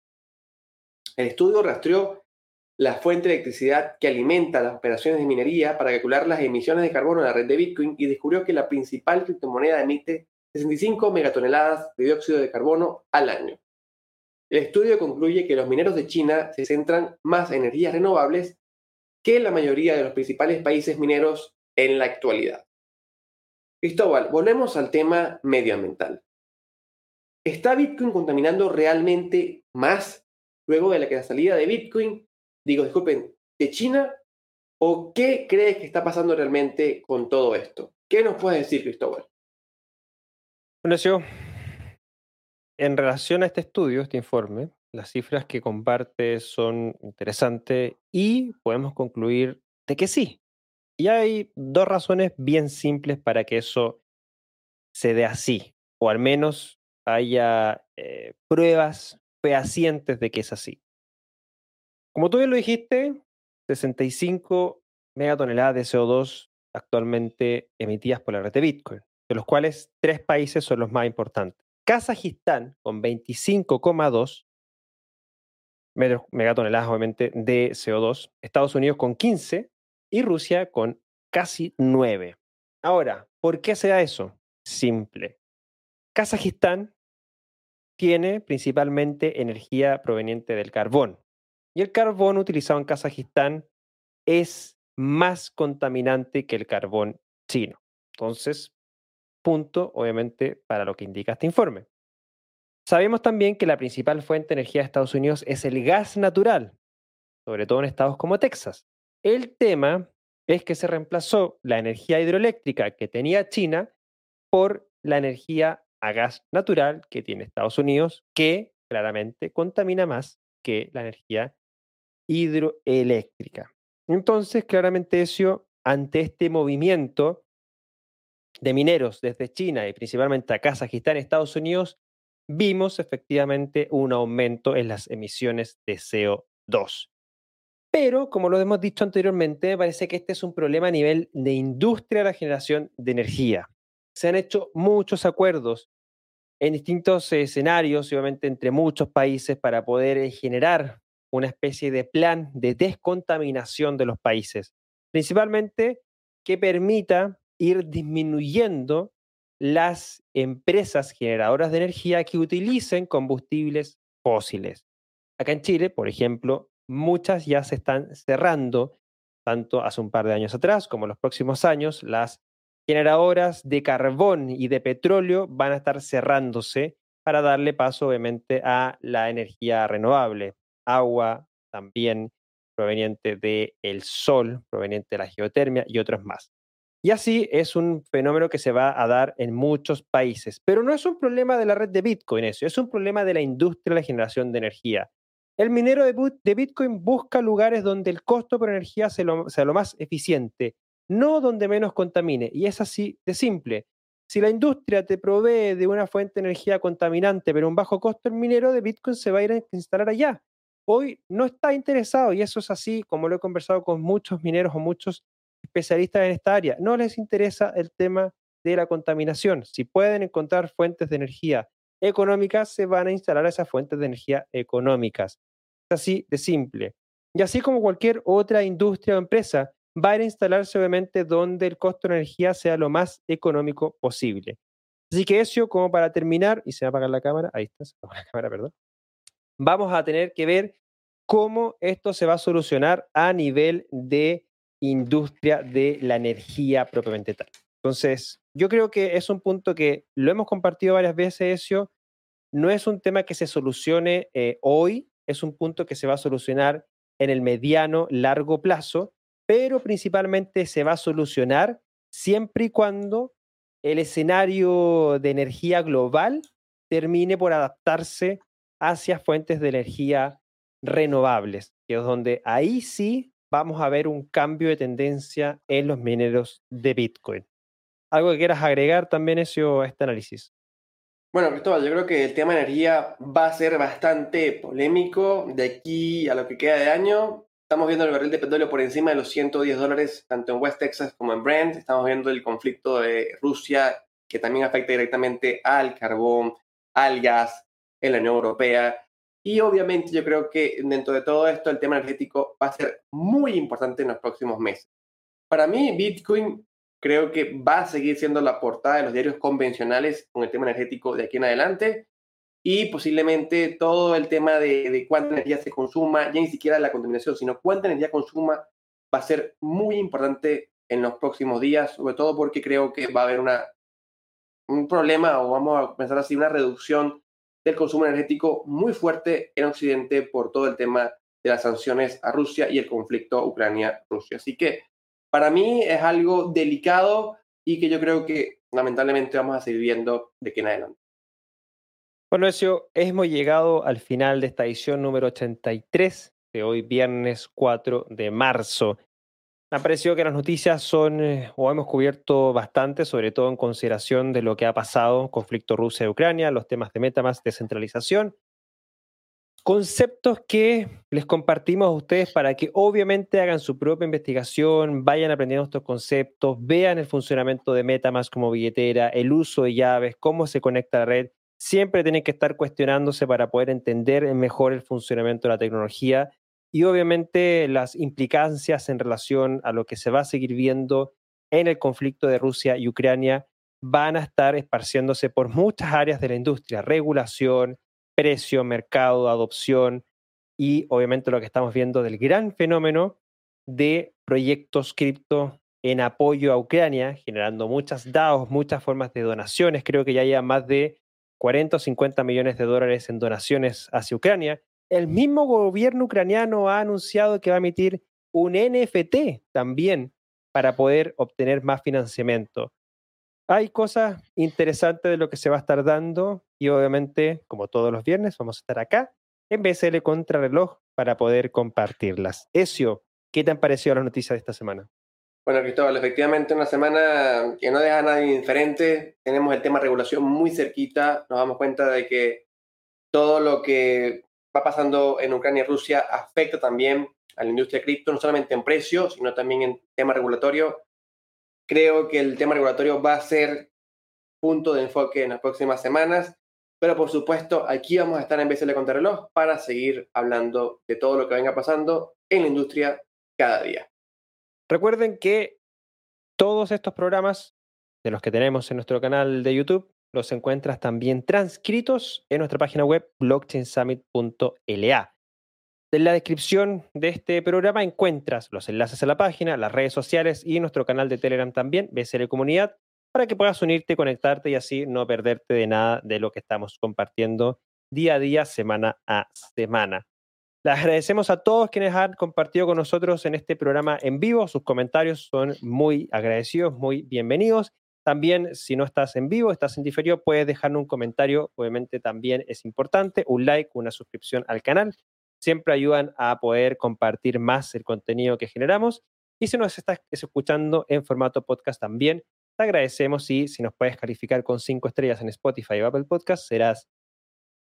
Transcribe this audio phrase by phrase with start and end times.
[1.16, 2.24] El estudio rastreó
[2.78, 6.90] la fuente de electricidad que alimenta las operaciones de minería para calcular las emisiones de
[6.90, 11.90] carbono en la red de Bitcoin y descubrió que la principal criptomoneda emite 65 megatoneladas
[11.96, 13.58] de dióxido de carbono al año.
[14.50, 18.58] El estudio concluye que los mineros de China se centran más en energías renovables
[19.24, 22.66] que la mayoría de los principales países mineros en la actualidad.
[23.80, 26.22] Cristóbal, volvemos al tema medioambiental.
[27.44, 30.26] ¿Está Bitcoin contaminando realmente más
[30.68, 32.26] luego de la, salida de Bitcoin,
[32.66, 34.14] digo, disculpen, de China,
[34.80, 37.94] o qué crees que está pasando realmente con todo esto?
[38.08, 39.26] ¿Qué nos puedes decir, Cristóbal?
[40.84, 41.20] Bueno, yo,
[42.78, 48.92] en relación a este estudio, este informe, las cifras que comparte son interesantes y podemos
[48.92, 50.42] concluir de que sí.
[50.98, 54.02] Y hay dos razones bien simples para que eso
[54.94, 60.82] se dé así, o al menos haya eh, pruebas fehacientes de que es así.
[62.14, 63.20] Como tú bien lo dijiste,
[63.68, 64.82] 65
[65.16, 70.64] megatoneladas de CO2 actualmente emitidas por la red de Bitcoin, de los cuales tres países
[70.64, 71.60] son los más importantes.
[71.84, 74.46] Kazajistán con 25,2
[75.94, 79.70] megatoneladas obviamente de CO2, Estados Unidos con 15
[80.10, 82.36] y Rusia con casi 9.
[82.82, 84.38] Ahora, ¿por qué se da eso?
[84.64, 85.38] Simple.
[86.14, 86.94] Kazajistán
[87.98, 91.18] tiene principalmente energía proveniente del carbón.
[91.74, 93.66] Y el carbón utilizado en Kazajistán
[94.26, 97.20] es más contaminante que el carbón
[97.50, 97.80] chino.
[98.14, 98.74] Entonces,
[99.42, 101.86] punto, obviamente, para lo que indica este informe.
[102.86, 106.76] Sabemos también que la principal fuente de energía de Estados Unidos es el gas natural,
[107.46, 108.86] sobre todo en estados como Texas.
[109.24, 110.10] El tema
[110.48, 113.94] es que se reemplazó la energía hidroeléctrica que tenía China
[114.50, 120.90] por la energía a gas natural que tiene Estados Unidos, que claramente contamina más que
[120.92, 121.54] la energía
[122.28, 123.72] hidroeléctrica.
[124.08, 127.44] Entonces, claramente eso, ante este movimiento
[128.60, 131.98] de mineros desde China y principalmente a Kazajistán, Estados Unidos,
[132.48, 137.08] vimos efectivamente un aumento en las emisiones de CO2.
[137.92, 141.52] Pero, como lo hemos dicho anteriormente, parece que este es un problema a nivel de
[141.52, 143.68] industria de la generación de energía.
[144.14, 145.90] Se han hecho muchos acuerdos
[146.62, 151.00] en distintos escenarios, obviamente entre muchos países, para poder eh, generar
[151.32, 154.72] una especie de plan de descontaminación de los países,
[155.12, 156.02] principalmente
[156.46, 159.12] que permita ir disminuyendo
[159.60, 164.84] las empresas generadoras de energía que utilicen combustibles fósiles.
[165.40, 169.00] Acá en Chile, por ejemplo, muchas ya se están cerrando,
[169.44, 172.40] tanto hace un par de años atrás como en los próximos años, las
[172.86, 178.98] generadoras de carbón y de petróleo van a estar cerrándose para darle paso, obviamente, a
[179.00, 180.54] la energía renovable,
[180.86, 182.30] agua también
[182.76, 186.50] proveniente del sol, proveniente de la geotermia y otros más.
[187.04, 190.60] Y así es un fenómeno que se va a dar en muchos países.
[190.64, 193.34] Pero no es un problema de la red de Bitcoin eso, es un problema de
[193.34, 195.10] la industria de la generación de energía.
[195.58, 200.76] El minero de Bitcoin busca lugares donde el costo por energía sea lo más eficiente,
[201.08, 202.50] no donde menos contamine.
[202.52, 203.86] Y es así de simple.
[204.28, 208.28] Si la industria te provee de una fuente de energía contaminante, pero un bajo costo,
[208.28, 210.42] el minero de Bitcoin se va a ir a instalar allá.
[210.86, 214.74] Hoy no está interesado, y eso es así, como lo he conversado con muchos mineros
[214.74, 215.24] o muchos
[215.62, 216.76] especialistas en esta área.
[216.80, 218.32] No les interesa el tema
[218.64, 219.64] de la contaminación.
[219.64, 221.68] Si pueden encontrar fuentes de energía
[222.00, 225.38] económicas, se van a instalar esas fuentes de energía económicas.
[225.90, 226.94] Es así de simple.
[227.34, 232.08] Y así como cualquier otra industria o empresa, va a instalarse obviamente donde el costo
[232.08, 234.58] de energía sea lo más económico posible.
[235.12, 237.84] Así que eso, como para terminar, y se va a apagar la cámara, ahí está,
[237.84, 238.72] se apaga la cámara, perdón.
[239.58, 240.76] Vamos a tener que ver
[241.26, 244.46] cómo esto se va a solucionar a nivel de
[244.80, 247.48] industria de la energía propiamente tal.
[247.82, 251.90] Entonces, yo creo que es un punto que lo hemos compartido varias veces, eso
[252.52, 256.14] no es un tema que se solucione eh, hoy, es un punto que se va
[256.14, 256.86] a solucionar
[257.18, 259.12] en el mediano, largo plazo,
[259.46, 261.80] pero principalmente se va a solucionar
[262.12, 263.32] siempre y cuando
[263.82, 266.42] el escenario de energía global
[266.88, 268.40] termine por adaptarse
[268.80, 270.40] hacia fuentes de energía
[270.82, 275.98] renovables, que es donde ahí sí vamos a ver un cambio de tendencia en los
[275.98, 277.46] mineros de Bitcoin.
[278.10, 280.52] ¿Algo que quieras agregar también, a este análisis?
[281.32, 285.64] Bueno, Cristóbal, yo creo que el tema de energía va a ser bastante polémico de
[285.64, 287.46] aquí a lo que queda de año.
[287.72, 290.78] Estamos viendo el barril de petróleo por encima de los 110 dólares, tanto en West
[290.78, 291.76] Texas como en Brent.
[291.76, 293.96] Estamos viendo el conflicto de Rusia,
[294.28, 296.52] que también afecta directamente al carbón,
[296.92, 297.64] al gas
[297.98, 299.02] en la Unión Europea.
[299.42, 303.04] Y obviamente yo creo que dentro de todo esto el tema energético va a ser
[303.10, 304.90] muy importante en los próximos meses.
[305.48, 306.66] Para mí, Bitcoin
[307.00, 310.66] creo que va a seguir siendo la portada de los diarios convencionales con el tema
[310.68, 312.06] energético de aquí en adelante
[312.64, 317.36] y posiblemente todo el tema de, cuánta energía se consuma, ya ni siquiera la contaminación,
[317.36, 318.54] sino cuánta energía consuma
[319.14, 323.22] va a ser muy importante en los próximos días, sobre todo porque creo que va
[323.22, 323.40] a haber
[324.68, 327.22] un problema o vamos a pensar así, una reducción
[327.64, 331.12] del consumo energético muy fuerte en Occidente por todo el tema
[331.44, 334.36] de las sanciones a Rusia y el conflicto Ucrania-Rusia.
[334.36, 334.84] Así que
[335.30, 340.32] para mí es algo delicado y que yo creo que lamentablemente vamos a seguir viendo
[340.40, 341.01] de aquí en adelante.
[342.32, 348.06] Bueno, eso hemos llegado al final de esta edición número 83 de hoy, viernes 4
[348.08, 348.96] de marzo.
[349.70, 353.58] Me ha parecido que las noticias son, eh, o hemos cubierto bastante, sobre todo en
[353.58, 358.34] consideración de lo que ha pasado, conflicto Rusia-Ucrania, los temas de Metamask, descentralización.
[359.62, 365.64] Conceptos que les compartimos a ustedes para que obviamente hagan su propia investigación, vayan aprendiendo
[365.64, 370.62] estos conceptos, vean el funcionamiento de Metamask como billetera, el uso de llaves, cómo se
[370.62, 371.30] conecta a la red.
[371.64, 376.32] Siempre tienen que estar cuestionándose para poder entender mejor el funcionamiento de la tecnología
[376.74, 381.14] y obviamente las implicancias en relación a lo que se va a seguir viendo
[381.52, 383.46] en el conflicto de Rusia y Ucrania
[383.80, 387.78] van a estar esparciéndose por muchas áreas de la industria, regulación,
[388.16, 390.04] precio, mercado, adopción
[390.58, 393.20] y obviamente lo que estamos viendo del gran fenómeno
[393.68, 399.84] de proyectos cripto en apoyo a Ucrania, generando muchas DAOs, muchas formas de donaciones.
[399.84, 401.01] Creo que ya hay más de
[401.42, 404.62] 40 o 50 millones de dólares en donaciones hacia Ucrania
[404.92, 410.12] el mismo gobierno ucraniano ha anunciado que va a emitir un NFT también
[410.52, 412.74] para poder obtener más financiamiento.
[413.48, 417.90] Hay cosas interesantes de lo que se va a estar dando y obviamente, como todos
[417.90, 419.14] los viernes, vamos a estar acá
[419.50, 422.50] en BSL Contrarreloj para poder compartirlas.
[422.52, 424.90] Ezio, ¿qué te han parecido las noticias de esta semana?
[425.44, 429.18] Bueno, Cristóbal, efectivamente una semana que no deja a nadie indiferente.
[429.24, 431.26] Tenemos el tema regulación muy cerquita.
[431.28, 432.46] Nos damos cuenta de que
[433.12, 434.24] todo lo que
[434.56, 438.62] va pasando en Ucrania y Rusia afecta también a la industria cripto, no solamente en
[438.62, 440.84] precios, sino también en tema regulatorio.
[441.68, 443.72] Creo que el tema regulatorio va a ser
[444.40, 446.36] punto de enfoque en las próximas semanas,
[446.80, 451.16] pero por supuesto aquí vamos a estar en BCL Contrarreloj para seguir hablando de todo
[451.16, 453.02] lo que venga pasando en la industria
[453.36, 453.91] cada día.
[454.72, 455.58] Recuerden que
[456.38, 457.54] todos estos programas
[458.02, 462.58] de los que tenemos en nuestro canal de YouTube los encuentras también transcritos en nuestra
[462.58, 465.14] página web blockchainsummit.la.
[465.92, 470.42] En la descripción de este programa encuentras los enlaces a la página, las redes sociales
[470.42, 472.78] y nuestro canal de Telegram también, BCL Comunidad,
[473.12, 476.78] para que puedas unirte, conectarte y así no perderte de nada de lo que estamos
[476.80, 477.60] compartiendo
[477.92, 480.06] día a día, semana a semana.
[480.64, 484.46] Les agradecemos a todos quienes han compartido con nosotros en este programa en vivo.
[484.46, 487.72] Sus comentarios son muy agradecidos, muy bienvenidos.
[488.04, 491.50] También, si no estás en vivo, estás en diferido, puedes dejar un comentario.
[491.56, 493.24] Obviamente también es importante.
[493.26, 494.94] Un like, una suscripción al canal.
[495.40, 499.02] Siempre ayudan a poder compartir más el contenido que generamos.
[499.40, 502.22] Y si nos estás escuchando en formato podcast también,
[502.56, 506.46] te agradecemos y si nos puedes calificar con cinco estrellas en Spotify o Apple Podcast,
[506.46, 506.86] serás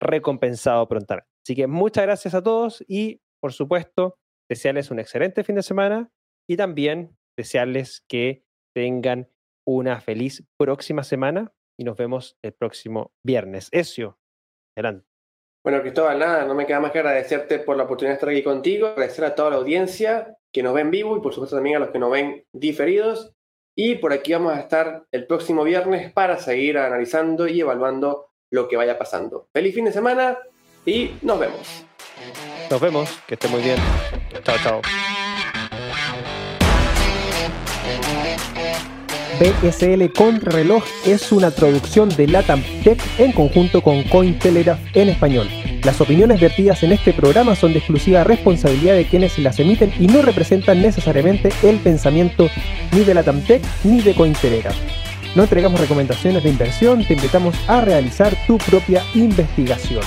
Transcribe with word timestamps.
recompensado 0.02 0.88
prontamente. 0.88 1.30
Así 1.46 1.56
que 1.56 1.68
muchas 1.68 2.04
gracias 2.04 2.34
a 2.34 2.44
todos 2.44 2.84
y, 2.88 3.22
por 3.40 3.54
supuesto, 3.54 4.18
desearles 4.50 4.92
un 4.92 5.00
excelente 5.00 5.44
fin 5.44 5.56
de 5.56 5.64
semana 5.64 6.12
y 6.50 6.58
también 6.58 7.18
desearles 7.38 8.04
que 8.10 8.44
tengan 8.76 9.30
una 9.66 10.02
feliz 10.02 10.44
próxima 10.58 11.04
semana 11.04 11.54
y 11.80 11.84
nos 11.84 11.96
vemos 11.96 12.38
el 12.44 12.54
próximo 12.54 13.14
viernes. 13.24 13.70
Ezio, 13.72 14.20
adelante. 14.76 15.08
Bueno, 15.64 15.82
Cristóbal, 15.82 16.18
nada, 16.18 16.46
no 16.46 16.56
me 16.56 16.66
queda 16.66 16.80
más 16.80 16.92
que 16.92 17.00
agradecerte 17.00 17.60
por 17.60 17.78
la 17.78 17.84
oportunidad 17.84 18.14
de 18.14 18.16
estar 18.16 18.30
aquí 18.30 18.44
contigo, 18.44 18.88
agradecer 18.88 19.26
a 19.26 19.36
toda 19.36 19.52
la 19.52 19.56
audiencia 19.58 20.38
que 20.52 20.64
nos 20.64 20.74
ven 20.74 20.90
vivo 20.90 21.16
y 21.16 21.22
por 21.22 21.34
supuesto 21.34 21.56
también 21.56 21.76
a 21.76 21.80
los 21.80 21.92
que 21.92 22.00
nos 22.00 22.12
ven 22.12 22.46
diferidos. 22.52 23.34
Y 23.78 23.96
por 23.96 24.12
aquí 24.12 24.34
vamos 24.34 24.54
a 24.54 24.60
estar 24.60 25.06
el 25.12 25.28
próximo 25.28 25.64
viernes 25.64 26.12
para 26.12 26.38
seguir 26.38 26.78
analizando 26.78 27.48
y 27.48 27.62
evaluando 27.62 28.31
lo 28.52 28.68
que 28.68 28.78
vaya 28.78 29.00
pasando. 29.00 29.48
Feliz 29.52 29.74
fin 29.74 29.86
de 29.86 29.92
semana 29.92 30.38
y 30.86 31.16
nos 31.24 31.40
vemos. 31.40 31.86
Nos 32.70 32.80
vemos, 32.80 33.10
que 33.28 33.34
esté 33.34 33.48
muy 33.48 33.62
bien. 33.62 33.78
Chao, 34.44 34.56
chao. 34.64 34.82
BSL 39.40 40.14
Contrarreloj 40.14 40.84
es 41.04 41.32
una 41.32 41.50
traducción 41.50 42.10
de 42.10 42.28
Latam 42.28 42.62
Tech 42.84 43.02
en 43.18 43.32
conjunto 43.32 43.82
con 43.82 44.04
Cointelegraph 44.04 44.80
en 44.94 45.10
español. 45.10 45.48
Las 45.84 46.00
opiniones 46.00 46.40
vertidas 46.40 46.84
en 46.84 46.92
este 46.92 47.12
programa 47.12 47.56
son 47.56 47.74
de 47.74 47.80
exclusiva 47.80 48.24
responsabilidad 48.24 48.94
de 48.94 49.08
quienes 49.08 49.40
las 49.40 49.60
emiten 49.60 49.92
y 50.00 50.06
no 50.06 50.22
representan 50.22 50.80
necesariamente 50.82 51.50
el 51.64 51.80
pensamiento 51.80 52.50
ni 52.92 53.04
de 53.04 53.16
Latam 53.16 53.42
Tech 53.44 53.64
ni 53.84 54.02
de 54.02 54.14
Cointelegraph. 54.14 55.01
No 55.36 55.44
entregamos 55.44 55.80
recomendaciones 55.80 56.44
de 56.44 56.50
inversión, 56.50 57.06
te 57.06 57.14
invitamos 57.14 57.56
a 57.70 57.82
realizar 57.82 58.36
tu 58.48 58.58
propia 58.58 59.02
investigación. 59.14 60.04